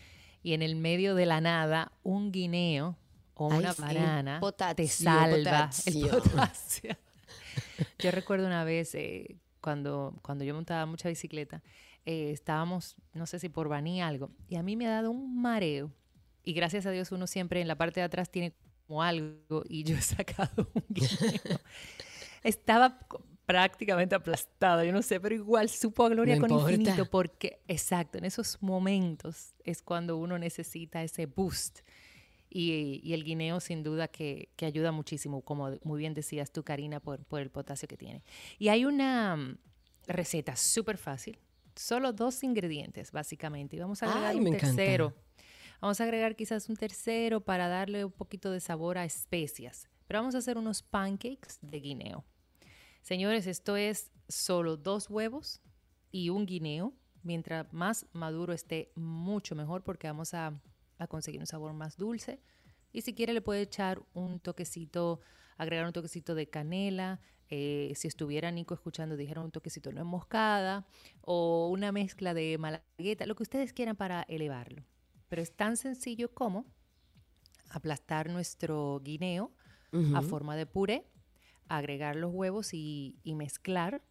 y 0.42 0.52
en 0.54 0.62
el 0.62 0.76
medio 0.76 1.14
de 1.14 1.26
la 1.26 1.40
nada 1.40 1.92
un 2.02 2.32
guineo 2.32 2.96
o 3.34 3.48
una 3.48 3.72
banana 3.74 4.40
potasio, 4.40 4.74
te 4.76 4.88
salva 4.88 5.36
potasio. 5.36 6.16
el 6.16 6.22
potasio. 6.22 6.96
Yo 7.98 8.10
recuerdo 8.10 8.46
una 8.46 8.64
vez 8.64 8.94
eh, 8.94 9.36
cuando, 9.60 10.14
cuando 10.22 10.44
yo 10.44 10.54
montaba 10.54 10.86
mucha 10.86 11.08
bicicleta, 11.08 11.62
eh, 12.04 12.30
estábamos, 12.30 12.96
no 13.12 13.26
sé 13.26 13.38
si 13.38 13.48
por 13.48 13.68
Baní 13.68 14.00
algo, 14.00 14.30
y 14.48 14.56
a 14.56 14.62
mí 14.62 14.76
me 14.76 14.86
ha 14.86 14.90
dado 14.90 15.10
un 15.10 15.40
mareo. 15.40 15.90
Y 16.44 16.52
gracias 16.52 16.86
a 16.86 16.92
Dios 16.92 17.10
uno 17.10 17.26
siempre 17.26 17.60
en 17.60 17.66
la 17.66 17.74
parte 17.74 17.98
de 17.98 18.04
atrás 18.04 18.30
tiene 18.30 18.54
como 18.86 19.02
algo 19.02 19.64
y 19.68 19.82
yo 19.82 19.96
he 19.96 20.00
sacado 20.00 20.70
un 20.74 20.84
guineo. 20.88 21.60
Estaba 22.48 22.98
prácticamente 23.46 24.14
aplastada, 24.14 24.84
yo 24.84 24.92
no 24.92 25.02
sé, 25.02 25.20
pero 25.20 25.34
igual 25.34 25.68
supo 25.68 26.04
a 26.04 26.08
gloria 26.08 26.34
No 26.34 26.42
con 26.42 26.50
importa. 26.50 26.72
infinito 26.72 27.06
porque, 27.10 27.60
exacto, 27.68 28.18
en 28.18 28.24
esos 28.24 28.60
momentos 28.60 29.54
es 29.64 29.82
cuando 29.82 30.16
uno 30.16 30.38
necesita 30.38 31.02
ese 31.02 31.26
boost. 31.26 31.80
Y, 32.48 33.00
y 33.02 33.12
el 33.12 33.24
guineo 33.24 33.60
sin 33.60 33.82
duda 33.82 34.08
que, 34.08 34.50
que 34.56 34.66
ayuda 34.66 34.90
muchísimo, 34.92 35.42
como 35.42 35.76
muy 35.82 35.98
bien 35.98 36.14
decías 36.14 36.52
tú, 36.52 36.62
Karina, 36.62 37.00
por, 37.00 37.24
por 37.24 37.40
el 37.40 37.50
potasio 37.50 37.86
que 37.88 37.96
tiene. 37.96 38.22
Y 38.58 38.68
hay 38.68 38.84
una 38.84 39.36
mm, 39.36 39.58
receta 40.06 40.56
súper 40.56 40.96
fácil, 40.96 41.38
solo 41.74 42.12
dos 42.12 42.42
ingredientes 42.44 43.12
básicamente. 43.12 43.76
Y 43.76 43.80
vamos 43.80 44.02
a 44.02 44.06
agregar 44.06 44.30
Ay, 44.30 44.36
un 44.38 44.46
encanta. 44.46 44.66
tercero. 44.76 45.14
Vamos 45.80 46.00
a 46.00 46.04
agregar 46.04 46.36
quizás 46.36 46.68
un 46.68 46.76
tercero 46.76 47.40
para 47.42 47.68
darle 47.68 48.04
un 48.04 48.12
poquito 48.12 48.50
de 48.50 48.60
sabor 48.60 48.96
a 48.96 49.04
especias. 49.04 49.88
Pero 50.06 50.20
vamos 50.20 50.34
a 50.34 50.38
hacer 50.38 50.56
unos 50.56 50.82
pancakes 50.82 51.58
de 51.60 51.80
guineo. 51.80 52.24
Señores, 53.06 53.46
esto 53.46 53.76
es 53.76 54.10
solo 54.28 54.76
dos 54.76 55.08
huevos 55.08 55.60
y 56.10 56.30
un 56.30 56.44
guineo. 56.44 56.92
Mientras 57.22 57.72
más 57.72 58.04
maduro 58.12 58.52
esté, 58.52 58.90
mucho 58.96 59.54
mejor 59.54 59.84
porque 59.84 60.08
vamos 60.08 60.34
a, 60.34 60.60
a 60.98 61.06
conseguir 61.06 61.38
un 61.38 61.46
sabor 61.46 61.72
más 61.72 61.96
dulce. 61.96 62.40
Y 62.92 63.02
si 63.02 63.14
quiere 63.14 63.32
le 63.32 63.42
puede 63.42 63.60
echar 63.60 64.02
un 64.12 64.40
toquecito, 64.40 65.20
agregar 65.56 65.86
un 65.86 65.92
toquecito 65.92 66.34
de 66.34 66.50
canela. 66.50 67.20
eh, 67.48 67.92
si 67.94 68.08
estuviera 68.08 68.50
Nico 68.50 68.74
escuchando, 68.74 69.16
dijeron 69.16 69.44
un 69.44 69.52
toquecito 69.52 69.90
de 69.90 69.94
nuez 69.94 70.06
moscada 70.06 70.84
o 71.20 71.68
una 71.68 71.92
mezcla 71.92 72.34
de 72.34 72.58
malagueta, 72.58 73.24
lo 73.26 73.36
que 73.36 73.44
ustedes 73.44 73.72
quieran 73.72 73.94
para 73.94 74.22
elevarlo. 74.22 74.82
Pero 75.28 75.42
es 75.42 75.54
tan 75.54 75.76
sencillo 75.76 76.34
como 76.34 76.66
aplastar 77.70 78.30
nuestro 78.30 79.00
guineo 79.04 79.52
a 80.12 80.22
forma 80.22 80.56
de 80.56 80.66
puré, 80.66 81.06
agregar 81.68 82.16
los 82.16 82.32
huevos 82.32 82.74
y, 82.74 83.16
y 83.22 83.34
mezclar. 83.34 84.02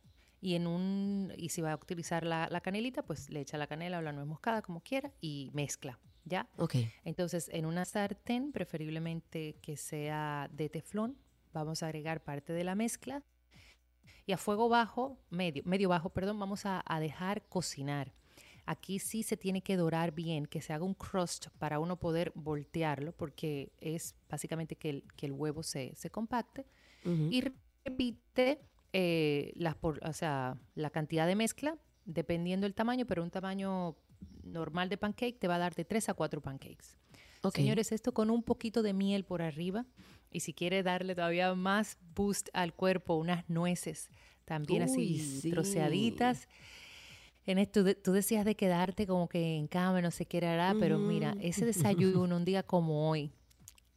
Y 0.42 0.56
en 0.56 0.68
un 0.68 1.34
y 1.38 1.50
si 1.50 1.62
va 1.62 1.72
a 1.72 1.76
utilizar 1.76 2.24
la, 2.26 2.48
la 2.52 2.62
canelita, 2.62 3.04
pues 3.04 3.30
le 3.30 3.40
echa 3.42 3.58
la 3.58 3.68
canela 3.68 3.98
o 3.98 4.02
la 4.02 4.12
nuez 4.12 4.28
moscada, 4.28 4.62
como 4.62 4.82
quiera, 4.82 5.12
y 5.20 5.50
mezcla, 5.54 6.00
¿ya? 6.24 6.48
Ok. 6.58 6.76
Entonces, 7.04 7.50
en 7.52 7.66
una 7.66 7.84
sartén, 7.84 8.52
preferiblemente 8.52 9.56
que 9.62 9.76
sea 9.76 10.48
de 10.54 10.70
teflón, 10.70 11.18
vamos 11.52 11.82
a 11.82 11.88
agregar 11.88 12.24
parte 12.24 12.54
de 12.54 12.64
la 12.64 12.76
mezcla 12.76 13.24
y 14.28 14.34
a 14.34 14.38
fuego 14.38 14.70
bajo, 14.70 15.18
medio, 15.32 15.64
medio 15.66 15.90
bajo, 15.90 16.10
perdón, 16.10 16.38
vamos 16.38 16.66
a, 16.66 16.84
a 16.86 17.00
dejar 17.00 17.48
cocinar. 17.48 18.14
Aquí 18.68 19.00
sí 19.00 19.24
se 19.24 19.38
tiene 19.38 19.62
que 19.62 19.78
dorar 19.78 20.12
bien, 20.12 20.46
que 20.46 20.62
se 20.62 20.74
haga 20.74 20.84
un 20.84 20.96
crust 20.96 21.48
para 21.58 21.80
uno 21.80 21.98
poder 21.98 22.32
voltearlo, 22.36 23.14
porque 23.14 23.72
es 23.80 24.16
básicamente 24.30 24.76
que 24.76 24.90
el, 24.90 25.04
que 25.16 25.28
el 25.28 25.32
huevo 25.32 25.64
se, 25.64 25.96
se 25.96 26.10
compacte. 26.10 26.68
Y 27.32 27.42
repite 27.84 28.60
eh, 28.94 29.52
las 29.56 29.76
por- 29.76 30.00
o 30.08 30.14
sea, 30.14 30.58
la 30.76 30.90
cantidad 30.90 31.28
de 31.28 31.36
mezcla, 31.36 31.78
dependiendo 32.06 32.66
del 32.66 32.74
tamaño, 32.74 33.06
pero 33.06 33.24
un 33.24 33.30
tamaño 33.32 33.96
normal 34.44 34.90
de 34.90 34.98
pancake 34.98 35.38
te 35.38 35.48
va 35.48 35.56
a 35.56 35.60
dar 35.60 35.76
de 35.76 35.86
3 35.86 36.08
a 36.10 36.14
4 36.14 36.42
pancakes. 36.42 36.98
Señores, 37.54 37.92
esto 37.92 38.14
con 38.14 38.30
un 38.32 38.42
poquito 38.42 38.82
de 38.82 38.94
miel 38.94 39.24
por 39.24 39.42
arriba 39.42 39.86
y 40.32 40.40
si 40.40 40.54
quiere 40.54 40.82
darle 40.82 41.14
todavía 41.14 41.54
más 41.54 41.98
boost 42.16 42.50
al 42.54 42.74
cuerpo, 42.74 43.16
unas 43.16 43.48
nueces 43.50 44.10
también 44.46 44.82
Uy, 44.84 44.86
así 44.86 45.20
sí. 45.42 45.50
troceaditas. 45.52 46.48
En 47.46 47.60
esto 47.60 47.84
tú 47.96 48.14
decías 48.14 48.46
de 48.46 48.56
quedarte 48.56 49.06
como 49.06 49.30
que 49.30 49.56
en 49.58 49.68
cama, 49.68 50.02
no 50.02 50.10
sé 50.10 50.26
qué 50.26 50.38
hará, 50.46 50.76
pero 50.80 50.98
mira, 50.98 51.36
ese 51.40 51.66
desayuno 51.66 52.36
un 52.38 52.46
día 52.46 52.64
como 52.64 53.10
hoy, 53.10 53.32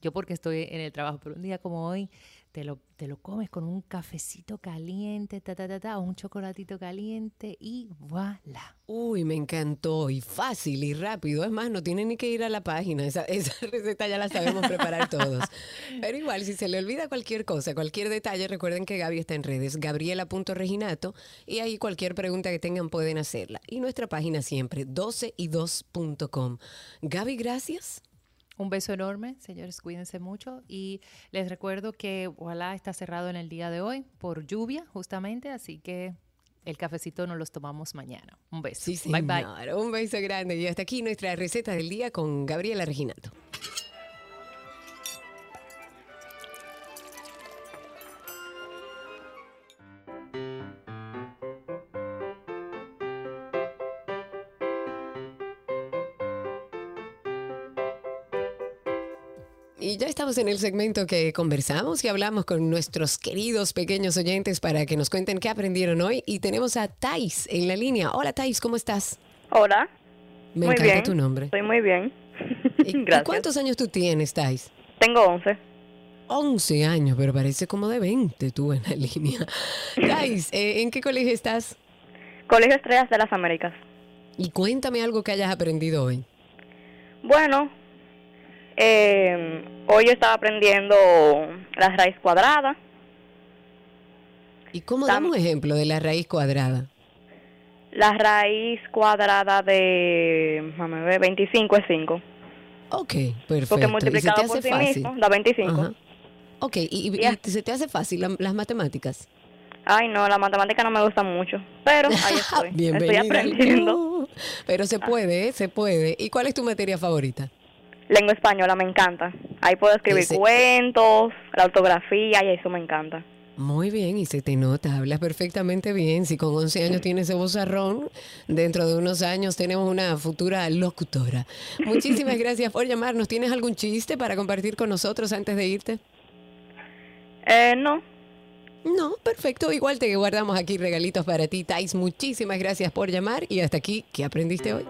yo 0.03 0.13
porque 0.13 0.35
estoy 0.35 0.67
en 0.71 0.81
el 0.81 0.93
trabajo, 0.93 1.19
pero 1.23 1.35
un 1.37 1.43
día 1.43 1.59
como 1.59 1.87
hoy, 1.89 2.11
te 2.59 2.65
lo, 2.65 2.81
te 2.97 3.07
lo 3.07 3.19
comes 3.19 3.49
con 3.51 3.63
un 3.63 3.83
cafecito 3.83 4.59
caliente, 4.59 5.41
ta, 5.41 5.55
ta, 5.55 5.69
ta, 5.69 5.79
ta, 5.79 5.97
o 5.99 6.01
un 6.01 6.17
chocolatito 6.17 6.77
caliente 6.77 7.57
y 7.61 7.89
voilà. 8.01 8.77
Uy, 8.89 9.23
me 9.23 9.37
encantó 9.37 10.11
y 10.11 10.21
fácil 10.21 10.83
y 10.83 10.93
rápido. 10.93 11.45
Es 11.45 11.53
más, 11.53 11.71
no 11.71 11.85
tiene 11.85 12.05
ni 12.05 12.17
que 12.17 12.29
ir 12.29 12.43
a 12.43 12.49
la 12.49 12.65
página. 12.65 13.07
Esa, 13.07 13.23
esa 13.29 13.53
receta 13.65 14.09
ya 14.09 14.19
la 14.19 14.29
sabemos 14.29 14.67
preparar 14.67 15.09
todos. 15.09 15.45
Pero 16.01 16.19
igual, 16.19 16.45
si 16.45 16.55
se 16.55 16.67
le 16.67 16.81
olvida 16.81 17.07
cualquier 17.07 17.45
cosa, 17.45 17.77
cualquier 17.77 18.09
detalle, 18.09 18.49
recuerden 18.49 18.85
que 18.85 18.99
Gaby 18.99 19.21
está 19.21 19.37
en 19.37 19.45
redes, 19.45 19.77
gabriela.reginato, 19.77 21.15
y 21.47 21.61
ahí 21.61 21.79
cualquier 21.79 22.17
pregunta 22.17 22.51
que 22.51 22.59
tengan 22.59 22.89
pueden 22.89 23.19
hacerla. 23.19 23.61
Y 23.69 23.79
nuestra 23.79 24.09
página 24.09 24.43
siempre, 24.43 24.85
12y2.com. 24.85 26.59
Gaby, 27.03 27.37
gracias. 27.37 28.03
Un 28.59 28.71
beso 28.71 28.93
enorme, 28.93 29.37
señores, 29.39 29.81
cuídense 29.81 30.19
mucho 30.19 30.63
y 30.69 31.01
les 31.31 31.49
recuerdo 31.49 31.93
que 31.93 32.29
ojalá 32.37 32.75
está 32.75 32.93
cerrado 32.93 33.31
en 33.31 33.37
el 33.37 33.49
día 33.49 33.71
de 33.71 33.81
hoy 33.81 34.05
por 34.19 34.47
lluvia, 34.47 34.85
justamente, 34.93 35.49
así 35.49 35.79
que 35.79 36.15
el 36.65 36.77
cafecito 36.77 37.27
nos 37.27 37.39
los 37.39 37.53
tomamos 37.53 37.95
mañana. 37.95 38.37
Un 38.51 38.61
beso. 38.61 38.83
Sí, 38.85 39.01
bye 39.11 39.23
bye. 39.23 39.73
Un 39.73 39.93
beso 39.93 40.19
grande. 40.21 40.57
Y 40.57 40.67
hasta 40.67 40.83
aquí 40.83 41.03
nuestra 41.03 41.35
receta 41.37 41.73
del 41.73 41.89
día 41.89 42.11
con 42.11 42.45
Gabriela 42.47 42.85
Reginato. 42.85 43.31
Ya 59.99 60.07
estamos 60.07 60.39
en 60.39 60.49
el 60.49 60.59
segmento 60.59 61.07
que 61.07 61.33
conversamos 61.33 62.05
y 62.05 62.09
hablamos 62.09 62.45
con 62.45 62.71
nuestros 62.71 63.19
queridos 63.19 63.73
pequeños 63.73 64.17
oyentes 64.17 64.61
para 64.61 64.87
que 64.87 64.97
nos 64.97 65.11
cuenten 65.11 65.39
qué 65.39 65.49
aprendieron 65.49 66.01
hoy. 66.01 66.23
Y 66.25 66.39
tenemos 66.39 66.77
a 66.77 66.87
Thais 66.87 67.49
en 67.51 67.67
la 67.67 67.75
línea. 67.77 68.13
Hola 68.13 68.33
Thais, 68.33 68.61
¿cómo 68.61 68.77
estás? 68.77 69.19
Hola. 69.51 69.89
Me 70.55 70.67
muy 70.67 70.75
encanta 70.75 70.93
bien. 70.93 71.05
tu 71.05 71.15
nombre. 71.17 71.45
Estoy 71.47 71.63
muy 71.63 71.81
bien. 71.81 72.13
¿Y, 72.79 72.97
y 72.97 73.05
Gracias. 73.05 73.25
cuántos 73.25 73.57
años 73.57 73.77
tú 73.77 73.89
tienes, 73.89 74.33
Thais? 74.33 74.71
Tengo 75.01 75.21
11. 75.25 75.59
11 76.29 76.85
años, 76.85 77.17
pero 77.19 77.33
parece 77.33 77.67
como 77.67 77.89
de 77.89 77.99
20 77.99 78.51
tú 78.53 78.73
en 78.73 78.83
la 78.85 78.91
línea. 78.97 79.41
Thais, 79.97 80.49
eh, 80.53 80.83
¿en 80.83 80.93
qué 80.93 81.01
colegio 81.01 81.33
estás? 81.33 81.77
Colegio 82.47 82.77
Estrellas 82.77 83.11
de 83.11 83.19
las 83.19 83.33
Américas. 83.33 83.75
Y 84.37 84.51
cuéntame 84.51 85.03
algo 85.03 85.25
que 85.25 85.33
hayas 85.33 85.51
aprendido 85.53 86.05
hoy. 86.05 86.25
Bueno, 87.25 87.69
eh, 88.79 89.65
hoy 89.89 90.07
yo 90.07 90.13
estaba 90.13 90.35
aprendiendo 90.35 90.95
la 91.77 91.89
raíz 91.97 92.17
cuadrada. 92.23 92.77
¿Y 94.73 94.81
cómo 94.83 95.07
damos 95.07 95.37
ejemplo 95.37 95.75
de 95.75 95.87
la 95.87 95.99
raíz 96.01 96.27
cuadrada? 96.29 96.87
La 97.93 98.13
raíz 98.13 98.81
cuadrada 98.93 99.63
de, 99.63 100.63
déjame 100.73 101.01
ver, 101.03 101.21
25 101.21 101.77
es 101.77 101.85
5. 101.89 102.23
Ok, 102.91 103.15
perfecto. 103.49 103.69
Porque 103.69 103.81
¿Y 103.81 103.87
se 103.87 103.89
multiplicado 103.89 104.43
por 104.47 104.63
sí 104.63 104.69
fácil? 104.69 105.03
mismo 105.03 105.15
da 105.19 105.29
25. 105.29 105.71
Ajá. 105.71 105.93
Ok, 106.61 106.77
¿y, 106.77 106.89
y- 106.91 107.19
Ya. 107.23 107.33
y 107.45 107.51
se 107.51 107.63
te 107.63 107.73
hace 107.73 107.89
fácil 107.89 108.21
la- 108.21 108.37
las 108.39 108.55
matemáticas? 108.55 109.27
Ay, 109.85 110.09
no, 110.09 110.29
la 110.29 110.37
matemática 110.37 110.83
no 110.85 110.91
me 110.91 111.03
gusta 111.03 111.23
mucho, 111.23 111.57
pero 111.85 112.09
ahí 112.09 112.35
estoy. 112.37 112.69
Estoy 112.87 113.17
al 113.17 113.27
aprendiendo. 113.27 114.29
Pero 114.67 114.85
se 114.87 114.99
puede, 114.99 115.49
¿eh? 115.49 115.53
se 115.53 115.69
puede. 115.71 116.15
¿Y 116.19 116.29
cuál 116.29 116.47
es 116.47 116.55
tu 116.55 116.63
materia 116.63 116.99
favorita? 116.99 117.51
Lengua 118.09 118.33
española 118.33 118.75
me 118.75 118.85
encanta. 118.85 119.33
Ahí 119.61 119.77
puedo 119.77 119.95
escribir 119.95 120.23
Ese- 120.23 120.37
cuentos, 120.37 121.33
la 121.57 121.65
ortografía 121.67 122.43
y 122.45 122.59
eso 122.59 122.69
me 122.71 122.79
encanta. 122.79 123.25
Muy 123.57 123.91
bien, 123.91 124.17
y 124.19 124.25
se 124.25 124.41
te 124.41 124.55
nota, 124.55 124.97
hablas 124.97 125.19
perfectamente 125.19 125.93
bien. 125.93 126.27
Si 126.27 126.37
con 126.37 126.55
11 126.55 126.85
años 126.85 127.01
tienes 127.01 127.29
ese 127.29 127.35
vozarrón, 127.35 128.09
dentro 128.47 128.87
de 128.87 128.97
unos 128.97 129.21
años 129.23 129.57
tenemos 129.57 129.91
una 129.91 130.17
futura 130.17 130.71
locutora. 130.71 131.45
Muchísimas 131.85 132.39
gracias 132.39 132.71
por 132.73 132.87
llamarnos. 132.87 133.27
¿Tienes 133.27 133.51
algún 133.51 133.75
chiste 133.75 134.17
para 134.17 134.37
compartir 134.37 134.77
con 134.77 134.89
nosotros 134.89 135.33
antes 135.33 135.57
de 135.57 135.67
irte? 135.67 135.99
Eh, 137.47 137.75
no, 137.77 138.01
No, 138.85 139.15
perfecto. 139.25 139.73
Igual 139.73 139.99
te 139.99 140.15
guardamos 140.15 140.57
aquí 140.57 140.79
regalitos 140.79 141.25
para 141.27 141.49
ti, 141.49 141.65
Thais. 141.65 141.97
Muchísimas 141.97 142.59
gracias 142.61 142.93
por 142.93 143.11
llamar 143.11 143.45
y 143.49 143.59
hasta 143.61 143.77
aquí, 143.79 144.05
¿qué 144.13 144.25
aprendiste 144.25 144.73
hoy? 144.73 144.85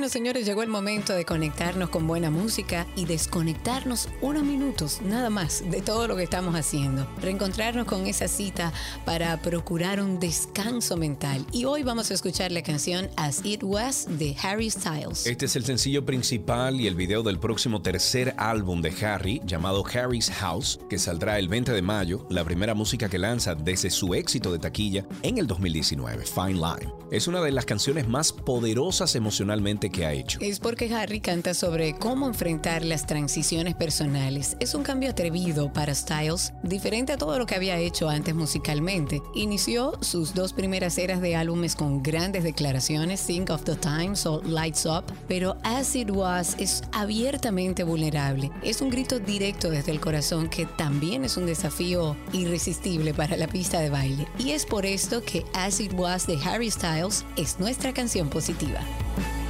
Bueno, 0.00 0.12
señores, 0.12 0.46
llegó 0.46 0.62
el 0.62 0.70
momento 0.70 1.12
de 1.12 1.26
conectarnos 1.26 1.90
con 1.90 2.06
buena 2.06 2.30
música 2.30 2.86
y 2.96 3.04
desconectarnos 3.04 4.08
unos 4.22 4.44
minutos, 4.44 5.02
nada 5.02 5.28
más, 5.28 5.62
de 5.70 5.82
todo 5.82 6.08
lo 6.08 6.16
que 6.16 6.22
estamos 6.22 6.54
haciendo. 6.54 7.06
Reencontrarnos 7.20 7.84
con 7.84 8.06
esa 8.06 8.26
cita 8.26 8.72
para 9.04 9.36
procurar 9.42 10.00
un 10.00 10.18
descanso 10.18 10.96
mental. 10.96 11.44
Y 11.52 11.66
hoy 11.66 11.82
vamos 11.82 12.10
a 12.10 12.14
escuchar 12.14 12.50
la 12.50 12.62
canción 12.62 13.10
As 13.16 13.44
It 13.44 13.62
Was 13.62 14.06
de 14.08 14.34
Harry 14.42 14.70
Styles. 14.70 15.26
Este 15.26 15.44
es 15.44 15.54
el 15.54 15.66
sencillo 15.66 16.06
principal 16.06 16.80
y 16.80 16.86
el 16.86 16.94
video 16.94 17.22
del 17.22 17.38
próximo 17.38 17.82
tercer 17.82 18.34
álbum 18.38 18.80
de 18.80 18.94
Harry, 19.04 19.42
llamado 19.44 19.84
Harry's 19.84 20.30
House, 20.30 20.80
que 20.88 20.98
saldrá 20.98 21.38
el 21.38 21.48
20 21.48 21.72
de 21.72 21.82
mayo, 21.82 22.26
la 22.30 22.42
primera 22.42 22.72
música 22.72 23.10
que 23.10 23.18
lanza 23.18 23.54
desde 23.54 23.90
su 23.90 24.14
éxito 24.14 24.50
de 24.50 24.60
taquilla 24.60 25.04
en 25.20 25.36
el 25.36 25.46
2019, 25.46 26.24
Fine 26.24 26.54
Line. 26.54 26.90
Es 27.10 27.28
una 27.28 27.42
de 27.42 27.52
las 27.52 27.66
canciones 27.66 28.08
más 28.08 28.32
poderosas 28.32 29.14
emocionalmente 29.14 29.89
ha 30.04 30.12
hecho. 30.12 30.38
Es 30.40 30.60
porque 30.60 30.92
Harry 30.94 31.20
canta 31.20 31.54
sobre 31.54 31.94
cómo 31.94 32.26
enfrentar 32.26 32.84
las 32.84 33.06
transiciones 33.06 33.74
personales. 33.74 34.56
Es 34.60 34.74
un 34.74 34.82
cambio 34.82 35.10
atrevido 35.10 35.72
para 35.72 35.94
Styles, 35.94 36.52
diferente 36.62 37.12
a 37.12 37.16
todo 37.16 37.38
lo 37.38 37.46
que 37.46 37.54
había 37.54 37.78
hecho 37.78 38.08
antes 38.08 38.34
musicalmente. 38.34 39.20
Inició 39.34 39.92
sus 40.00 40.34
dos 40.34 40.52
primeras 40.52 40.98
eras 40.98 41.20
de 41.20 41.36
álbumes 41.36 41.76
con 41.76 42.02
grandes 42.02 42.44
declaraciones, 42.44 43.24
Think 43.26 43.50
of 43.50 43.64
the 43.64 43.76
Times 43.76 44.26
o 44.26 44.40
Lights 44.42 44.86
Up, 44.86 45.04
pero 45.28 45.56
As 45.62 45.94
It 45.94 46.10
Was 46.10 46.56
es 46.58 46.82
abiertamente 46.92 47.84
vulnerable. 47.84 48.50
Es 48.62 48.80
un 48.80 48.90
grito 48.90 49.18
directo 49.18 49.70
desde 49.70 49.92
el 49.92 50.00
corazón 50.00 50.48
que 50.48 50.66
también 50.66 51.24
es 51.24 51.36
un 51.36 51.46
desafío 51.46 52.16
irresistible 52.32 53.14
para 53.14 53.36
la 53.36 53.48
pista 53.48 53.80
de 53.80 53.90
baile. 53.90 54.26
Y 54.38 54.50
es 54.50 54.66
por 54.66 54.86
esto 54.86 55.22
que 55.22 55.44
As 55.54 55.80
It 55.80 55.92
Was 55.94 56.26
de 56.26 56.38
Harry 56.44 56.70
Styles 56.70 57.24
es 57.36 57.58
nuestra 57.58 57.92
canción 57.92 58.28
positiva. 58.28 58.80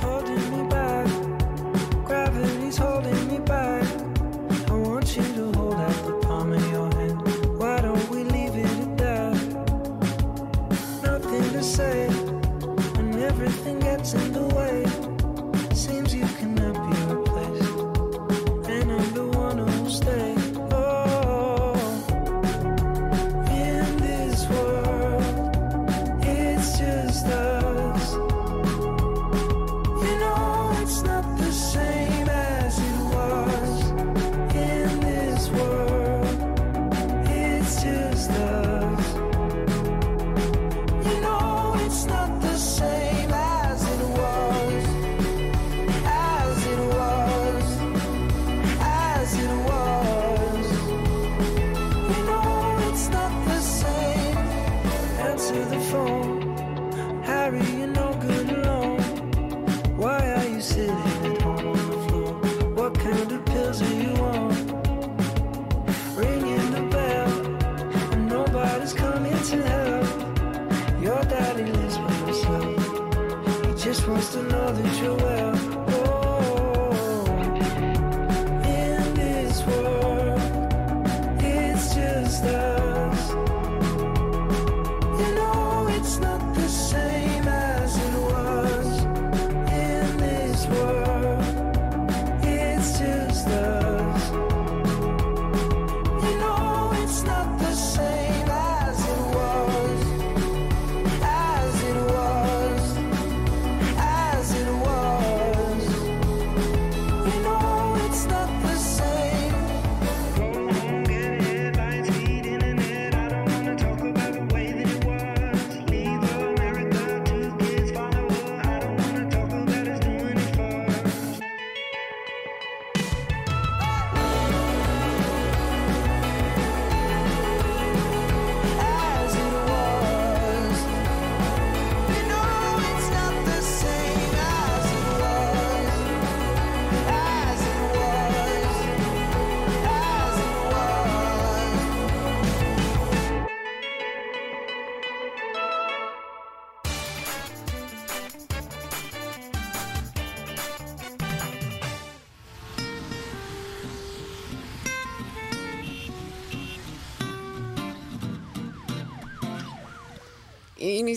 Holding 0.00 0.49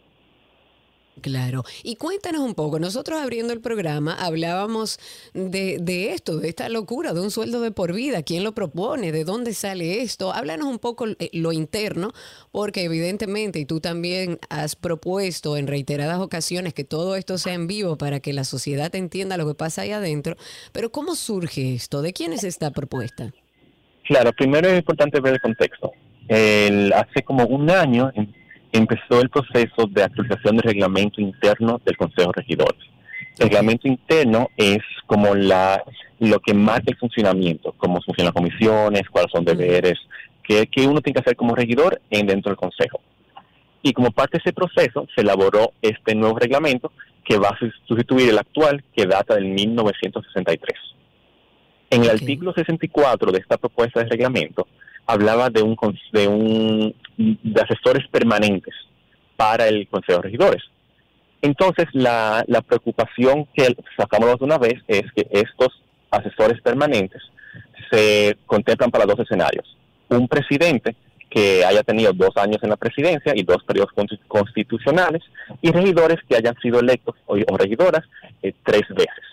Claro. 1.22 1.64
Y 1.84 1.96
cuéntanos 1.96 2.42
un 2.42 2.56
poco, 2.56 2.80
nosotros 2.80 3.22
abriendo 3.22 3.54
el 3.54 3.62
programa 3.62 4.14
hablábamos 4.14 5.00
de, 5.34 5.78
de 5.80 6.12
esto, 6.12 6.38
de 6.38 6.50
esta 6.50 6.68
locura, 6.70 7.14
de 7.14 7.22
un 7.22 7.30
sueldo 7.30 7.62
de 7.62 7.72
por 7.72 7.94
vida, 7.94 8.24
quién 8.24 8.44
lo 8.44 8.54
propone, 8.54 9.12
de 9.12 9.24
dónde 9.24 9.54
sale 9.54 10.02
esto. 10.02 10.34
Háblanos 10.34 10.68
un 10.68 10.80
poco 10.80 11.08
eh, 11.08 11.30
lo 11.32 11.52
interno, 11.54 12.12
porque 12.52 12.84
evidentemente, 12.84 13.60
y 13.60 13.66
tú 13.66 13.80
también 13.80 14.40
has 14.50 14.76
propuesto 14.76 15.56
en 15.56 15.68
reiteradas 15.68 16.20
ocasiones 16.20 16.74
que 16.74 16.84
todo 16.84 17.16
esto 17.16 17.38
sea 17.38 17.54
en 17.54 17.68
vivo 17.68 17.96
para 17.96 18.20
que 18.20 18.34
la 18.34 18.44
sociedad 18.44 18.94
entienda 18.96 19.38
lo 19.38 19.48
que 19.48 19.54
pasa 19.54 19.84
ahí 19.84 19.92
adentro, 19.92 20.36
pero 20.72 20.92
¿cómo 20.92 21.16
surge 21.16 21.76
esto? 21.76 22.02
¿De 22.02 22.12
quién 22.12 22.34
es 22.34 22.44
esta 22.44 22.72
propuesta? 22.72 23.32
Claro, 24.06 24.34
primero 24.34 24.68
es 24.68 24.80
importante 24.80 25.22
ver 25.22 25.36
el 25.36 25.42
contexto. 25.42 25.92
El- 26.28 26.92
hace 26.92 27.22
como 27.24 27.46
un 27.46 27.70
año 27.70 28.12
em- 28.16 28.33
empezó 28.74 29.22
el 29.22 29.30
proceso 29.30 29.88
de 29.88 30.04
actualización 30.04 30.58
del 30.58 30.64
reglamento 30.64 31.22
interno 31.22 31.80
del 31.86 31.96
Consejo 31.96 32.32
de 32.32 32.42
Regidores. 32.42 32.82
El 33.38 33.48
reglamento 33.48 33.88
interno 33.88 34.50
es 34.58 34.80
como 35.06 35.34
la 35.34 35.84
lo 36.20 36.40
que 36.40 36.54
marca 36.54 36.86
el 36.90 36.98
funcionamiento, 36.98 37.74
cómo 37.78 38.02
funcionan 38.02 38.34
las 38.34 38.42
comisiones, 38.42 39.10
cuáles 39.10 39.32
son 39.32 39.44
deberes, 39.44 40.00
qué, 40.44 40.68
qué 40.68 40.88
uno 40.88 41.02
tiene 41.02 41.16
que 41.16 41.22
hacer 41.22 41.36
como 41.36 41.56
regidor 41.56 42.02
en 42.10 42.28
dentro 42.28 42.50
del 42.50 42.58
Consejo. 42.58 43.02
Y 43.82 43.92
como 43.94 44.12
parte 44.12 44.38
de 44.38 44.42
ese 44.44 44.54
proceso 44.54 45.06
se 45.14 45.22
elaboró 45.22 45.72
este 45.82 46.16
nuevo 46.16 46.40
reglamento 46.40 46.92
que 47.26 47.38
va 47.38 47.50
a 47.50 47.60
sustituir 47.88 48.30
el 48.30 48.38
actual 48.38 48.84
que 48.96 49.06
data 49.06 49.36
del 49.36 49.46
1963. 49.46 50.80
En 51.90 52.04
el 52.04 52.10
Ok. 52.10 52.22
artículo 52.22 52.54
64 52.54 53.32
de 53.32 53.40
esta 53.40 53.58
propuesta 53.58 54.00
de 54.02 54.10
reglamento 54.10 54.68
hablaba 55.06 55.50
de 55.50 55.62
un 55.62 55.76
de 56.12 56.28
un 56.28 56.96
de 57.18 57.62
asesores 57.62 58.08
permanentes 58.10 58.74
para 59.36 59.68
el 59.68 59.88
Consejo 59.88 60.20
de 60.20 60.24
Regidores. 60.24 60.64
Entonces, 61.42 61.88
la, 61.92 62.44
la 62.48 62.62
preocupación 62.62 63.46
que 63.54 63.76
sacamos 63.98 64.40
de 64.40 64.46
una 64.46 64.58
vez 64.58 64.82
es 64.88 65.04
que 65.14 65.28
estos 65.30 65.70
asesores 66.10 66.62
permanentes 66.62 67.22
se 67.92 68.38
contemplan 68.46 68.90
para 68.90 69.06
dos 69.06 69.20
escenarios. 69.20 69.78
Un 70.10 70.28
presidente 70.28 70.96
que 71.30 71.66
haya 71.66 71.84
tenido 71.84 72.14
dos 72.14 72.38
años 72.38 72.60
en 72.62 72.70
la 72.70 72.78
presidencia 72.78 73.34
y 73.36 73.44
dos 73.44 73.64
periodos 73.64 73.92
consti- 73.96 74.20
constitucionales, 74.28 75.24
y 75.62 75.72
regidores 75.72 76.20
que 76.30 76.36
hayan 76.36 76.56
sido 76.62 76.80
electos 76.80 77.16
o, 77.26 77.36
o 77.36 77.58
regidoras 77.58 78.04
eh, 78.42 78.54
tres 78.64 78.84
veces 78.90 79.26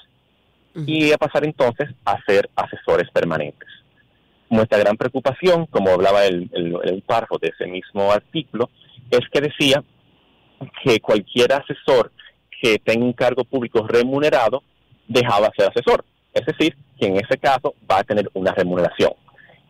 y 0.86 1.12
a 1.12 1.18
pasar 1.18 1.44
entonces 1.44 1.90
a 2.04 2.16
ser 2.24 2.48
asesores 2.56 3.10
permanentes. 3.10 3.68
Nuestra 4.50 4.78
gran 4.78 4.96
preocupación, 4.96 5.66
como 5.66 5.90
hablaba 5.90 6.26
el, 6.26 6.50
el, 6.52 6.76
el 6.84 7.02
párrafo 7.02 7.38
de 7.38 7.48
ese 7.48 7.66
mismo 7.66 8.12
artículo, 8.12 8.68
es 9.10 9.20
que 9.32 9.40
decía 9.40 9.82
que 10.82 11.00
cualquier 11.00 11.52
asesor 11.52 12.12
que 12.60 12.78
tenga 12.78 13.04
un 13.04 13.14
cargo 13.14 13.44
público 13.44 13.86
remunerado 13.86 14.62
dejaba 15.08 15.50
ser 15.56 15.70
asesor. 15.70 16.04
Es 16.34 16.44
decir, 16.44 16.76
que 16.98 17.06
en 17.06 17.16
ese 17.16 17.38
caso 17.38 17.74
va 17.90 17.98
a 17.98 18.04
tener 18.04 18.30
una 18.34 18.52
remuneración. 18.52 19.12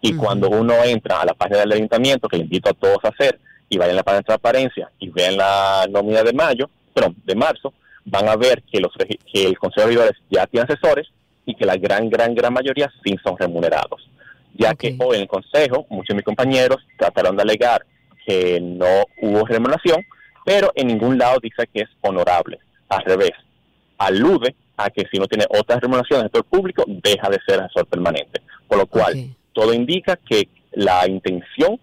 Y 0.03 0.15
cuando 0.15 0.49
uno 0.49 0.75
entra 0.85 1.21
a 1.21 1.27
la 1.27 1.35
página 1.35 1.61
del 1.61 1.73
ayuntamiento, 1.73 2.29
que 2.29 2.39
le 2.39 2.45
invito 2.45 2.71
a 2.71 2.75
todos 2.75 2.99
a 3.05 3.09
hacer, 3.09 3.39
y 3.69 3.79
vayan 3.79 3.95
a 3.95 3.97
la 3.97 4.03
página 4.03 4.19
de 4.19 4.25
transparencia 4.25 4.91
y 4.99 5.09
vean 5.11 5.37
la 5.37 5.87
nómina 5.89 6.23
de 6.23 6.33
mayo, 6.33 6.69
perdón, 6.93 7.17
de 7.25 7.35
marzo, 7.37 7.73
van 8.05 8.29
a 8.29 8.37
ver 8.37 8.63
que 8.63 8.81
los 8.81 8.93
que 8.97 9.45
el 9.45 9.57
Consejo 9.59 9.83
de 9.83 9.87
Regidores 9.87 10.21
ya 10.29 10.47
tiene 10.47 10.65
asesores 10.69 11.07
y 11.47 11.55
que 11.55 11.65
la 11.65 11.77
gran, 11.77 12.11
gran, 12.11 12.35
gran 12.35 12.53
mayoría 12.53 12.91
sí 13.05 13.17
son 13.23 13.39
remunerados. 13.39 14.09
Ya 14.55 14.75
que 14.75 14.97
hoy 14.99 15.17
en 15.17 15.23
el 15.23 15.29
Consejo, 15.29 15.87
muchos 15.89 16.09
de 16.09 16.15
mis 16.17 16.25
compañeros 16.25 16.79
trataron 16.99 17.37
de 17.37 17.43
alegar 17.43 17.87
que 18.27 18.61
no 18.61 19.05
hubo 19.23 19.47
remuneración, 19.47 20.05
pero 20.45 20.73
en 20.75 20.89
ningún 20.89 21.19
lado 21.19 21.39
dice 21.43 21.69
que 21.73 21.83
es 21.83 21.89
honorable. 22.01 22.59
Al 22.89 23.05
revés, 23.05 23.33
alude 23.99 24.55
a 24.77 24.91
que 24.91 25.07
si 25.11 25.19
no 25.19 25.27
tiene 25.27 25.47
otras 25.49 25.81
remuneraciones 25.81 26.25
del 26.25 26.33
sector 26.33 26.45
público, 26.45 26.85
deja 26.87 27.29
de 27.29 27.39
ser 27.47 27.61
asesor 27.61 27.87
permanente. 27.87 28.41
Por 28.67 28.79
lo 28.79 28.87
cual, 28.87 29.35
todo 29.53 29.73
indica 29.73 30.17
que 30.17 30.49
la 30.73 31.07
intención 31.09 31.79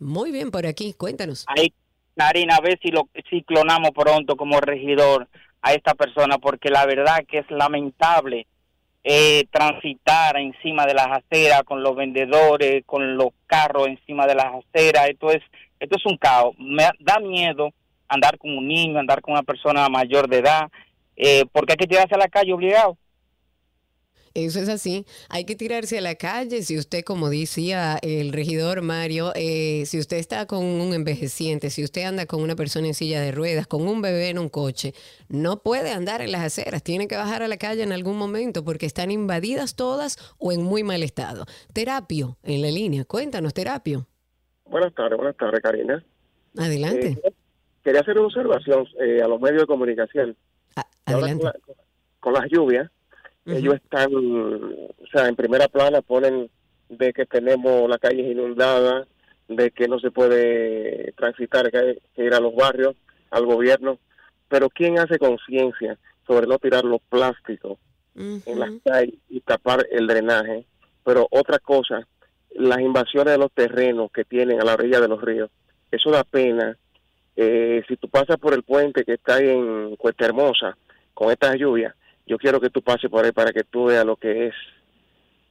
Muy 0.00 0.32
bien 0.32 0.50
por 0.50 0.66
aquí, 0.66 0.92
cuéntanos. 0.94 1.44
Ahí, 1.46 1.72
Karina, 2.16 2.56
a 2.56 2.60
ver 2.60 2.78
si 2.82 2.90
lo 2.90 3.08
si 3.30 3.42
clonamos 3.42 3.90
pronto 3.92 4.36
como 4.36 4.60
regidor 4.60 5.28
a 5.62 5.74
esta 5.74 5.94
persona, 5.94 6.38
porque 6.38 6.68
la 6.70 6.84
verdad 6.86 7.24
que 7.26 7.38
es 7.38 7.50
lamentable 7.50 8.46
eh, 9.04 9.44
transitar 9.50 10.38
encima 10.38 10.86
de 10.86 10.94
las 10.94 11.08
aceras 11.08 11.62
con 11.64 11.82
los 11.82 11.94
vendedores, 11.94 12.82
con 12.86 13.16
los 13.16 13.28
carros 13.46 13.86
encima 13.86 14.26
de 14.26 14.34
las 14.34 14.46
aceras. 14.46 15.10
Esto 15.10 15.30
es 15.30 15.42
esto 15.78 15.96
es 15.98 16.06
un 16.06 16.16
caos. 16.16 16.54
Me 16.58 16.88
da 17.00 17.20
miedo 17.20 17.70
andar 18.08 18.38
con 18.38 18.56
un 18.56 18.66
niño, 18.66 18.98
andar 18.98 19.20
con 19.20 19.32
una 19.32 19.42
persona 19.42 19.88
mayor 19.88 20.28
de 20.28 20.38
edad, 20.38 20.70
eh, 21.16 21.44
porque 21.52 21.72
hay 21.72 21.76
que 21.76 21.86
tirarse 21.86 22.14
a 22.14 22.18
la 22.18 22.28
calle 22.28 22.52
obligado. 22.52 22.96
Eso 24.34 24.58
es 24.58 24.68
así. 24.68 25.06
Hay 25.28 25.44
que 25.44 25.54
tirarse 25.54 25.98
a 25.98 26.00
la 26.00 26.16
calle. 26.16 26.62
Si 26.64 26.76
usted, 26.76 27.04
como 27.04 27.30
decía 27.30 27.98
el 28.02 28.32
regidor 28.32 28.82
Mario, 28.82 29.30
eh, 29.36 29.84
si 29.86 30.00
usted 30.00 30.16
está 30.16 30.46
con 30.46 30.64
un 30.64 30.92
envejeciente, 30.92 31.70
si 31.70 31.84
usted 31.84 32.02
anda 32.02 32.26
con 32.26 32.42
una 32.42 32.56
persona 32.56 32.88
en 32.88 32.94
silla 32.94 33.20
de 33.20 33.30
ruedas, 33.30 33.68
con 33.68 33.86
un 33.86 34.02
bebé 34.02 34.30
en 34.30 34.40
un 34.40 34.48
coche, 34.48 34.92
no 35.28 35.62
puede 35.62 35.92
andar 35.92 36.20
en 36.20 36.32
las 36.32 36.42
aceras. 36.42 36.82
Tiene 36.82 37.06
que 37.06 37.14
bajar 37.16 37.44
a 37.44 37.48
la 37.48 37.58
calle 37.58 37.84
en 37.84 37.92
algún 37.92 38.16
momento 38.18 38.64
porque 38.64 38.86
están 38.86 39.12
invadidas 39.12 39.76
todas 39.76 40.18
o 40.38 40.50
en 40.50 40.62
muy 40.64 40.82
mal 40.82 41.04
estado. 41.04 41.46
Terapio 41.72 42.36
en 42.42 42.60
la 42.62 42.72
línea. 42.72 43.04
Cuéntanos, 43.04 43.54
Terapio. 43.54 44.08
Buenas 44.64 44.92
tardes, 44.94 45.16
buenas 45.16 45.36
tardes, 45.36 45.60
Karina. 45.62 46.04
Adelante. 46.58 47.18
Eh, 47.22 47.32
quería 47.84 48.00
hacer 48.00 48.18
una 48.18 48.26
observación 48.26 48.84
eh, 49.00 49.22
a 49.22 49.28
los 49.28 49.40
medios 49.40 49.60
de 49.60 49.66
comunicación. 49.66 50.36
Adelante. 51.06 51.44
Con, 51.44 51.52
la- 51.52 51.74
con 52.18 52.32
las 52.32 52.44
lluvias, 52.50 52.90
ellos 53.46 53.74
están, 53.74 54.12
o 54.14 55.06
sea, 55.12 55.28
en 55.28 55.36
primera 55.36 55.68
plana 55.68 56.00
ponen 56.02 56.50
de 56.88 57.12
que 57.12 57.26
tenemos 57.26 57.88
las 57.88 57.98
calles 57.98 58.30
inundadas, 58.30 59.06
de 59.48 59.70
que 59.70 59.88
no 59.88 59.98
se 59.98 60.10
puede 60.10 61.12
transitar, 61.12 61.70
que 61.70 61.78
hay 61.78 61.98
que 62.14 62.24
ir 62.24 62.34
a 62.34 62.40
los 62.40 62.54
barrios, 62.54 62.96
al 63.30 63.44
gobierno. 63.46 63.98
Pero 64.48 64.70
¿quién 64.70 64.98
hace 64.98 65.18
conciencia 65.18 65.98
sobre 66.26 66.46
no 66.46 66.58
tirar 66.58 66.84
los 66.84 67.00
plásticos 67.02 67.78
en 68.14 68.58
las 68.58 68.70
calles 68.84 69.14
y 69.28 69.40
tapar 69.40 69.86
el 69.90 70.06
drenaje? 70.06 70.64
Pero 71.04 71.26
otra 71.30 71.58
cosa, 71.58 72.06
las 72.54 72.80
invasiones 72.80 73.32
de 73.32 73.38
los 73.38 73.52
terrenos 73.52 74.10
que 74.12 74.24
tienen 74.24 74.60
a 74.60 74.64
la 74.64 74.74
orilla 74.74 75.00
de 75.00 75.08
los 75.08 75.20
ríos, 75.20 75.50
eso 75.90 76.10
da 76.10 76.24
pena 76.24 76.76
Eh, 77.36 77.82
si 77.88 77.96
tú 77.96 78.08
pasas 78.08 78.36
por 78.36 78.54
el 78.54 78.62
puente 78.62 79.04
que 79.04 79.14
está 79.14 79.34
ahí 79.34 79.48
en 79.48 79.96
Cuesta 79.96 80.24
Hermosa 80.24 80.76
con 81.14 81.32
estas 81.32 81.56
lluvias, 81.56 81.92
yo 82.26 82.38
quiero 82.38 82.60
que 82.60 82.70
tú 82.70 82.82
pases 82.82 83.10
por 83.10 83.24
ahí 83.24 83.32
para 83.32 83.52
que 83.52 83.64
tú 83.64 83.86
veas 83.86 84.04
lo 84.04 84.16
que 84.16 84.48
es 84.48 84.54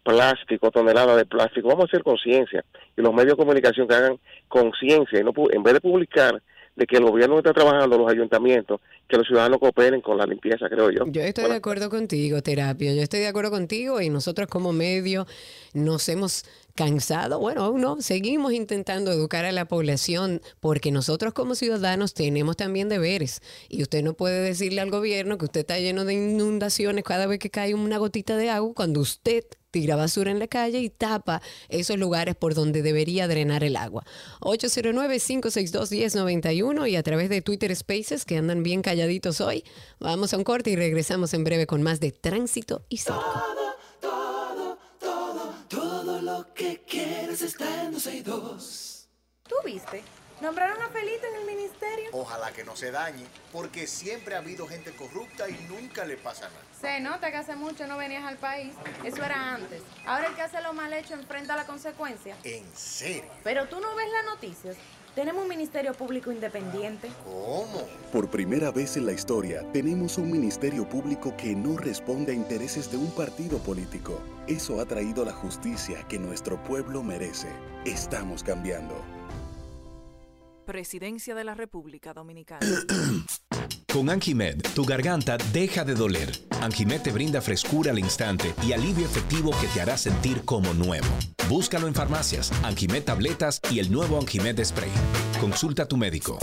plástico, 0.04 0.70
toneladas 0.72 1.18
de 1.18 1.26
plástico. 1.26 1.68
Vamos 1.70 1.86
a 1.86 1.88
hacer 1.88 2.04
conciencia 2.04 2.64
y 2.96 3.02
los 3.02 3.14
medios 3.14 3.38
de 3.38 3.44
comunicación 3.44 3.88
que 3.88 3.96
hagan 3.96 4.20
conciencia 4.48 5.20
y 5.20 5.24
no 5.24 5.34
en 5.52 5.64
vez 5.64 5.74
de 5.76 5.82
publicar 5.82 6.42
de 6.76 6.88
que 6.88 6.98
el 6.98 7.04
gobierno 7.04 7.38
está 7.38 7.54
trabajando, 7.54 7.98
los 7.98 8.12
ayuntamientos, 8.12 8.82
que 9.08 9.18
los 9.18 9.28
ciudadanos 9.28 9.60
cooperen 9.60 10.02
con 10.02 10.18
la 10.18 10.26
limpieza, 10.26 10.68
creo 10.70 10.90
yo. 10.90 11.06
Yo 11.06 11.22
estoy 11.22 11.46
de 11.46 11.56
acuerdo 11.56 11.90
contigo, 11.90 12.42
Terapia. 12.42 12.94
Yo 12.96 13.02
estoy 13.02 13.20
de 13.20 13.28
acuerdo 13.28 13.52
contigo 13.52 14.02
y 14.02 14.10
nosotros 14.10 14.48
como 14.48 14.74
medio 14.74 15.28
nos 15.74 16.10
hemos 16.10 16.46
cansado. 16.76 17.40
Bueno, 17.40 17.64
aún 17.64 17.82
no, 17.82 18.02
seguimos 18.02 18.54
intentando 18.54 19.12
educar 19.12 19.46
a 19.46 19.52
la 19.52 19.66
población 19.66 20.42
porque 20.60 20.92
nosotros 20.92 21.34
como 21.34 21.56
ciudadanos 21.56 22.14
tenemos 22.14 22.58
también 22.58 22.90
deberes. 22.90 23.42
Y 23.70 23.82
usted 23.82 24.04
no 24.04 24.14
puede 24.14 24.42
decirle 24.42 24.82
al 24.82 24.92
gobierno 24.92 25.38
que 25.38 25.46
usted 25.46 25.62
está 25.62 25.80
lleno 25.80 26.06
de 26.06 26.14
inundaciones 26.14 27.04
cada 27.04 27.28
vez 27.28 27.40
que 27.40 27.50
cae 27.50 27.74
una 27.74 27.98
gotita 27.98 28.38
de 28.38 28.50
agua 28.50 28.74
cuando 28.76 29.02
usted 29.02 29.46
tira 29.74 29.96
basura 29.96 30.30
en 30.30 30.38
la 30.40 30.48
calle 30.48 30.80
y 30.80 30.90
tapa 30.90 31.42
esos 31.68 31.98
lugares 31.98 32.36
por 32.36 32.54
donde 32.54 32.84
debería 32.84 33.28
drenar 33.28 33.64
el 33.64 33.76
agua. 33.76 34.06
809-562-1091 34.42 36.90
y 36.90 36.96
a 36.96 37.04
través 37.04 37.30
de 37.30 37.42
Twitter 37.42 37.76
Spaces 37.76 38.24
que 38.24 38.38
andan 38.38 38.62
bien 38.62 38.84
calladitos 38.84 39.42
hoy. 39.42 39.64
Vamos 40.00 40.32
a 40.34 40.38
un 40.38 40.44
corte 40.44 40.70
y 40.70 40.76
regresamos 40.76 41.34
en 41.34 41.44
breve 41.44 41.66
con 41.66 41.82
más 41.82 42.00
de 42.00 42.12
tránsito 42.12 42.86
y 42.88 42.98
circo. 42.98 43.73
Lo 46.44 46.54
que 46.54 46.82
quieres 46.86 47.42
está 47.42 47.64
en 47.84 47.94
262. 47.94 49.08
¿Tú 49.48 49.56
viste? 49.64 50.04
Nombraron 50.42 50.82
a 50.82 50.90
Felito 50.90 51.26
en 51.26 51.36
el 51.36 51.46
ministerio. 51.46 52.10
Ojalá 52.12 52.52
que 52.52 52.66
no 52.66 52.76
se 52.76 52.92
dañe, 52.92 53.26
porque 53.54 53.88
siempre 53.88 54.36
ha 54.36 54.40
habido 54.40 54.68
gente 54.68 54.94
corrupta 54.94 55.48
y 55.50 55.54
nunca 55.70 56.04
le 56.04 56.18
pasa 56.18 56.50
nada. 56.50 56.66
Se 56.82 57.00
nota 57.00 57.32
que 57.32 57.38
hace 57.38 57.56
mucho 57.56 57.88
no 57.88 57.98
venías 57.98 58.26
al 58.26 58.36
país. 58.36 58.74
Eso 59.06 59.24
era 59.24 59.54
antes. 59.54 59.84
Ahora 60.06 60.28
el 60.28 60.36
que 60.36 60.42
hace 60.42 60.62
lo 60.62 60.74
mal 60.74 60.92
hecho 60.92 61.14
enfrenta 61.14 61.56
la 61.56 61.66
consecuencia. 61.66 62.36
¿En 62.44 62.70
serio? 62.76 63.32
Pero 63.46 63.70
tú 63.70 63.80
no 63.80 63.96
ves 63.96 64.12
las 64.12 64.26
noticias. 64.26 64.76
Tenemos 65.16 65.44
un 65.44 65.50
ministerio 65.50 65.94
público 65.94 66.32
independiente. 66.32 67.08
¿Cómo? 67.24 67.88
Por 68.12 68.32
primera 68.32 68.72
vez 68.72 68.98
en 68.98 69.06
la 69.06 69.12
historia, 69.12 69.62
tenemos 69.72 70.18
un 70.18 70.32
ministerio 70.32 70.90
público 70.90 71.36
que 71.38 71.56
no 71.56 71.78
responde 71.78 72.32
a 72.32 72.36
intereses 72.36 72.92
de 72.92 72.98
un 72.98 73.12
partido 73.12 73.60
político. 73.60 74.20
Eso 74.48 74.82
ha 74.82 74.86
traído 74.86 75.24
la 75.24 75.34
justicia 75.34 76.04
que 76.08 76.18
nuestro 76.18 76.62
pueblo 76.64 77.04
merece. 77.04 77.50
Estamos 77.86 78.42
cambiando. 78.42 78.96
Presidencia 80.66 81.36
de 81.36 81.44
la 81.44 81.54
República 81.54 82.14
Dominicana. 82.14 82.66
Con 83.94 84.10
Anjimed, 84.10 84.60
tu 84.74 84.86
garganta 84.86 85.38
deja 85.54 85.84
de 85.86 85.94
doler. 85.94 86.32
Anjimed 86.62 87.02
te 87.04 87.12
brinda 87.12 87.42
frescura 87.42 87.92
al 87.92 88.00
instante 88.00 88.56
y 88.64 88.74
alivio 88.74 89.06
efectivo 89.06 89.52
que 89.62 89.68
te 89.68 89.82
hará 89.82 89.98
sentir 89.98 90.44
como 90.46 90.74
nuevo. 90.74 91.06
Búscalo 91.48 91.88
en 91.88 91.94
farmacias, 91.94 92.52
Anjimed 92.64 93.04
tabletas 93.04 93.60
y 93.70 93.78
el 93.78 93.92
nuevo 93.92 94.18
Anjimed 94.18 94.66
Spray. 94.66 94.90
Consulta 95.40 95.84
a 95.84 95.86
tu 95.86 95.96
médico. 95.96 96.40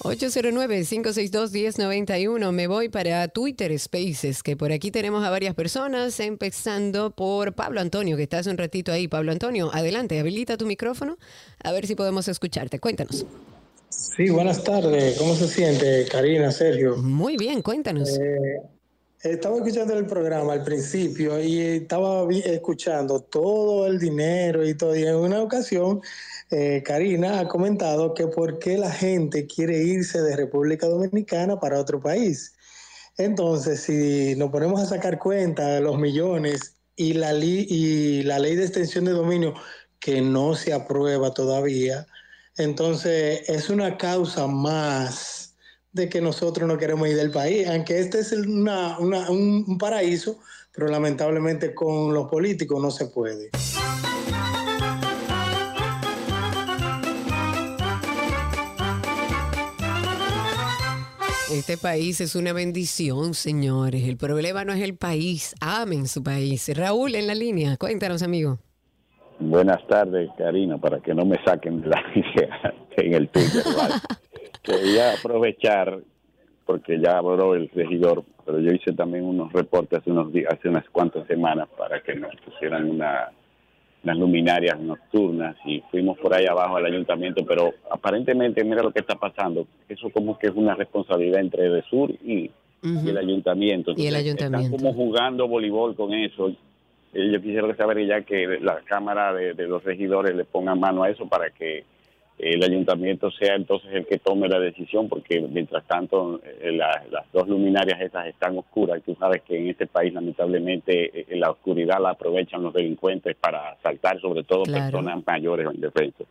809-562-1091. 0.04 2.52
Me 2.52 2.68
voy 2.68 2.90
para 2.90 3.28
Twitter 3.28 3.78
Spaces, 3.78 4.44
que 4.44 4.56
por 4.56 4.72
aquí 4.72 4.92
tenemos 4.92 5.24
a 5.24 5.30
varias 5.30 5.54
personas, 5.54 6.20
empezando 6.20 7.12
por 7.12 7.54
Pablo 7.54 7.82
Antonio, 7.82 8.18
que 8.18 8.24
está 8.24 8.40
hace 8.40 8.50
un 8.50 8.58
ratito 8.58 8.92
ahí. 8.92 9.08
Pablo 9.08 9.32
Antonio, 9.32 9.70
adelante, 9.74 10.20
habilita 10.20 10.58
tu 10.58 10.66
micrófono, 10.66 11.18
a 11.64 11.72
ver 11.72 11.86
si 11.88 11.96
podemos 11.96 12.28
escucharte. 12.28 12.80
Cuéntanos. 12.80 13.26
Sí, 13.90 14.30
buenas 14.30 14.64
tardes. 14.64 15.18
¿Cómo 15.18 15.36
se 15.36 15.48
siente, 15.48 16.06
Karina, 16.12 16.52
Sergio? 16.52 16.98
Muy 16.98 17.38
bien, 17.38 17.62
cuéntanos. 17.62 18.18
Eh, 18.18 18.60
estaba 19.24 19.58
escuchando 19.58 19.98
el 19.98 20.06
programa 20.06 20.54
al 20.54 20.64
principio 20.64 21.40
y 21.42 21.60
estaba 21.60 22.28
escuchando 22.32 23.22
todo 23.22 23.88
el 23.88 24.00
dinero 24.00 24.66
y 24.68 24.76
todo. 24.76 24.96
Y 24.96 25.04
en 25.04 25.16
una 25.16 25.42
ocasión, 25.42 26.02
eh, 26.52 26.84
Karina 26.86 27.40
ha 27.40 27.48
comentado 27.48 28.14
que 28.14 28.28
por 28.28 28.60
qué 28.60 28.78
la 28.78 28.92
gente 28.92 29.48
quiere 29.48 29.84
irse 29.84 30.22
de 30.22 30.36
República 30.36 30.88
Dominicana 30.88 31.60
para 31.60 31.80
otro 31.80 32.00
país. 32.00 32.54
Entonces, 33.18 33.82
si 33.82 34.36
nos 34.36 34.52
ponemos 34.52 34.82
a 34.82 34.86
sacar 34.86 35.18
cuenta 35.18 35.68
de 35.68 35.82
los 35.82 35.98
millones 35.98 36.76
y 36.96 37.14
la, 37.14 37.34
y 37.34 38.22
la 38.24 38.40
ley 38.40 38.56
de 38.56 38.66
extensión 38.66 39.06
de 39.06 39.12
dominio 39.12 39.54
que 40.00 40.22
no 40.22 40.56
se 40.56 40.74
aprueba 40.74 41.34
todavía, 41.34 42.06
entonces 42.58 43.50
es 43.50 43.70
una 43.70 43.98
causa 43.98 44.48
más 44.48 45.37
de 45.98 46.08
que 46.08 46.22
nosotros 46.22 46.68
no 46.68 46.78
queremos 46.78 47.08
ir 47.10 47.16
del 47.18 47.32
país, 47.32 47.68
aunque 47.68 48.00
este 48.00 48.20
es 48.20 48.32
una- 48.32 48.98
una- 49.00 49.30
un, 49.30 49.66
un 49.68 49.78
paraíso, 49.78 50.40
pero 50.74 50.88
lamentablemente 50.88 51.74
con 51.74 52.14
los 52.14 52.30
políticos 52.30 52.82
no 52.82 52.92
se 52.92 53.08
puede. 53.08 53.50
Este 61.52 61.78
país 61.78 62.20
es 62.20 62.36
una 62.36 62.52
bendición, 62.52 63.34
señores. 63.34 64.04
El 64.08 64.18
problema 64.18 64.66
no 64.66 64.74
es 64.74 64.82
el 64.82 64.96
país. 64.98 65.56
Amen 65.62 66.08
su 66.08 66.22
país. 66.22 66.70
Raúl 66.76 67.16
en 67.16 67.26
la 67.28 67.36
línea. 67.36 67.78
Cuéntanos, 67.78 68.22
amigo. 68.22 68.60
Buenas 69.40 69.86
tardes, 69.88 70.30
Karina, 70.38 70.78
para 70.78 71.00
que 71.00 71.14
no 71.14 71.24
me 71.26 71.38
saquen 71.46 71.82
de 71.82 71.88
la 71.88 72.02
línea 72.14 72.74
en 72.98 73.14
el 73.14 73.30
Twitter. 73.30 73.64
¿vale? 73.78 73.94
Quería 74.68 75.14
aprovechar, 75.14 76.00
porque 76.66 77.00
ya 77.00 77.20
habló 77.20 77.56
el 77.56 77.70
regidor, 77.70 78.26
pero 78.46 78.60
yo 78.60 78.74
hice 78.74 78.92
también 78.92 79.24
unos 79.24 79.54
reportes 79.54 80.00
hace, 80.00 80.12
unos 80.12 80.34
días, 80.34 80.54
hace 80.54 80.68
unas 80.68 80.84
cuantas 80.90 81.26
semanas 81.26 81.70
para 81.78 82.02
que 82.04 82.16
nos 82.16 82.36
pusieran 82.36 82.90
una, 82.90 83.32
unas 84.04 84.18
luminarias 84.18 84.78
nocturnas 84.78 85.56
y 85.66 85.82
fuimos 85.90 86.18
por 86.18 86.34
ahí 86.34 86.46
abajo 86.46 86.76
al 86.76 86.86
ayuntamiento, 86.86 87.46
pero 87.46 87.74
aparentemente, 87.90 88.62
mira 88.66 88.84
lo 88.84 88.92
que 88.92 89.00
está 89.00 89.16
pasando, 89.16 89.66
eso 89.88 90.10
como 90.10 90.38
que 90.38 90.48
es 90.48 90.54
una 90.54 90.76
responsabilidad 90.76 91.40
entre 91.40 91.68
el 91.68 91.84
sur 91.84 92.12
y, 92.12 92.52
y 92.84 93.10
el 93.10 93.18
ayuntamiento. 93.18 93.94
Y 93.96 94.08
el 94.08 94.16
ayuntamiento. 94.16 94.66
Están 94.66 94.78
como 94.78 94.94
jugando 94.94 95.48
voleibol 95.48 95.96
con 95.96 96.14
eso. 96.14 96.50
Yo 97.14 97.42
quisiera 97.42 97.74
saber 97.78 98.06
ya 98.06 98.22
que 98.24 98.60
la 98.62 98.82
Cámara 98.82 99.34
de, 99.34 99.54
de 99.54 99.66
los 99.66 99.82
Regidores 99.86 100.36
le 100.36 100.44
ponga 100.44 100.76
mano 100.76 101.04
a 101.04 101.10
eso 101.10 101.26
para 101.26 101.52
que 101.52 101.86
el 102.40 102.64
ayuntamiento 102.64 103.32
sea 103.32 103.56
entonces 103.56 103.90
el 103.94 104.06
que 104.06 104.20
tome 104.20 104.48
la 104.48 104.60
decisión, 104.60 105.10
porque 105.10 105.42
mientras 105.42 105.84
tanto 105.88 106.40
eh, 106.44 106.72
la- 106.72 107.04
las 107.12 107.32
dos 107.32 107.48
luminarias 107.48 108.00
esas 108.02 108.28
están 108.28 108.58
oscuras. 108.58 109.02
Tú 109.04 109.16
sabes 109.20 109.42
que 109.42 109.58
en 109.58 109.70
este 109.70 109.88
país 109.88 110.14
lamentablemente 110.14 111.22
eh, 111.22 111.36
la 111.38 111.50
oscuridad 111.52 112.00
la 112.02 112.12
aprovechan 112.12 112.62
los 112.64 112.74
delincuentes 112.74 113.36
para 113.38 113.72
asaltar 113.72 114.20
sobre 114.22 114.44
todo 114.44 114.64
Claro. 114.64 114.84
personas 114.92 115.24
mayores 115.26 115.68
o 115.68 115.72
indefensas. 115.74 116.28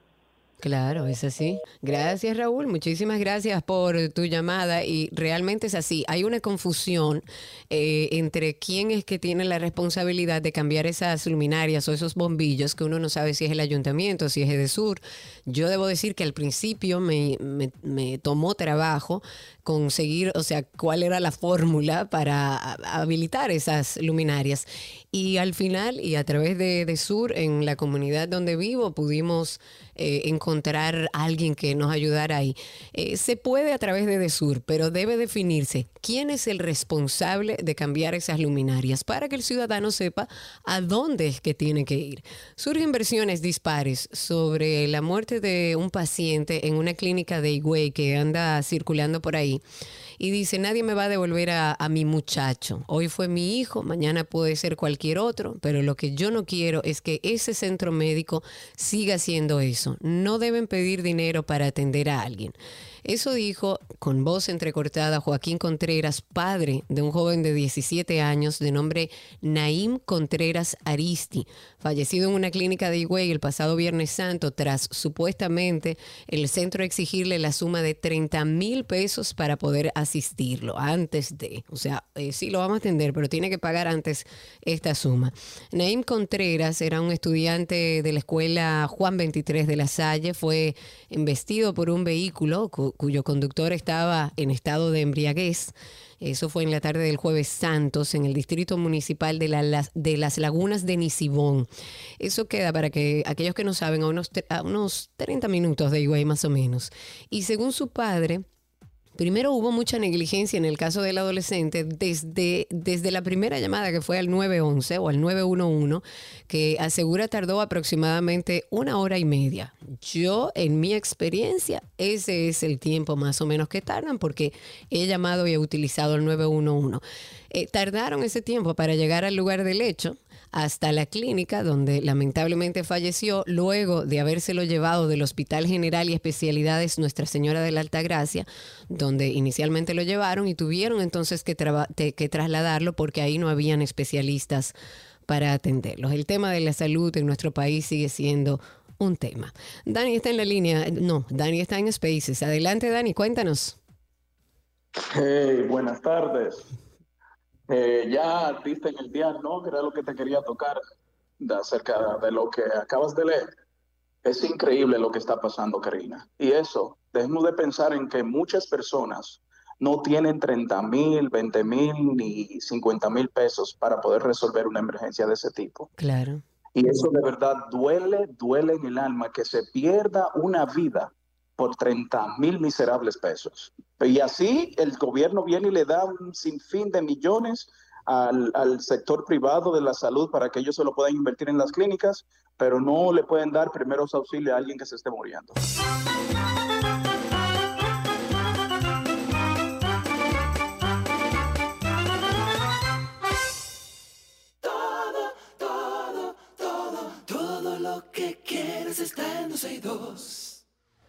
Claro, 0.58 1.06
es 1.06 1.22
así. 1.22 1.60
Gracias, 1.82 2.34
Raúl. 2.36 2.66
Muchísimas 2.66 3.20
gracias 3.20 3.62
por 3.62 4.08
tu 4.08 4.24
llamada. 4.24 4.84
Y 4.84 5.10
realmente 5.12 5.66
es 5.66 5.74
así. 5.74 6.02
Hay 6.08 6.24
una 6.24 6.40
confusión 6.40 7.22
eh, 7.68 8.08
entre 8.12 8.54
quién 8.58 8.90
es 8.90 9.04
que 9.04 9.18
tiene 9.18 9.44
la 9.44 9.58
responsabilidad 9.58 10.40
de 10.40 10.52
cambiar 10.52 10.86
esas 10.86 11.26
luminarias 11.26 11.86
o 11.88 11.92
esos 11.92 12.14
bombillos 12.14 12.74
que 12.74 12.84
uno 12.84 12.98
no 12.98 13.10
sabe 13.10 13.34
si 13.34 13.44
es 13.44 13.50
el 13.52 13.60
ayuntamiento, 13.60 14.30
si 14.30 14.42
es 14.42 14.48
Edesur. 14.50 14.98
Yo 15.44 15.68
debo 15.68 15.86
decir 15.86 16.14
que 16.14 16.24
al 16.24 16.32
principio 16.32 17.00
me, 17.00 17.36
me- 17.38 17.70
me 17.82 18.16
tomó 18.18 18.54
trabajo 18.54 19.22
conseguir, 19.66 20.30
o 20.36 20.44
sea, 20.44 20.62
cuál 20.62 21.02
era 21.02 21.18
la 21.18 21.32
fórmula 21.32 22.08
para 22.08 22.74
habilitar 22.84 23.50
esas 23.50 23.96
luminarias. 24.00 24.64
Y 25.10 25.38
al 25.38 25.54
final, 25.54 25.98
y 25.98 26.14
a 26.14 26.22
través 26.22 26.56
de, 26.56 26.84
de 26.84 26.96
Sur, 26.96 27.36
en 27.36 27.66
la 27.66 27.74
comunidad 27.74 28.28
donde 28.28 28.54
vivo, 28.54 28.94
pudimos 28.94 29.58
eh, 29.98 30.28
encontrar 30.28 31.08
a 31.14 31.24
alguien 31.24 31.54
que 31.54 31.74
nos 31.74 31.90
ayudara 31.90 32.36
ahí. 32.36 32.54
Eh, 32.92 33.16
se 33.16 33.38
puede 33.38 33.72
a 33.72 33.78
través 33.78 34.04
de 34.04 34.18
Desur, 34.18 34.60
pero 34.60 34.90
debe 34.90 35.16
definirse 35.16 35.86
quién 36.02 36.28
es 36.28 36.46
el 36.48 36.58
responsable 36.58 37.56
de 37.62 37.74
cambiar 37.74 38.14
esas 38.14 38.38
luminarias 38.38 39.04
para 39.04 39.30
que 39.30 39.36
el 39.36 39.42
ciudadano 39.42 39.90
sepa 39.90 40.28
a 40.66 40.82
dónde 40.82 41.28
es 41.28 41.40
que 41.40 41.54
tiene 41.54 41.86
que 41.86 41.94
ir. 41.94 42.22
Surgen 42.56 42.92
versiones 42.92 43.40
dispares 43.40 44.10
sobre 44.12 44.86
la 44.86 45.00
muerte 45.00 45.40
de 45.40 45.76
un 45.76 45.88
paciente 45.88 46.66
en 46.66 46.74
una 46.74 46.92
clínica 46.92 47.40
de 47.40 47.52
Higüey 47.52 47.90
que 47.90 48.18
anda 48.18 48.62
circulando 48.62 49.22
por 49.22 49.34
ahí 49.34 49.55
y 50.18 50.30
dice, 50.30 50.58
nadie 50.58 50.82
me 50.82 50.94
va 50.94 51.04
a 51.04 51.08
devolver 51.08 51.50
a, 51.50 51.76
mi 51.90 52.04
muchacho. 52.04 52.82
Hoy 52.86 53.08
fue 53.08 53.28
mi 53.28 53.58
hijo, 53.60 53.82
mañana 53.82 54.24
puede 54.24 54.56
ser 54.56 54.76
cualquier 54.76 55.18
otro, 55.18 55.56
pero 55.60 55.82
lo 55.82 55.94
que 55.94 56.14
yo 56.14 56.30
no 56.30 56.44
quiero 56.44 56.82
es 56.84 57.00
que 57.00 57.20
ese 57.22 57.54
centro 57.54 57.92
médico 57.92 58.42
siga 58.76 59.16
haciendo 59.16 59.60
eso. 59.60 59.96
No 60.00 60.38
deben 60.38 60.66
pedir 60.66 61.02
dinero 61.02 61.44
para 61.44 61.66
atender 61.66 62.08
a 62.10 62.22
alguien. 62.22 62.52
Eso 63.08 63.32
dijo 63.34 63.78
con 64.00 64.24
voz 64.24 64.48
entrecortada 64.48 65.20
Joaquín 65.20 65.58
Contreras, 65.58 66.22
padre 66.22 66.82
de 66.88 67.02
un 67.02 67.12
joven 67.12 67.44
de 67.44 67.54
17 67.54 68.20
años 68.20 68.58
de 68.58 68.72
nombre 68.72 69.10
Naim 69.40 70.00
Contreras 70.04 70.76
Aristi, 70.84 71.46
fallecido 71.78 72.28
en 72.28 72.34
una 72.34 72.50
clínica 72.50 72.90
de 72.90 72.98
Higüey 72.98 73.30
el 73.30 73.38
pasado 73.38 73.76
Viernes 73.76 74.10
Santo 74.10 74.50
tras 74.50 74.88
supuestamente 74.90 75.98
el 76.26 76.48
centro 76.48 76.82
exigirle 76.82 77.38
la 77.38 77.52
suma 77.52 77.80
de 77.80 77.94
30 77.94 78.44
mil 78.44 78.84
pesos 78.84 79.34
para 79.34 79.56
poder 79.56 79.92
asistirlo 79.94 80.76
antes 80.76 81.38
de, 81.38 81.64
o 81.70 81.76
sea, 81.76 82.02
eh, 82.16 82.32
sí 82.32 82.50
lo 82.50 82.58
vamos 82.58 82.74
a 82.74 82.78
atender, 82.78 83.12
pero 83.12 83.28
tiene 83.28 83.50
que 83.50 83.58
pagar 83.60 83.86
antes 83.86 84.24
esta 84.62 84.96
suma. 84.96 85.32
Naim 85.70 86.02
Contreras 86.02 86.80
era 86.80 87.00
un 87.00 87.12
estudiante 87.12 88.02
de 88.02 88.12
la 88.12 88.18
escuela 88.18 88.88
Juan 88.90 89.16
23 89.16 89.68
de 89.68 89.76
la 89.76 89.86
Salle, 89.86 90.34
fue 90.34 90.74
embestido 91.08 91.72
por 91.72 91.88
un 91.88 92.02
vehículo 92.02 92.68
cu- 92.68 92.94
cuyo 92.96 93.22
conductor 93.24 93.72
estaba 93.72 94.32
en 94.36 94.50
estado 94.50 94.90
de 94.90 95.00
embriaguez. 95.02 95.72
Eso 96.18 96.48
fue 96.48 96.62
en 96.62 96.70
la 96.70 96.80
tarde 96.80 97.00
del 97.04 97.16
jueves 97.18 97.46
Santos, 97.48 98.14
en 98.14 98.24
el 98.24 98.32
distrito 98.32 98.78
municipal 98.78 99.38
de, 99.38 99.48
la- 99.48 99.62
las- 99.62 99.90
de 99.94 100.16
las 100.16 100.38
Lagunas 100.38 100.86
de 100.86 100.96
Nisibón. 100.96 101.68
Eso 102.18 102.46
queda 102.48 102.72
para 102.72 102.88
que 102.90 103.22
aquellos 103.26 103.54
que 103.54 103.64
no 103.64 103.74
saben, 103.74 104.02
a 104.02 104.08
unos, 104.08 104.30
unos 104.64 105.10
30 105.16 105.48
minutos 105.48 105.90
de 105.90 106.00
Higüey 106.00 106.24
más 106.24 106.44
o 106.44 106.50
menos. 106.50 106.90
Y 107.28 107.42
según 107.42 107.72
su 107.72 107.88
padre, 107.88 108.40
Primero 109.16 109.52
hubo 109.52 109.72
mucha 109.72 109.98
negligencia 109.98 110.56
en 110.56 110.64
el 110.64 110.76
caso 110.76 111.02
del 111.02 111.18
adolescente 111.18 111.84
desde, 111.84 112.66
desde 112.70 113.10
la 113.10 113.22
primera 113.22 113.58
llamada 113.58 113.90
que 113.90 114.00
fue 114.00 114.18
al 114.18 114.30
911 114.30 114.98
o 114.98 115.08
al 115.08 115.20
911, 115.20 116.06
que 116.46 116.76
asegura 116.78 117.28
tardó 117.28 117.60
aproximadamente 117.60 118.64
una 118.70 118.98
hora 118.98 119.18
y 119.18 119.24
media. 119.24 119.74
Yo, 120.00 120.52
en 120.54 120.80
mi 120.80 120.94
experiencia, 120.94 121.82
ese 121.98 122.48
es 122.48 122.62
el 122.62 122.78
tiempo 122.78 123.16
más 123.16 123.40
o 123.40 123.46
menos 123.46 123.68
que 123.68 123.82
tardan 123.82 124.18
porque 124.18 124.52
he 124.90 125.06
llamado 125.06 125.46
y 125.46 125.54
he 125.54 125.58
utilizado 125.58 126.16
el 126.16 126.24
911. 126.24 126.98
Eh, 127.50 127.66
tardaron 127.66 128.22
ese 128.22 128.42
tiempo 128.42 128.74
para 128.74 128.94
llegar 128.94 129.24
al 129.24 129.34
lugar 129.34 129.64
del 129.64 129.80
hecho 129.80 130.16
hasta 130.56 130.90
la 130.90 131.04
clínica 131.04 131.62
donde 131.62 132.00
lamentablemente 132.00 132.82
falleció 132.82 133.44
luego 133.46 134.06
de 134.06 134.20
habérselo 134.20 134.64
llevado 134.64 135.06
del 135.06 135.20
Hospital 135.20 135.66
General 135.66 136.08
y 136.08 136.14
Especialidades 136.14 136.98
Nuestra 136.98 137.26
Señora 137.26 137.60
de 137.60 137.72
la 137.72 137.82
Altagracia, 137.82 138.46
donde 138.88 139.28
inicialmente 139.28 139.92
lo 139.92 140.00
llevaron 140.00 140.48
y 140.48 140.54
tuvieron 140.54 141.02
entonces 141.02 141.44
que, 141.44 141.54
que 141.54 142.28
trasladarlo 142.30 142.94
porque 142.94 143.20
ahí 143.20 143.36
no 143.36 143.50
habían 143.50 143.82
especialistas 143.82 144.72
para 145.26 145.52
atenderlos. 145.52 146.12
El 146.12 146.24
tema 146.24 146.50
de 146.50 146.60
la 146.60 146.72
salud 146.72 147.14
en 147.18 147.26
nuestro 147.26 147.50
país 147.50 147.84
sigue 147.84 148.08
siendo 148.08 148.58
un 148.96 149.18
tema. 149.18 149.52
Dani 149.84 150.16
está 150.16 150.30
en 150.30 150.38
la 150.38 150.46
línea, 150.46 150.86
no, 150.90 151.26
Dani 151.28 151.60
está 151.60 151.78
en 151.78 151.92
Spaces. 151.92 152.42
Adelante 152.42 152.88
Dani, 152.88 153.12
cuéntanos. 153.12 153.78
Hey, 155.12 155.66
buenas 155.68 156.00
tardes. 156.00 156.64
Eh, 157.68 158.08
ya 158.10 158.60
diste 158.64 158.90
en 158.90 158.98
el 158.98 159.12
día, 159.12 159.32
¿no? 159.42 159.62
Que 159.62 159.70
era 159.70 159.82
lo 159.82 159.92
que 159.92 160.02
te 160.02 160.14
quería 160.14 160.42
tocar. 160.42 160.80
de 161.38 161.54
acerca 161.54 162.16
de 162.22 162.30
lo 162.30 162.48
que 162.48 162.62
acabas 162.62 163.14
de 163.14 163.26
leer. 163.26 163.54
Es 164.22 164.42
increíble 164.42 164.98
lo 164.98 165.10
que 165.10 165.18
está 165.18 165.38
pasando, 165.38 165.80
Karina. 165.80 166.26
Y 166.38 166.50
eso, 166.50 166.96
dejemos 167.12 167.44
de 167.44 167.52
pensar 167.52 167.92
en 167.92 168.08
que 168.08 168.22
muchas 168.22 168.66
personas 168.66 169.42
no 169.78 170.00
tienen 170.00 170.40
30 170.40 170.82
mil, 170.82 171.28
20 171.28 171.64
mil 171.64 172.16
ni 172.16 172.60
50 172.60 173.10
mil 173.10 173.28
pesos 173.28 173.76
para 173.78 174.00
poder 174.00 174.22
resolver 174.22 174.66
una 174.66 174.80
emergencia 174.80 175.26
de 175.26 175.34
ese 175.34 175.50
tipo. 175.50 175.90
Claro. 175.96 176.40
Y 176.72 176.88
eso 176.88 177.10
de 177.10 177.22
verdad 177.22 177.54
duele, 177.70 178.26
duele 178.30 178.74
en 178.74 178.86
el 178.86 178.98
alma 178.98 179.30
que 179.30 179.44
se 179.44 179.62
pierda 179.72 180.28
una 180.34 180.66
vida 180.66 181.12
por 181.56 181.74
30 181.74 182.36
mil 182.38 182.60
miserables 182.60 183.16
pesos. 183.18 183.72
Y 184.00 184.20
así 184.20 184.74
el 184.76 184.96
gobierno 184.96 185.42
viene 185.42 185.68
y 185.68 185.72
le 185.72 185.84
da 185.84 186.04
un 186.04 186.34
sinfín 186.34 186.90
de 186.90 187.02
millones 187.02 187.68
al, 188.04 188.52
al 188.54 188.80
sector 188.80 189.24
privado 189.24 189.74
de 189.74 189.80
la 189.80 189.94
salud 189.94 190.30
para 190.30 190.50
que 190.50 190.60
ellos 190.60 190.76
se 190.76 190.84
lo 190.84 190.94
puedan 190.94 191.16
invertir 191.16 191.48
en 191.48 191.58
las 191.58 191.72
clínicas, 191.72 192.26
pero 192.56 192.80
no 192.80 193.12
le 193.12 193.24
pueden 193.24 193.50
dar 193.50 193.70
primeros 193.70 194.14
auxilios 194.14 194.54
a 194.54 194.58
alguien 194.58 194.78
que 194.78 194.86
se 194.86 194.96
esté 194.96 195.10
muriendo. 195.10 195.52
Todo, 204.60 205.32
todo, 205.58 206.36
todo, 206.56 207.12
todo 207.26 207.78
lo 207.78 208.10
que 208.12 208.40
quieres 208.44 208.98
está 209.00 209.42
en 209.42 209.50
262. 209.50 210.45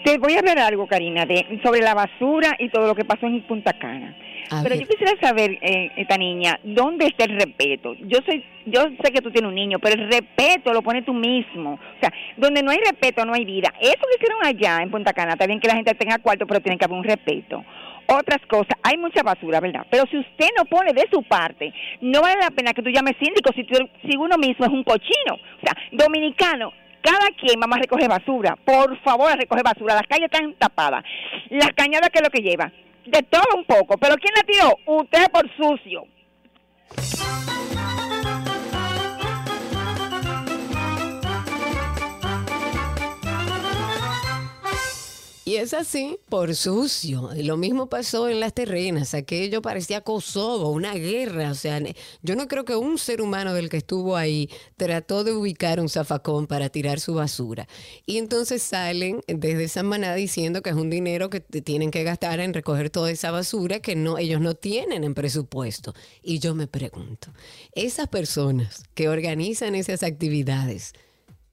Te 0.03 0.17
voy 0.17 0.33
a 0.35 0.39
hablar 0.39 0.59
algo, 0.59 0.87
Karina, 0.87 1.25
de, 1.25 1.59
sobre 1.63 1.81
la 1.81 1.93
basura 1.93 2.55
y 2.57 2.69
todo 2.69 2.87
lo 2.87 2.95
que 2.95 3.05
pasó 3.05 3.25
en 3.27 3.41
Punta 3.43 3.73
Cana. 3.73 4.15
A 4.49 4.63
Pero 4.63 4.75
ver. 4.75 4.83
yo 4.83 4.87
quisiera 4.87 5.13
saber, 5.21 5.57
eh, 5.61 5.91
esta 5.97 6.17
niña, 6.17 6.59
¿dónde 6.63 7.05
está 7.05 7.25
el 7.25 7.35
respeto? 7.37 7.93
Yo 7.99 8.19
soy, 8.25 8.43
yo 8.65 8.81
sé 9.03 9.11
que 9.11 9.21
tú 9.21 9.29
tienes 9.29 9.49
un 9.49 9.55
niño, 9.55 9.77
pero 9.79 10.01
el 10.01 10.09
respeto 10.09 10.73
lo 10.73 10.81
pone 10.81 11.01
tú 11.03 11.13
mismo. 11.13 11.73
O 11.73 11.99
sea, 11.99 12.11
donde 12.37 12.63
no 12.63 12.71
hay 12.71 12.77
respeto 12.79 13.25
no 13.25 13.33
hay 13.33 13.45
vida. 13.45 13.73
Eso 13.79 13.99
que 14.09 14.15
hicieron 14.23 14.45
allá 14.45 14.81
en 14.81 14.89
Punta 14.89 15.13
Cana, 15.13 15.33
está 15.33 15.45
bien 15.45 15.59
que 15.59 15.67
la 15.67 15.75
gente 15.75 15.93
tenga 15.95 16.17
cuarto, 16.19 16.47
pero 16.47 16.61
tiene 16.61 16.77
que 16.77 16.85
haber 16.85 16.97
un 16.97 17.03
respeto. 17.03 17.63
Otras 18.07 18.39
cosas, 18.47 18.73
hay 18.81 18.97
mucha 18.97 19.21
basura, 19.21 19.59
¿verdad? 19.59 19.85
Pero 19.91 20.05
si 20.09 20.17
usted 20.17 20.47
no 20.57 20.65
pone 20.65 20.93
de 20.93 21.05
su 21.11 21.21
parte, 21.23 21.71
no 22.01 22.21
vale 22.21 22.41
la 22.41 22.49
pena 22.49 22.73
que 22.73 22.81
tú 22.81 22.89
llames 22.89 23.15
síndico 23.21 23.51
si, 23.53 23.63
tú- 23.65 23.87
si 24.09 24.17
uno 24.17 24.35
mismo 24.37 24.65
es 24.65 24.71
un 24.71 24.83
cochino. 24.83 25.35
O 25.35 25.59
sea, 25.63 25.75
dominicano, 25.91 26.71
cada 27.01 27.27
quien 27.39 27.59
vamos 27.59 27.77
a 27.77 27.81
recoger 27.81 28.09
basura. 28.09 28.55
Por 28.63 28.97
favor, 29.01 29.31
a 29.31 29.35
recoger 29.35 29.63
basura. 29.63 29.95
Las 29.95 30.07
calles 30.07 30.29
están 30.31 30.53
tapadas. 30.55 31.03
Las 31.49 31.71
cañadas, 31.75 32.09
¿qué 32.09 32.19
es 32.19 32.23
lo 32.23 32.29
que 32.29 32.41
lleva? 32.41 32.71
De 33.05 33.23
todo 33.23 33.57
un 33.57 33.65
poco. 33.65 33.97
¿Pero 33.97 34.15
quién 34.15 34.33
la 34.35 34.43
tiró? 34.43 34.99
Usted 35.01 35.25
por 35.31 35.49
sucio. 35.55 36.05
Y 45.49 45.55
es 45.55 45.73
así, 45.73 46.19
por 46.29 46.53
sucio. 46.53 47.31
Lo 47.35 47.57
mismo 47.57 47.89
pasó 47.89 48.29
en 48.29 48.39
las 48.39 48.53
terrenas. 48.53 49.15
Aquello 49.15 49.63
parecía 49.63 50.01
Kosovo, 50.01 50.69
una 50.69 50.93
guerra. 50.93 51.49
O 51.49 51.55
sea, 51.55 51.81
yo 52.21 52.35
no 52.35 52.47
creo 52.47 52.65
que 52.65 52.75
un 52.75 52.99
ser 52.99 53.19
humano 53.19 53.55
del 53.55 53.67
que 53.67 53.77
estuvo 53.77 54.15
ahí 54.15 54.47
trató 54.77 55.23
de 55.23 55.31
ubicar 55.31 55.79
un 55.79 55.89
zafacón 55.89 56.45
para 56.45 56.69
tirar 56.69 56.99
su 56.99 57.15
basura. 57.15 57.67
Y 58.05 58.19
entonces 58.19 58.61
salen 58.61 59.21
desde 59.25 59.63
esa 59.63 59.81
manada 59.81 60.13
diciendo 60.13 60.61
que 60.61 60.69
es 60.69 60.75
un 60.75 60.91
dinero 60.91 61.31
que 61.31 61.39
tienen 61.39 61.89
que 61.89 62.03
gastar 62.03 62.39
en 62.41 62.53
recoger 62.53 62.91
toda 62.91 63.09
esa 63.09 63.31
basura 63.31 63.79
que 63.79 63.95
no, 63.95 64.19
ellos 64.19 64.41
no 64.41 64.53
tienen 64.53 65.03
en 65.03 65.15
presupuesto. 65.15 65.95
Y 66.21 66.37
yo 66.37 66.53
me 66.53 66.67
pregunto, 66.67 67.33
esas 67.71 68.07
personas 68.07 68.83
que 68.93 69.09
organizan 69.09 69.73
esas 69.73 70.03
actividades, 70.03 70.93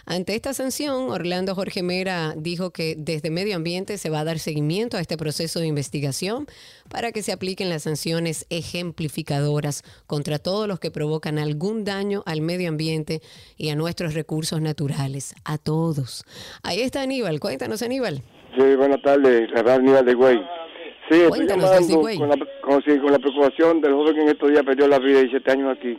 Ante 0.07 0.35
esta 0.35 0.53
sanción, 0.53 1.11
Orlando 1.11 1.55
Jorge 1.55 1.83
Mera 1.83 2.35
dijo 2.37 2.73
que 2.73 2.97
desde 2.99 3.31
Medio 3.31 3.57
Ambiente 3.57 3.97
se 3.99 4.11
va 4.11 4.21
a 4.21 4.25
dar 4.25 4.39
seguimiento 4.39 4.97
a 4.97 5.01
este 5.01 5.17
proceso 5.17 5.61
de 5.61 5.67
investigación 5.67 6.47
para 6.89 7.13
que 7.13 7.23
se 7.23 7.33
apliquen 7.33 7.71
las 7.71 7.85
sanciones 7.85 8.47
ejemplificadoras 8.51 9.83
contra 10.07 10.39
todos 10.39 10.69
los 10.69 10.81
que 10.81 10.91
provocan 10.91 11.39
algún 11.39 11.85
daño 11.85 12.23
al 12.27 12.41
medio 12.41 12.69
ambiente 12.69 13.23
y 13.57 13.71
a 13.71 13.77
nuestros 13.77 14.15
recursos 14.15 14.61
naturales, 14.61 15.35
a 15.45 15.59
todos. 15.59 16.24
Ahí 16.63 16.81
está 16.81 17.03
Aníbal, 17.03 17.41
cuéntanos 17.41 17.83
Aníbal. 17.83 18.23
Sí, 18.57 18.77
buenas 18.77 19.03
tardes, 19.03 19.51
la 19.51 19.63
verdad, 19.63 19.75
Aníbal 19.77 20.05
de 20.05 20.15
Güey. 20.15 20.39
Sí, 21.11 21.21
estoy 21.21 21.47
llamando 21.47 22.01
con 22.01 22.29
la, 22.29 22.37
con, 22.63 22.83
sí, 22.83 22.99
con 22.99 23.13
la 23.13 23.19
preocupación 23.19 23.81
del 23.81 23.93
joven 23.93 24.15
que 24.15 24.23
en 24.23 24.29
estos 24.29 24.51
días 24.51 24.63
perdió 24.63 24.89
la 24.89 24.99
vida, 24.99 25.21
17 25.21 25.51
años 25.51 25.77
aquí, 25.77 25.99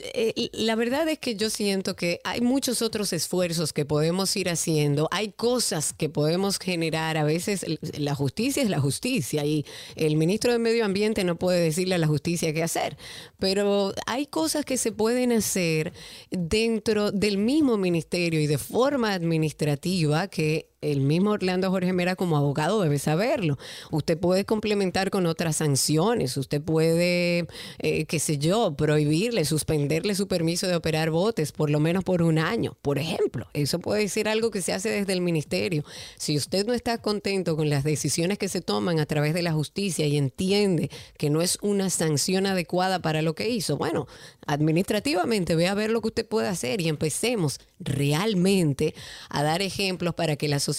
eh, 0.00 0.48
la 0.52 0.74
verdad 0.74 1.06
es 1.08 1.18
que 1.18 1.36
yo 1.36 1.50
siento 1.50 1.96
que 1.96 2.20
hay 2.24 2.40
muchos 2.40 2.80
otros 2.80 3.12
esfuerzos 3.12 3.72
que 3.72 3.84
podemos 3.84 4.34
ir 4.36 4.48
haciendo, 4.48 5.08
hay 5.10 5.32
cosas 5.32 5.92
que 5.92 6.08
podemos 6.08 6.58
generar, 6.58 7.16
a 7.18 7.24
veces 7.24 7.66
la 7.98 8.14
justicia 8.14 8.62
es 8.62 8.70
la 8.70 8.80
justicia 8.80 9.44
y 9.44 9.66
el 9.96 10.16
ministro 10.16 10.52
de 10.52 10.58
Medio 10.58 10.84
Ambiente 10.84 11.24
no 11.24 11.36
puede 11.36 11.60
decirle 11.60 11.94
a 11.94 11.98
la 11.98 12.06
justicia 12.06 12.54
qué 12.54 12.62
hacer, 12.62 12.96
pero 13.38 13.92
hay 14.06 14.26
cosas 14.26 14.64
que 14.64 14.78
se 14.78 14.92
pueden 14.92 15.32
hacer 15.32 15.92
dentro 16.30 17.12
del 17.12 17.36
mismo 17.36 17.76
ministerio 17.76 18.40
y 18.40 18.46
de 18.46 18.58
forma 18.58 19.12
administrativa 19.12 20.28
que 20.28 20.71
el 20.82 21.00
mismo 21.00 21.30
Orlando 21.30 21.70
Jorge 21.70 21.92
Mera 21.92 22.16
como 22.16 22.36
abogado 22.36 22.82
debe 22.82 22.98
saberlo. 22.98 23.58
Usted 23.90 24.18
puede 24.18 24.44
complementar 24.44 25.10
con 25.10 25.26
otras 25.26 25.56
sanciones, 25.56 26.36
usted 26.36 26.60
puede, 26.60 27.46
eh, 27.78 28.04
qué 28.06 28.18
sé 28.18 28.38
yo, 28.38 28.74
prohibirle, 28.76 29.44
suspenderle 29.44 30.14
su 30.14 30.28
permiso 30.28 30.66
de 30.66 30.76
operar 30.76 31.10
botes 31.10 31.52
por 31.52 31.70
lo 31.70 31.80
menos 31.80 32.04
por 32.04 32.22
un 32.22 32.38
año, 32.38 32.76
por 32.82 32.98
ejemplo. 32.98 33.46
Eso 33.54 33.78
puede 33.78 34.08
ser 34.08 34.28
algo 34.28 34.50
que 34.50 34.60
se 34.60 34.72
hace 34.72 34.90
desde 34.90 35.12
el 35.12 35.20
ministerio. 35.20 35.84
Si 36.16 36.36
usted 36.36 36.66
no 36.66 36.74
está 36.74 36.98
contento 36.98 37.56
con 37.56 37.70
las 37.70 37.84
decisiones 37.84 38.38
que 38.38 38.48
se 38.48 38.60
toman 38.60 38.98
a 38.98 39.06
través 39.06 39.34
de 39.34 39.42
la 39.42 39.52
justicia 39.52 40.06
y 40.06 40.16
entiende 40.16 40.90
que 41.16 41.30
no 41.30 41.42
es 41.42 41.58
una 41.62 41.90
sanción 41.90 42.46
adecuada 42.46 43.00
para 43.00 43.22
lo 43.22 43.34
que 43.34 43.48
hizo, 43.48 43.76
bueno, 43.76 44.08
administrativamente 44.46 45.54
ve 45.54 45.68
a 45.68 45.74
ver 45.74 45.90
lo 45.90 46.00
que 46.00 46.08
usted 46.08 46.26
puede 46.26 46.48
hacer 46.48 46.80
y 46.80 46.88
empecemos 46.88 47.60
realmente 47.78 48.94
a 49.28 49.42
dar 49.42 49.62
ejemplos 49.62 50.14
para 50.14 50.36
que 50.36 50.48
la 50.48 50.58
sociedad, 50.58 50.71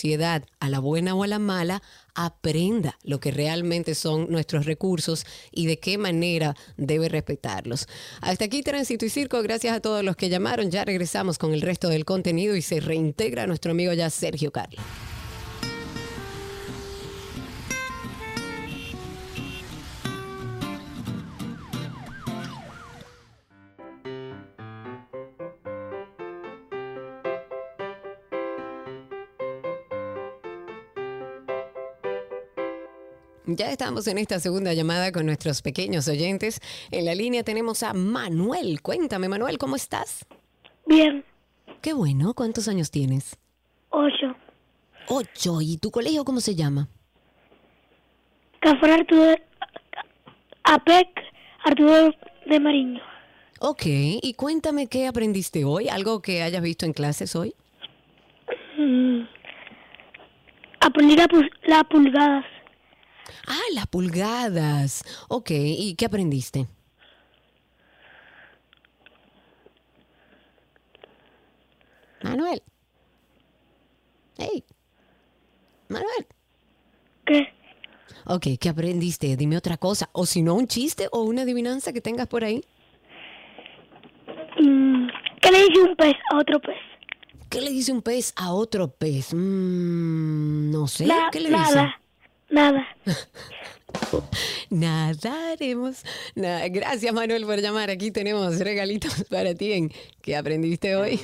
a 0.59 0.69
la 0.69 0.79
buena 0.79 1.15
o 1.15 1.23
a 1.23 1.27
la 1.27 1.39
mala, 1.39 1.81
aprenda 2.15 2.97
lo 3.03 3.19
que 3.19 3.31
realmente 3.31 3.95
son 3.95 4.29
nuestros 4.29 4.65
recursos 4.65 5.25
y 5.51 5.65
de 5.65 5.79
qué 5.79 5.97
manera 5.97 6.55
debe 6.77 7.09
respetarlos. 7.09 7.87
Hasta 8.21 8.45
aquí 8.45 8.63
Tránsito 8.63 9.05
y 9.05 9.09
Circo, 9.09 9.41
gracias 9.41 9.75
a 9.75 9.81
todos 9.81 10.03
los 10.03 10.15
que 10.15 10.29
llamaron. 10.29 10.71
Ya 10.71 10.85
regresamos 10.85 11.37
con 11.37 11.53
el 11.53 11.61
resto 11.61 11.89
del 11.89 12.05
contenido 12.05 12.55
y 12.55 12.61
se 12.61 12.79
reintegra 12.79 13.47
nuestro 13.47 13.71
amigo 13.71 13.93
ya 13.93 14.09
Sergio 14.09 14.51
Carlos. 14.51 14.81
Ya 33.55 33.71
estamos 33.71 34.07
en 34.07 34.17
esta 34.17 34.39
segunda 34.39 34.73
llamada 34.73 35.11
con 35.11 35.25
nuestros 35.25 35.61
pequeños 35.61 36.07
oyentes. 36.07 36.59
En 36.91 37.05
la 37.05 37.13
línea 37.15 37.43
tenemos 37.43 37.83
a 37.83 37.93
Manuel. 37.93 38.81
Cuéntame, 38.81 39.27
Manuel, 39.29 39.57
¿cómo 39.57 39.75
estás? 39.75 40.25
Bien. 40.85 41.23
Qué 41.81 41.93
bueno. 41.93 42.33
¿Cuántos 42.33 42.67
años 42.67 42.89
tienes? 42.89 43.37
Ocho. 43.89 44.35
Ocho. 45.07 45.61
¿Y 45.61 45.77
tu 45.77 45.91
colegio 45.91 46.23
cómo 46.25 46.39
se 46.39 46.55
llama? 46.55 46.87
Café 48.61 48.91
Arturo. 48.91 49.35
APEC 50.63 51.07
Arturo 51.65 52.11
de 52.45 52.59
Mariño. 52.59 53.01
Ok. 53.59 53.83
Y 53.85 54.33
cuéntame 54.35 54.87
qué 54.87 55.07
aprendiste 55.07 55.65
hoy. 55.65 55.89
¿Algo 55.89 56.21
que 56.21 56.41
hayas 56.43 56.61
visto 56.61 56.85
en 56.85 56.93
clases 56.93 57.35
hoy? 57.35 57.53
Mm. 58.77 59.21
Aprendí 60.79 61.15
la 61.15 61.27
pul- 61.27 61.51
las 61.67 61.83
pulgadas. 61.85 62.45
Ah, 63.47 63.59
las 63.73 63.87
pulgadas. 63.87 65.03
Ok. 65.29 65.51
¿Y 65.51 65.95
qué 65.95 66.05
aprendiste? 66.05 66.67
Manuel. 72.23 72.61
Hey. 74.37 74.63
Manuel. 75.89 76.27
¿Qué? 77.25 77.47
Ok, 78.25 78.47
¿qué 78.59 78.69
aprendiste? 78.69 79.35
Dime 79.35 79.57
otra 79.57 79.77
cosa. 79.77 80.09
O 80.13 80.25
si 80.25 80.41
no, 80.41 80.55
un 80.55 80.67
chiste 80.67 81.07
o 81.11 81.23
una 81.23 81.41
adivinanza 81.41 81.91
que 81.93 82.01
tengas 82.01 82.27
por 82.27 82.43
ahí. 82.43 82.63
Mm, 84.59 85.07
¿Qué 85.41 85.51
le 85.51 85.59
dice 85.67 85.81
un 85.81 85.95
pez 85.95 86.15
a 86.31 86.37
otro 86.37 86.59
pez? 86.61 86.77
¿Qué 87.49 87.61
le 87.61 87.69
dice 87.71 87.91
un 87.91 88.01
pez 88.01 88.33
a 88.35 88.53
otro 88.53 88.89
pez? 88.89 89.33
Mm, 89.33 90.71
no 90.71 90.87
sé. 90.87 91.05
La- 91.05 91.29
¿Qué 91.31 91.39
le 91.41 91.49
dice? 91.49 91.61
nada. 91.61 91.99
Nada. 92.53 92.85
Nadaremos. 94.69 96.03
Na- 96.35 96.67
Gracias, 96.67 97.13
Manuel, 97.13 97.45
por 97.45 97.59
llamar. 97.59 97.89
Aquí 97.89 98.11
tenemos 98.11 98.59
regalitos 98.59 99.23
para 99.29 99.53
ti 99.55 99.73
en 99.73 99.91
¿Qué 100.21 100.35
aprendiste 100.35 100.95
hoy? 100.95 101.19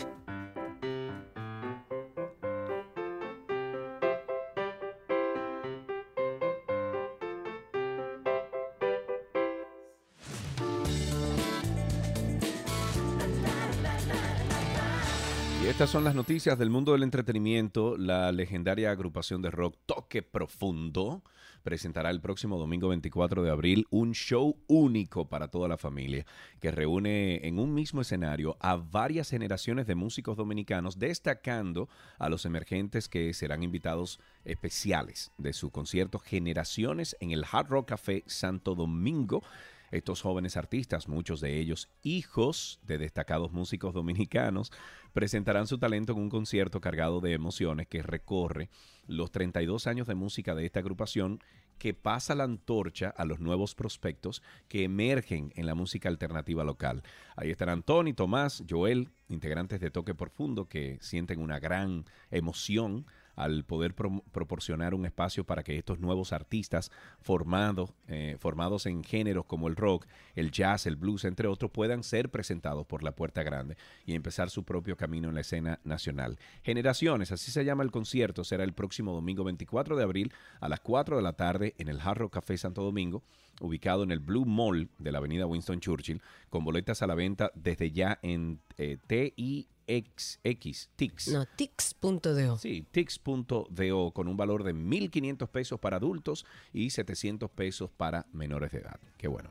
Estas 15.79 15.91
son 15.91 16.03
las 16.03 16.13
noticias 16.13 16.59
del 16.59 16.69
mundo 16.69 16.91
del 16.91 17.03
entretenimiento. 17.03 17.95
La 17.95 18.33
legendaria 18.33 18.91
agrupación 18.91 19.41
de 19.41 19.49
rock 19.49 19.77
Toque 19.85 20.21
Profundo 20.21 21.23
presentará 21.63 22.09
el 22.09 22.19
próximo 22.19 22.57
domingo 22.57 22.89
24 22.89 23.43
de 23.43 23.49
abril 23.49 23.87
un 23.89 24.11
show 24.11 24.57
único 24.67 25.29
para 25.29 25.47
toda 25.47 25.69
la 25.69 25.77
familia 25.77 26.25
que 26.59 26.71
reúne 26.71 27.47
en 27.47 27.59
un 27.59 27.73
mismo 27.73 28.01
escenario 28.01 28.57
a 28.59 28.75
varias 28.75 29.29
generaciones 29.29 29.87
de 29.87 29.95
músicos 29.95 30.35
dominicanos, 30.35 30.99
destacando 30.99 31.87
a 32.17 32.27
los 32.27 32.43
emergentes 32.43 33.07
que 33.07 33.33
serán 33.33 33.63
invitados 33.63 34.19
especiales 34.43 35.31
de 35.37 35.53
su 35.53 35.71
concierto 35.71 36.19
Generaciones 36.19 37.15
en 37.21 37.31
el 37.31 37.45
Hard 37.49 37.69
Rock 37.69 37.87
Café 37.87 38.25
Santo 38.27 38.75
Domingo. 38.75 39.43
Estos 39.91 40.21
jóvenes 40.21 40.57
artistas, 40.57 41.07
muchos 41.07 41.41
de 41.41 41.59
ellos 41.59 41.89
hijos 42.03 42.79
de 42.83 42.97
destacados 42.97 43.51
músicos 43.51 43.93
dominicanos, 43.93 44.71
presentarán 45.13 45.67
su 45.67 45.77
talento 45.77 46.13
en 46.13 46.19
un 46.19 46.29
concierto 46.29 46.81
cargado 46.81 47.21
de 47.21 47.33
emociones 47.33 47.87
que 47.87 48.03
recorre 48.03 48.69
los 49.07 49.31
32 49.31 49.87
años 49.87 50.07
de 50.07 50.15
música 50.15 50.53
de 50.55 50.65
esta 50.65 50.79
agrupación 50.79 51.39
que 51.79 51.93
pasa 51.93 52.35
la 52.35 52.43
antorcha 52.43 53.09
a 53.09 53.25
los 53.25 53.39
nuevos 53.39 53.73
prospectos 53.73 54.43
que 54.67 54.83
emergen 54.83 55.51
en 55.55 55.65
la 55.65 55.73
música 55.73 56.09
alternativa 56.09 56.63
local. 56.63 57.01
Ahí 57.35 57.49
estarán 57.49 57.83
Tony, 57.83 58.13
Tomás, 58.13 58.63
Joel, 58.69 59.09
integrantes 59.29 59.79
de 59.79 59.89
Toque 59.89 60.13
Profundo 60.13 60.67
que 60.67 60.97
sienten 61.01 61.39
una 61.39 61.59
gran 61.59 62.05
emoción 62.29 63.07
al 63.39 63.63
poder 63.63 63.95
pro- 63.95 64.23
proporcionar 64.31 64.93
un 64.93 65.05
espacio 65.05 65.43
para 65.45 65.63
que 65.63 65.77
estos 65.77 65.99
nuevos 65.99 66.33
artistas 66.33 66.91
formados, 67.21 67.93
eh, 68.07 68.37
formados 68.39 68.85
en 68.85 69.03
géneros 69.03 69.45
como 69.45 69.67
el 69.67 69.75
rock, 69.75 70.05
el 70.35 70.51
jazz, 70.51 70.85
el 70.85 70.95
blues, 70.95 71.25
entre 71.25 71.47
otros, 71.47 71.71
puedan 71.71 72.03
ser 72.03 72.29
presentados 72.29 72.85
por 72.85 73.01
la 73.03 73.13
puerta 73.15 73.43
grande 73.43 73.77
y 74.05 74.13
empezar 74.13 74.49
su 74.49 74.63
propio 74.63 74.97
camino 74.97 75.29
en 75.29 75.35
la 75.35 75.41
escena 75.41 75.79
nacional. 75.83 76.37
Generaciones, 76.63 77.31
así 77.31 77.51
se 77.51 77.63
llama 77.63 77.83
el 77.83 77.91
concierto, 77.91 78.43
será 78.43 78.63
el 78.63 78.73
próximo 78.73 79.13
domingo 79.13 79.43
24 79.43 79.95
de 79.95 80.03
abril 80.03 80.33
a 80.59 80.69
las 80.69 80.79
4 80.81 81.15
de 81.17 81.21
la 81.23 81.33
tarde 81.33 81.75
en 81.77 81.87
el 81.87 81.99
Hard 81.99 82.17
Rock 82.19 82.33
Café 82.33 82.57
Santo 82.57 82.83
Domingo, 82.83 83.23
ubicado 83.61 84.03
en 84.03 84.11
el 84.11 84.19
Blue 84.19 84.45
Mall 84.45 84.89
de 84.99 85.11
la 85.11 85.17
avenida 85.19 85.45
Winston 85.45 85.79
Churchill, 85.79 86.21
con 86.49 86.63
boletas 86.63 87.01
a 87.01 87.07
la 87.07 87.15
venta 87.15 87.51
desde 87.55 87.91
ya 87.91 88.19
en 88.21 88.59
eh, 88.77 88.97
TIX, 89.89 90.39
TIX. 90.95 91.27
No, 91.29 91.45
tix.do. 91.45 92.57
Sí, 92.59 92.85
tix.do 92.91 94.11
con 94.11 94.27
un 94.27 94.37
valor 94.37 94.63
de 94.63 94.75
1.500 94.75 95.47
pesos 95.47 95.79
para 95.79 95.97
adultos 95.97 96.45
y 96.71 96.91
700 96.91 97.49
pesos 97.49 97.89
para 97.89 98.27
menores 98.31 98.71
de 98.71 98.79
edad. 98.79 98.99
Qué 99.17 99.27
bueno. 99.27 99.49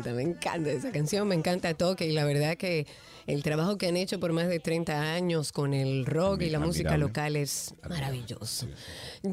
Encanta, 0.00 0.12
me 0.14 0.22
encanta 0.22 0.70
esa 0.70 0.92
canción, 0.92 1.28
me 1.28 1.34
encanta 1.34 1.74
Toque 1.74 2.06
y 2.06 2.12
la 2.12 2.24
verdad 2.24 2.56
que 2.56 2.86
el 3.26 3.42
trabajo 3.42 3.76
que 3.76 3.86
han 3.86 3.96
hecho 3.96 4.18
por 4.18 4.32
más 4.32 4.48
de 4.48 4.58
30 4.58 5.12
años 5.12 5.52
con 5.52 5.74
el 5.74 6.06
rock 6.06 6.42
y 6.42 6.50
la 6.50 6.58
música 6.58 6.96
local 6.96 7.36
es 7.36 7.74
maravilloso. 7.88 8.66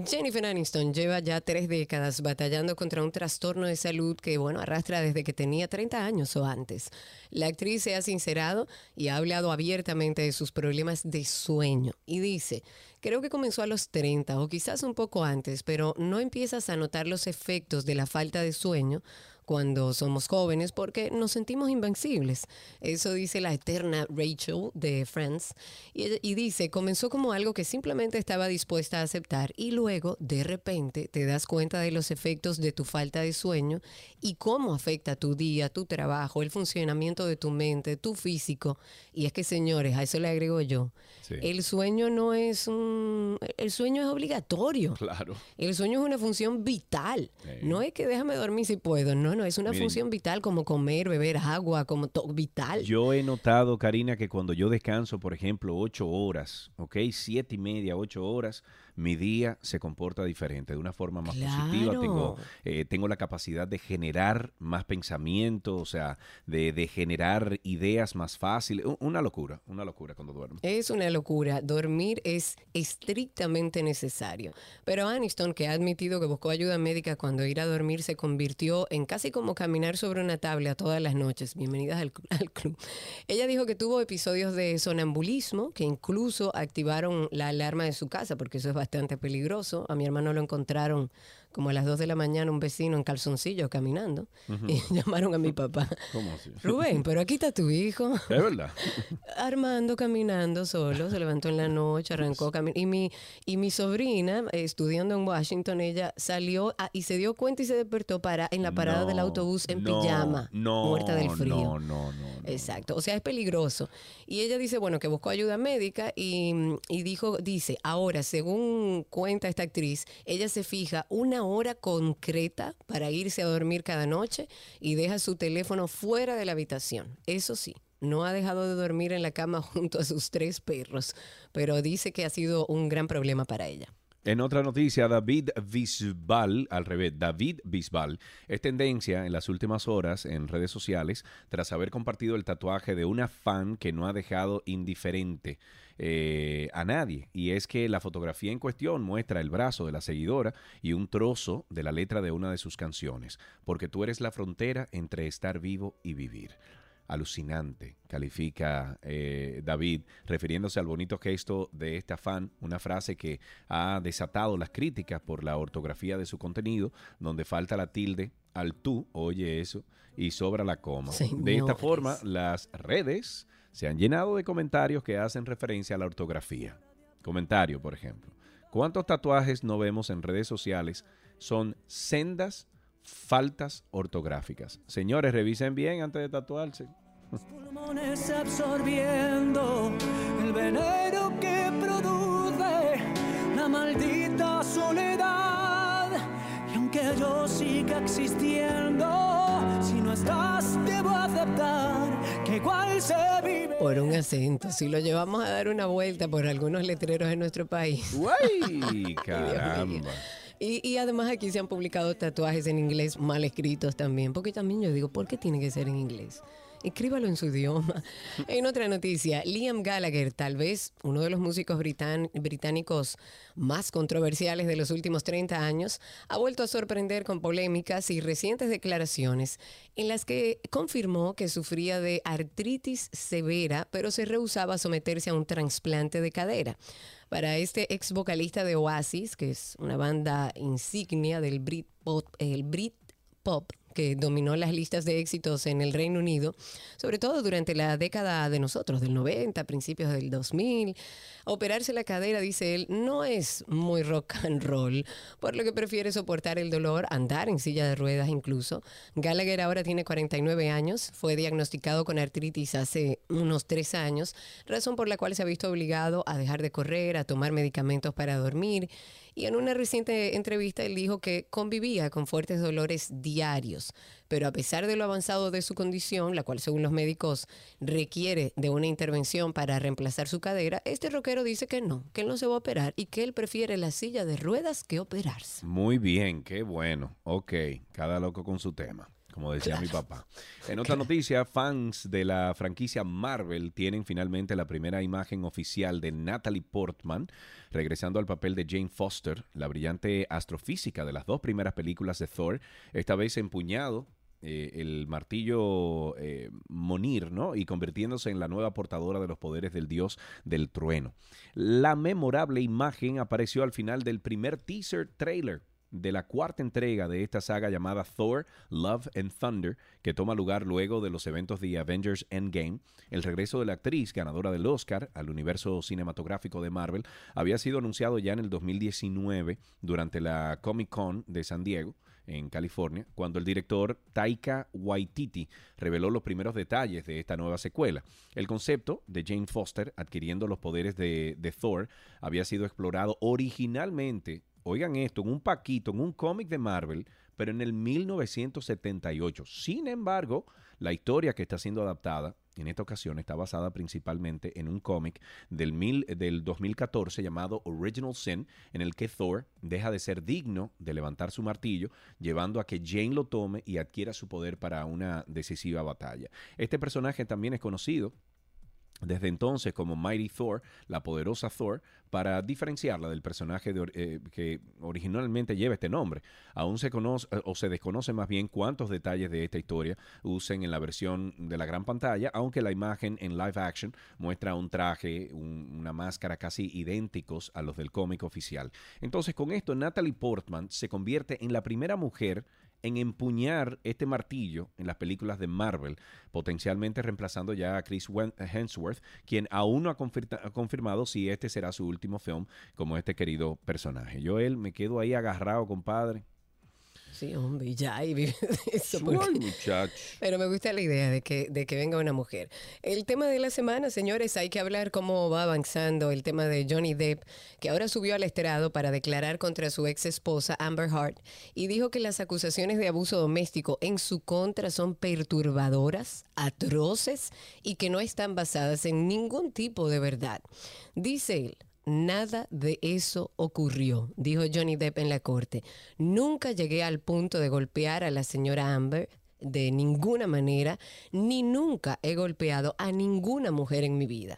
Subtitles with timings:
[0.05, 5.01] Jennifer Aniston lleva ya tres décadas batallando contra un trastorno de salud que, bueno, arrastra
[5.01, 6.89] desde que tenía 30 años o antes.
[7.31, 12.19] La actriz se ha sincerado y ha hablado abiertamente de sus problemas de sueño y
[12.19, 12.63] dice,
[12.99, 16.75] creo que comenzó a los 30 o quizás un poco antes, pero no empiezas a
[16.75, 19.01] notar los efectos de la falta de sueño
[19.47, 22.47] cuando somos jóvenes porque nos sentimos invencibles.
[22.81, 25.53] Eso dice la eterna Rachel de Friends.
[25.93, 31.07] Y, dice, comenzó como algo que simplemente estaba dispuesta a aceptar y luego de repente
[31.07, 33.79] te das cuenta de los efectos de tu falta de sueño
[34.19, 38.77] y cómo afecta tu día, tu trabajo, el funcionamiento de tu mente, tu físico.
[39.13, 40.91] Y es que, señores, a eso le agrego yo.
[41.21, 41.35] Sí.
[41.41, 43.37] El sueño no es un...
[43.55, 44.93] El sueño es obligatorio.
[44.95, 45.35] Claro.
[45.57, 47.31] El sueño es una función vital.
[47.61, 49.15] No es que déjame dormir si puedo.
[49.15, 49.83] No, no, es una Miren.
[49.85, 52.81] función vital como comer, beber agua, como vital.
[52.81, 56.97] Yo he notado, Karina, que cuando yo descanso, por ejemplo, ocho horas, ¿ok?
[57.11, 58.63] Siete y media, ocho horas,
[58.97, 61.99] mi día se comporta diferente, de una forma más positiva.
[62.01, 66.17] Tengo, eh, tengo la capacidad de generar más pensamiento, o sea,
[66.47, 68.85] de, de generar ideas más fáciles.
[68.99, 70.59] Una locura, una locura cuando duermo.
[70.63, 71.61] Es una locura.
[71.61, 74.53] Dormir es estrictamente necesario.
[74.83, 78.87] Pero Aniston, que ha admitido que buscó ayuda médica cuando ir a dormir se convirtió
[78.89, 81.53] en casi como caminar sobre una tabla todas las noches.
[81.53, 82.75] Bienvenidas al, al club.
[83.27, 88.35] Ella dijo que tuvo episodios de sonambulismo que incluso activaron la alarma de su casa,
[88.37, 88.86] porque eso es bastante
[89.17, 89.85] peligroso.
[89.89, 91.11] A mi hermano lo encontraron
[91.51, 94.27] como a las 2 de la mañana un vecino en calzoncillo caminando
[94.67, 95.89] y llamaron a mi papá.
[96.13, 96.51] ¿Cómo así?
[96.63, 98.13] Rubén, pero aquí está tu hijo.
[98.15, 98.69] Es verdad.
[99.37, 102.79] Armando caminando solo, se levantó en la noche, arrancó caminando.
[102.79, 103.11] Y mi,
[103.45, 107.65] y mi sobrina, eh, estudiando en Washington, ella salió a- y se dio cuenta y
[107.65, 111.55] se despertó para, en la parada del autobús en no, pijama, no, muerta del frío.
[111.55, 112.27] No, no, no.
[112.45, 113.89] Exacto, o sea, es peligroso.
[114.25, 116.53] Y ella dice, bueno, que buscó ayuda médica y,
[116.89, 123.11] y dijo, dice, ahora, según cuenta esta actriz, ella se fija una hora concreta para
[123.11, 124.47] irse a dormir cada noche
[124.79, 127.17] y deja su teléfono fuera de la habitación.
[127.25, 127.75] Eso sí.
[127.99, 131.15] No ha dejado de dormir en la cama junto a sus tres perros,
[131.51, 133.93] pero dice que ha sido un gran problema para ella.
[134.27, 140.25] En otra noticia, David Bisbal, al revés, David Bisbal, es tendencia en las últimas horas
[140.25, 144.63] en redes sociales tras haber compartido el tatuaje de una fan que no ha dejado
[144.65, 145.59] indiferente
[145.97, 147.29] eh, a nadie.
[147.31, 151.07] Y es que la fotografía en cuestión muestra el brazo de la seguidora y un
[151.07, 155.27] trozo de la letra de una de sus canciones, porque tú eres la frontera entre
[155.27, 156.51] estar vivo y vivir.
[157.07, 163.39] Alucinante, califica eh, David, refiriéndose al bonito gesto de este fan, una frase que
[163.69, 168.73] ha desatado las críticas por la ortografía de su contenido, donde falta la tilde al
[168.73, 169.83] tú, oye eso,
[170.17, 171.13] y sobra la coma.
[171.37, 176.07] De esta forma, las redes se han llenado de comentarios que hacen referencia a la
[176.07, 176.79] ortografía.
[177.21, 178.33] Comentario, por ejemplo.
[178.71, 181.05] ¿Cuántos tatuajes no vemos en redes sociales
[181.37, 182.67] son sendas
[183.07, 184.79] faltas ortográficas?
[184.87, 186.87] Señores, revisen bien antes de tatuarse.
[187.49, 189.91] pulmones absorbiendo
[190.43, 193.01] el veneno que produce
[193.55, 196.09] la maldita soledad.
[196.71, 199.05] Y aunque yo siga existiendo,
[199.81, 203.75] si no estás, debo aceptar que igual se vive.
[203.79, 204.71] Por un acento.
[204.71, 208.13] Si lo llevamos a dar una vuelta por algunos letreros en nuestro país.
[208.13, 209.15] ¡Uy!
[209.25, 210.11] Caramba.
[210.59, 214.81] Y, y además aquí se han publicado tatuajes en inglés mal escritos también, porque también
[214.81, 216.41] yo digo, ¿por qué tiene que ser en inglés?
[216.83, 218.03] Escríbalo en su idioma.
[218.47, 223.17] En otra noticia, Liam Gallagher, tal vez uno de los músicos británicos
[223.55, 225.99] más controversiales de los últimos 30 años,
[226.29, 229.59] ha vuelto a sorprender con polémicas y recientes declaraciones
[229.95, 235.33] en las que confirmó que sufría de artritis severa, pero se rehusaba a someterse a
[235.33, 236.77] un trasplante de cadera.
[237.29, 242.63] Para este ex vocalista de Oasis, que es una banda insignia del Brit pop, el
[242.63, 242.93] Brit
[243.43, 246.53] pop que dominó las listas de éxitos en el Reino Unido,
[246.97, 250.95] sobre todo durante la década de nosotros, del 90, principios del 2000.
[251.45, 255.03] Operarse la cadera, dice él, no es muy rock and roll,
[255.39, 258.83] por lo que prefiere soportar el dolor, andar en silla de ruedas incluso.
[259.15, 264.35] Gallagher ahora tiene 49 años, fue diagnosticado con artritis hace unos tres años,
[264.67, 268.13] razón por la cual se ha visto obligado a dejar de correr, a tomar medicamentos
[268.13, 268.91] para dormir.
[269.37, 273.93] Y en una reciente entrevista él dijo que convivía con fuertes dolores diarios,
[274.27, 277.45] pero a pesar de lo avanzado de su condición, la cual según los médicos
[277.79, 282.27] requiere de una intervención para reemplazar su cadera, este rockero dice que no, que él
[282.27, 285.63] no se va a operar y que él prefiere la silla de ruedas que operarse.
[285.63, 287.15] Muy bien, qué bueno.
[287.21, 287.53] Ok,
[287.91, 289.07] cada loco con su tema,
[289.37, 290.25] como decía mi papá.
[290.67, 296.11] En otra noticia, fans de la franquicia Marvel tienen finalmente la primera imagen oficial de
[296.11, 297.27] Natalie Portman,
[297.69, 302.25] regresando al papel de Jane Foster, la brillante astrofísica de las dos primeras películas de
[302.25, 302.61] Thor,
[302.93, 304.07] esta vez empuñado
[304.41, 307.55] eh, el martillo eh, Monir, ¿no?
[307.55, 311.13] Y convirtiéndose en la nueva portadora de los poderes del dios del trueno.
[311.53, 315.61] La memorable imagen apareció al final del primer teaser trailer
[315.91, 320.65] de la cuarta entrega de esta saga llamada Thor, Love and Thunder, que toma lugar
[320.65, 322.79] luego de los eventos de Avengers Endgame.
[323.09, 327.03] El regreso de la actriz ganadora del Oscar al universo cinematográfico de Marvel
[327.35, 331.95] había sido anunciado ya en el 2019 durante la Comic Con de San Diego
[332.27, 338.03] en California, cuando el director Taika Waititi reveló los primeros detalles de esta nueva secuela.
[338.35, 341.87] El concepto de Jane Foster adquiriendo los poderes de, de Thor
[342.21, 347.51] había sido explorado originalmente, oigan esto, en un paquito, en un cómic de Marvel, pero
[347.51, 349.45] en el 1978.
[349.45, 350.45] Sin embargo,
[350.79, 355.21] la historia que está siendo adaptada en esta ocasión está basada principalmente en un cómic
[355.51, 360.71] del, mil- del 2014 llamado Original Sin, en el que Thor deja de ser digno
[360.79, 361.89] de levantar su martillo,
[362.19, 366.29] llevando a que Jane lo tome y adquiera su poder para una decisiva batalla.
[366.57, 368.11] Este personaje también es conocido
[369.01, 374.61] desde entonces como Mighty Thor, la poderosa Thor, para diferenciarla del personaje de eh, que
[374.79, 376.21] originalmente lleva este nombre.
[376.55, 380.63] Aún se conoce eh, o se desconoce más bien cuántos detalles de esta historia usen
[380.63, 384.69] en la versión de la gran pantalla, aunque la imagen en live action muestra un
[384.69, 388.71] traje, un- una máscara casi idénticos a los del cómic oficial.
[389.01, 392.45] Entonces, con esto, Natalie Portman se convierte en la primera mujer
[392.81, 395.97] en empuñar este martillo en las películas de Marvel,
[396.31, 401.87] potencialmente reemplazando ya a Chris Hemsworth, quien aún no ha confirmado si este será su
[401.87, 402.45] último film
[402.75, 404.21] como este querido personaje.
[404.21, 406.23] Yo, él, me quedo ahí agarrado, compadre.
[407.17, 408.99] Sí, hombre, ya, y vive de eso.
[408.99, 409.91] Porque- muchacho.
[410.19, 412.49] Pero me gusta la idea de que, de que venga una mujer.
[412.83, 416.67] El tema de la semana, señores, hay que hablar cómo va avanzando el tema de
[416.69, 417.23] Johnny Depp,
[417.59, 421.15] que ahora subió al estrado para declarar contra su ex esposa Amber Heard
[421.55, 427.31] y dijo que las acusaciones de abuso doméstico en su contra son perturbadoras, atroces
[427.63, 430.41] y que no están basadas en ningún tipo de verdad.
[430.95, 431.57] Dice él.
[431.87, 435.63] Nada de eso ocurrió, dijo Johnny Depp en la corte.
[435.97, 439.07] Nunca llegué al punto de golpear a la señora Amber
[439.39, 440.79] de ninguna manera,
[441.13, 444.37] ni nunca he golpeado a ninguna mujer en mi vida.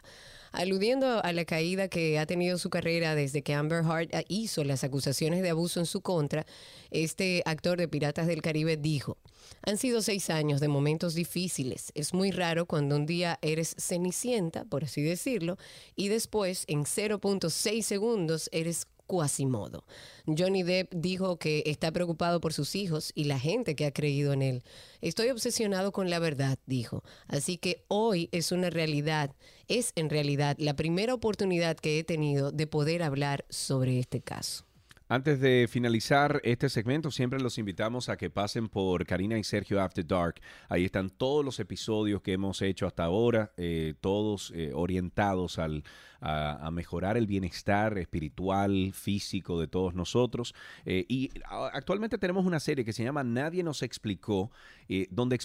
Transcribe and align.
Aludiendo 0.52 1.24
a 1.24 1.34
la 1.34 1.46
caída 1.46 1.88
que 1.88 2.20
ha 2.20 2.26
tenido 2.26 2.58
su 2.58 2.70
carrera 2.70 3.16
desde 3.16 3.42
que 3.42 3.54
Amber 3.54 3.84
Heard 3.84 4.10
ah, 4.14 4.24
hizo 4.28 4.64
las 4.64 4.84
acusaciones 4.84 5.42
de 5.42 5.50
abuso 5.50 5.80
en 5.80 5.86
su 5.86 6.02
contra, 6.02 6.46
este 6.92 7.44
actor 7.46 7.78
de 7.78 7.88
Piratas 7.88 8.28
del 8.28 8.42
Caribe 8.42 8.78
dijo, 8.78 9.18
han 9.66 9.78
sido 9.78 10.02
seis 10.02 10.30
años 10.30 10.60
de 10.60 10.68
momentos 10.68 11.14
difíciles. 11.14 11.92
Es 11.96 12.14
muy 12.14 12.32
raro 12.32 12.66
cuando 12.66 12.96
un 12.96 13.06
día 13.06 13.38
eres 13.42 13.76
cenicienta, 13.78 14.66
por 14.66 14.84
así 14.84 15.02
decirlo, 15.02 15.58
y 15.96 16.08
después 16.08 16.64
en 16.68 16.86
0.6 16.86 17.82
segundos 17.84 18.50
eres 18.52 18.88
Quasimodo. 19.10 19.84
Johnny 20.28 20.62
Depp 20.62 20.94
dijo 20.94 21.40
que 21.40 21.64
está 21.66 21.92
preocupado 21.92 22.40
por 22.40 22.54
sus 22.54 22.76
hijos 22.76 23.12
y 23.16 23.24
la 23.24 23.40
gente 23.40 23.76
que 23.76 23.88
ha 23.88 23.92
creído 23.92 24.32
en 24.32 24.44
él. 24.44 24.64
Estoy 25.02 25.30
obsesionado 25.30 25.92
con 25.92 26.10
la 26.12 26.20
verdad, 26.20 26.60
dijo. 26.68 27.04
Así 27.28 27.58
que 27.58 27.84
hoy 27.88 28.30
es 28.32 28.52
una 28.52 28.70
realidad, 28.70 29.36
es 29.68 29.92
en 29.96 30.10
realidad 30.10 30.56
la 30.60 30.76
primera 30.76 31.16
oportunidad 31.16 31.76
que 31.78 31.98
he 31.98 32.04
tenido 32.04 32.52
de 32.52 32.68
poder 32.68 33.02
hablar 33.02 33.46
sobre 33.50 34.00
este 34.00 34.22
caso. 34.22 34.66
Antes 35.12 35.40
de 35.40 35.68
finalizar 35.68 36.40
este 36.44 36.70
segmento, 36.70 37.10
siempre 37.10 37.40
los 37.40 37.58
invitamos 37.58 38.10
a 38.10 38.18
que 38.18 38.30
pasen 38.30 38.70
por 38.70 39.08
Karina 39.08 39.40
y 39.40 39.44
Sergio 39.44 39.82
After 39.82 40.06
Dark. 40.06 40.36
Ahí 40.68 40.86
están 40.86 41.10
todos 41.10 41.44
los 41.44 41.60
episodios 41.60 42.22
que 42.22 42.34
hemos 42.34 42.62
hecho 42.62 42.86
hasta 42.86 43.06
ahora, 43.06 43.52
eh, 43.58 43.96
todos 44.02 44.54
eh, 44.56 44.70
orientados 44.72 45.58
al, 45.58 45.84
a, 46.22 46.70
mejorar 46.72 47.18
el 47.18 47.28
bienestar 47.28 47.98
espiritual, 47.98 48.92
físico 48.94 49.60
de 49.60 49.68
todos 49.68 49.94
nosotros. 49.94 50.54
Eh, 50.86 51.06
y 51.08 51.30
actualmente 51.74 52.18
tenemos 52.18 52.46
una 52.46 52.60
serie 52.60 52.86
que 52.86 52.94
se 52.94 53.04
llama 53.04 53.24
Nadie 53.24 53.64
nos 53.64 53.82
explicó, 53.84 54.52
eh, 54.88 55.08
donde 55.10 55.40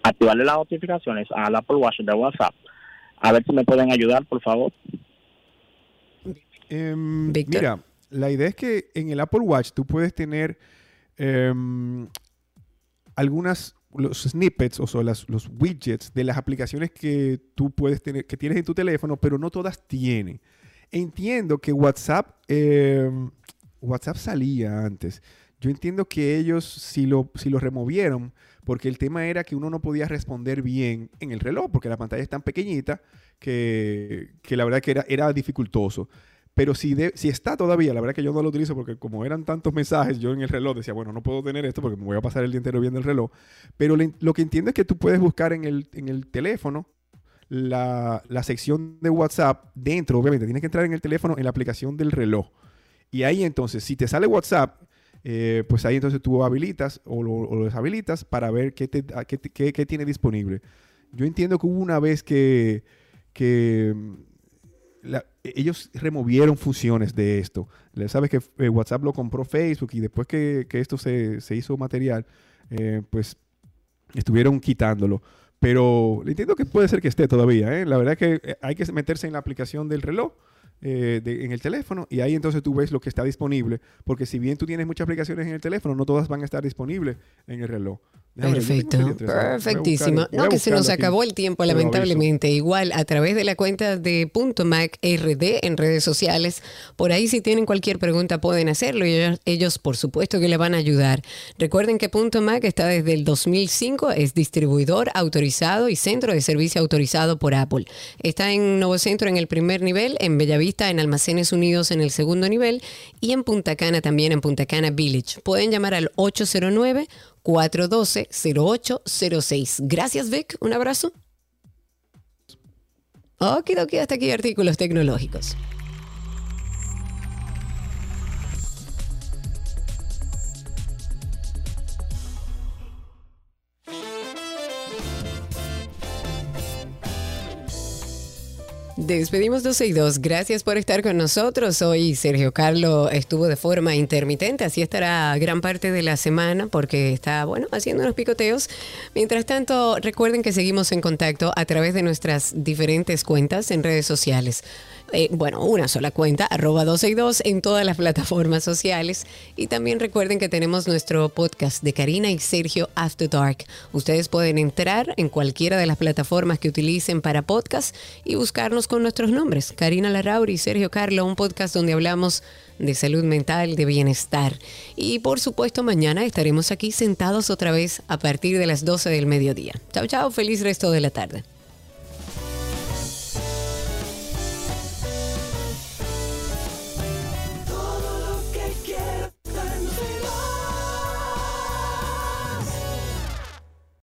activarle 0.03 0.45
las 0.45 0.57
notificaciones 0.57 1.29
al 1.31 1.55
Apple 1.55 1.77
Watch 1.77 2.01
de 2.01 2.15
WhatsApp. 2.15 2.55
A 3.19 3.33
ver 3.33 3.45
si 3.45 3.53
me 3.53 3.65
pueden 3.65 3.93
ayudar, 3.93 4.25
por 4.25 4.41
favor. 4.41 4.73
Em, 6.69 7.31
mira, 7.31 7.79
la 8.13 8.31
idea 8.31 8.49
es 8.49 8.55
que 8.55 8.91
en 8.95 9.11
el 9.11 9.21
Apple 9.21 9.41
Watch 9.41 9.73
tú 9.73 9.87
puedes 9.87 10.15
tener 10.15 10.59
em, 11.17 12.09
algunas 13.17 13.75
los 13.95 14.23
snippets 14.23 14.81
o 14.81 14.87
sea, 14.87 15.03
los 15.03 15.51
widgets 15.59 16.15
de 16.15 16.25
las 16.25 16.39
aplicaciones 16.39 16.91
que 16.91 17.41
tú 17.55 17.71
puedes 17.71 18.03
tener, 18.03 18.27
que 18.27 18.37
tienes 18.37 18.59
en 18.59 18.65
tu 18.65 18.75
teléfono, 18.75 19.17
pero 19.17 19.39
no 19.39 19.51
todas 19.51 19.87
tienen. 19.87 20.41
Entiendo 20.91 21.59
que 21.59 21.73
WhatsApp, 21.73 22.37
em, 22.49 23.31
WhatsApp 23.81 24.17
salía 24.17 24.85
antes. 24.85 25.23
Yo 25.61 25.71
entiendo 25.71 26.07
que 26.07 26.39
ellos 26.39 26.65
si 26.65 27.07
lo, 27.07 27.31
si 27.35 27.49
lo 27.51 27.59
removieron, 27.59 28.33
porque 28.65 28.89
el 28.89 28.99
tema 28.99 29.27
era 29.27 29.45
que 29.45 29.57
uno 29.57 29.71
no 29.71 29.81
podía 29.81 30.09
responder 30.09 30.63
bien 30.63 31.11
en 31.21 31.33
el 31.33 31.41
reloj, 31.41 31.71
porque 31.71 31.89
la 31.89 31.97
pantalla 31.97 32.23
es 32.23 32.29
tan 32.29 32.43
pequeñita 32.43 33.01
que, 33.39 34.35
que 34.43 34.57
la 34.57 34.65
verdad 34.65 34.81
que 34.81 34.91
era, 34.93 35.05
era 35.09 35.33
dificultoso. 35.33 36.09
Pero 36.55 36.75
si, 36.75 36.95
de- 36.95 37.13
si 37.15 37.29
está 37.29 37.57
todavía, 37.57 37.95
la 37.95 38.01
verdad 38.01 38.15
que 38.15 38.23
yo 38.23 38.33
no 38.33 38.43
lo 38.43 38.51
utilizo 38.51 38.75
porque 38.75 38.97
como 38.97 39.25
eran 39.25 39.45
tantos 39.45 39.73
mensajes, 39.73 40.19
yo 40.21 40.33
en 40.33 40.43
el 40.43 40.49
reloj 40.49 40.77
decía, 40.77 40.93
bueno, 40.95 41.13
no 41.13 41.23
puedo 41.23 41.43
tener 41.43 41.65
esto 41.65 41.81
porque 41.81 41.97
me 41.97 42.05
voy 42.05 42.17
a 42.17 42.21
pasar 42.21 42.45
el 42.45 42.51
día 42.53 42.59
entero 42.59 42.81
viendo 42.81 42.99
el 42.99 43.05
reloj. 43.05 43.31
Pero 43.77 43.97
lo 44.21 44.33
que 44.35 44.43
entiendo 44.43 44.71
es 44.71 44.75
que 44.75 44.85
tú 44.85 44.99
puedes 44.99 45.19
buscar 45.21 45.53
en 45.55 45.65
el, 45.65 45.89
en 45.95 46.09
el 46.09 46.27
teléfono 46.27 46.87
la, 47.49 48.23
la 48.29 48.43
sección 48.43 48.99
de 49.01 49.11
WhatsApp 49.11 49.67
dentro, 49.75 50.19
obviamente, 50.19 50.47
tienes 50.47 50.61
que 50.63 50.67
entrar 50.67 50.85
en 50.85 50.93
el 50.95 51.01
teléfono 51.01 51.37
en 51.37 51.45
la 51.45 51.51
aplicación 51.51 51.97
del 51.97 52.11
reloj. 52.13 52.51
Y 53.11 53.25
ahí 53.25 53.45
entonces, 53.45 53.85
si 53.85 53.97
te 53.97 54.09
sale 54.09 54.27
WhatsApp, 54.27 54.83
eh, 55.25 55.65
pues 55.69 55.85
ahí 55.85 55.97
entonces 55.97 56.21
tú 56.23 56.43
habilitas 56.45 57.01
o 57.05 57.23
lo, 57.23 57.65
deshabilitas 57.65 58.25
para 58.25 58.51
ver 58.51 58.75
qué, 58.75 58.89
te, 58.89 59.05
qué, 59.27 59.73
qué- 59.73 59.87
tiene 59.87 60.05
disponible. 60.05 60.63
Yo 61.13 61.27
entiendo 61.27 61.59
que 61.59 61.67
hubo 61.67 61.79
una 61.81 62.01
vez 62.01 62.23
que, 62.23 62.85
que 63.33 63.95
ellos 65.43 65.91
removieron 65.95 66.57
funciones 66.57 67.15
de 67.15 67.39
esto. 67.39 67.69
Sabes 68.07 68.31
que 68.31 68.41
eh, 68.59 68.69
WhatsApp 68.69 69.03
lo 69.03 69.13
compró 69.13 69.45
Facebook 69.45 69.91
y 69.93 70.01
después 70.01 70.27
que, 70.27 70.67
esto 70.71 70.97
se, 70.99 71.41
se 71.41 71.57
hizo 71.57 71.77
material, 71.77 72.27
eh, 72.71 73.03
pues 73.11 73.37
estuvieron 74.15 74.61
quitándolo. 74.61 75.23
Pero 75.59 76.23
entiendo 76.27 76.57
que 76.57 76.65
puede 76.65 76.89
ser 76.89 77.01
que 77.01 77.09
esté 77.09 77.29
todavía. 77.29 77.81
¿eh? 77.81 77.87
La 77.87 77.97
verdad 77.97 78.15
es 78.15 78.19
que 78.19 78.57
hay 78.61 78.75
que 78.75 78.91
meterse 78.93 79.27
en 79.27 79.33
la 79.33 79.39
aplicación 79.39 79.89
del 79.89 80.03
reloj. 80.03 80.33
Eh, 80.83 81.21
de- 81.23 81.45
en 81.45 81.53
el 81.53 81.61
teléfono 81.61 82.07
y 82.11 82.21
ahí 82.21 82.35
entonces 82.35 82.63
tú 82.63 82.75
ves 82.75 82.91
lo 82.93 83.01
que 83.01 83.09
está 83.09 83.23
disponible 83.25 83.81
porque 84.05 84.27
si 84.27 84.39
bien 84.41 84.57
tú 84.57 84.67
tienes 84.67 84.87
muchas 84.87 85.05
aplicaciones 85.05 85.47
en 85.47 85.55
el 85.55 85.61
teléfono 85.61 85.95
no 85.95 86.05
todas 86.05 86.27
van 86.29 86.43
a 86.43 86.45
estar 86.45 86.63
disponibles 86.63 87.17
en 87.47 87.63
el 87.63 87.69
reloj 87.69 87.99
Déjame 88.35 88.55
Perfecto, 88.55 88.97
Serie 88.97 89.13
3, 89.15 89.27
voy 89.29 89.29
a 89.29 89.35
buscar- 89.37 89.51
perfectísimo. 89.53 90.27
No, 90.33 90.49
que 90.49 90.59
se 90.59 90.71
nos 90.71 90.89
aquí. 90.89 91.03
acabó 91.03 91.23
el 91.23 91.35
tiempo, 91.35 91.65
aviso. 91.65 91.77
lamentablemente. 91.77 92.49
Igual, 92.49 92.91
a 92.93 93.05
través 93.05 93.35
de 93.37 93.45
la 93.45 93.57
cuenta 93.57 93.99
de 93.99 94.27
Punto 94.27 94.65
Mac 94.65 94.97
RD 95.03 95.59
en 95.67 95.77
redes 95.77 96.03
sociales, 96.03 96.63
por 96.97 97.13
ahí 97.13 97.29
si 97.29 97.43
tienen 97.43 97.67
cualquier 97.67 97.99
pregunta 97.99 98.41
pueden 98.41 98.71
hacerlo 98.71 99.05
y 99.05 99.13
ellos, 99.13 99.39
ellos, 99.45 99.79
por 99.79 99.99
supuesto 99.99 100.41
que 100.41 100.49
le 100.49 100.57
van 100.57 100.73
a 100.73 100.79
ayudar. 100.79 101.21
Recuerden 101.59 101.99
que 101.99 102.09
Punto 102.09 102.41
Mac 102.41 102.65
está 102.65 102.87
desde 102.87 103.13
el 103.13 103.25
2005, 103.25 104.13
es 104.13 104.33
distribuidor 104.33 105.11
autorizado 105.13 105.91
y 105.91 105.97
centro 105.97 106.33
de 106.33 106.41
servicio 106.41 106.81
autorizado 106.81 107.39
por 107.39 107.55
Apple. 107.55 107.85
Está 108.23 108.51
en 108.53 108.81
Nuevo 108.81 108.97
Centro 108.97 109.29
en 109.29 109.37
el 109.37 109.47
primer 109.47 109.83
nivel, 109.83 110.17
en 110.21 110.39
Bellavista 110.39 110.72
en 110.81 111.01
Almacenes 111.01 111.53
Unidos 111.53 111.91
en 111.91 112.01
el 112.01 112.11
segundo 112.11 112.49
nivel 112.49 112.83
y 113.21 113.33
en 113.33 113.45
Punta 113.45 113.77
Cana 113.77 114.01
también 114.01 114.33
en 114.33 114.41
Punta 114.41 114.67
Cana 114.67 114.91
Village. 114.91 115.41
Pueden 115.41 115.71
llamar 115.71 115.95
al 115.95 116.11
809 116.17 117.09
412-0806. 117.43 119.81
Gracias, 119.83 120.31
Vic. 120.31 120.57
Un 120.61 120.73
abrazo. 120.73 121.13
Okidoki, 123.39 123.99
hasta 123.99 124.15
aquí 124.15 124.31
artículos 124.31 124.77
tecnológicos. 124.77 125.57
Despedimos 138.97 139.63
12 139.63 139.87
y 139.87 139.93
2. 139.93 140.19
Gracias 140.19 140.63
por 140.63 140.77
estar 140.77 141.03
con 141.03 141.17
nosotros. 141.17 141.81
Hoy 141.81 142.15
Sergio 142.15 142.53
Carlo 142.53 143.09
estuvo 143.09 143.47
de 143.47 143.57
forma 143.57 143.95
intermitente, 143.95 144.65
así 144.65 144.83
estará 144.83 145.35
gran 145.39 145.63
parte 145.63 145.91
de 145.91 146.03
la 146.03 146.19
semana 146.19 146.67
porque 146.67 147.15
está, 147.15 147.47
bueno, 147.47 147.69
haciendo 147.73 148.03
unos 148.03 148.15
picoteos. 148.15 148.69
Mientras 149.15 149.47
tanto, 149.47 149.97
recuerden 149.97 150.43
que 150.43 150.53
seguimos 150.53 150.93
en 150.93 151.01
contacto 151.01 151.53
a 151.57 151.65
través 151.65 151.95
de 151.95 152.03
nuestras 152.03 152.53
diferentes 152.55 153.25
cuentas 153.25 153.71
en 153.71 153.83
redes 153.83 154.05
sociales. 154.05 154.63
Eh, 155.13 155.29
bueno, 155.31 155.63
una 155.63 155.89
sola 155.89 156.11
cuenta, 156.11 156.47
arroba 156.47 156.87
12 156.87 157.11
y 157.11 157.15
2 157.15 157.43
en 157.45 157.61
todas 157.61 157.85
las 157.85 157.99
plataformas 157.99 158.65
sociales. 158.65 159.27
Y 159.57 159.67
también 159.67 160.01
recuerden 160.01 160.39
que 160.39 160.49
tenemos 160.49 160.89
nuestro 160.89 161.29
podcast 161.29 161.83
de 161.83 161.93
Karina 161.93 162.31
y 162.31 162.39
Sergio 162.39 162.89
After 162.95 163.29
Dark. 163.29 163.59
Ustedes 163.93 164.29
pueden 164.29 164.57
entrar 164.57 165.13
en 165.19 165.29
cualquiera 165.29 165.77
de 165.77 165.85
las 165.85 165.99
plataformas 165.99 166.59
que 166.59 166.71
utilicen 166.71 167.21
para 167.21 167.43
podcast 167.43 167.95
y 168.25 168.37
buscarnos 168.37 168.89
con 168.89 169.03
nuestros 169.03 169.31
nombres. 169.31 169.75
Karina 169.77 170.09
Larrauri 170.09 170.55
y 170.55 170.59
Sergio 170.59 170.91
Carlo, 170.91 171.27
un 171.27 171.37
podcast 171.37 171.75
donde 171.75 171.93
hablamos 171.93 172.43
de 172.79 172.95
salud 172.95 173.23
mental, 173.23 173.77
de 173.77 173.85
bienestar. 173.85 174.59
Y 174.97 175.19
por 175.19 175.41
supuesto, 175.41 175.83
mañana 175.83 176.25
estaremos 176.25 176.71
aquí 176.71 176.91
sentados 176.91 177.51
otra 177.51 177.71
vez 177.71 178.03
a 178.09 178.19
partir 178.19 178.59
de 178.59 178.67
las 178.67 178.85
12 178.87 179.11
del 179.11 179.27
mediodía. 179.27 179.75
Chao, 179.93 180.07
chao, 180.07 180.31
feliz 180.31 180.63
resto 180.63 180.91
de 180.91 181.01
la 181.01 181.11
tarde. 181.11 181.45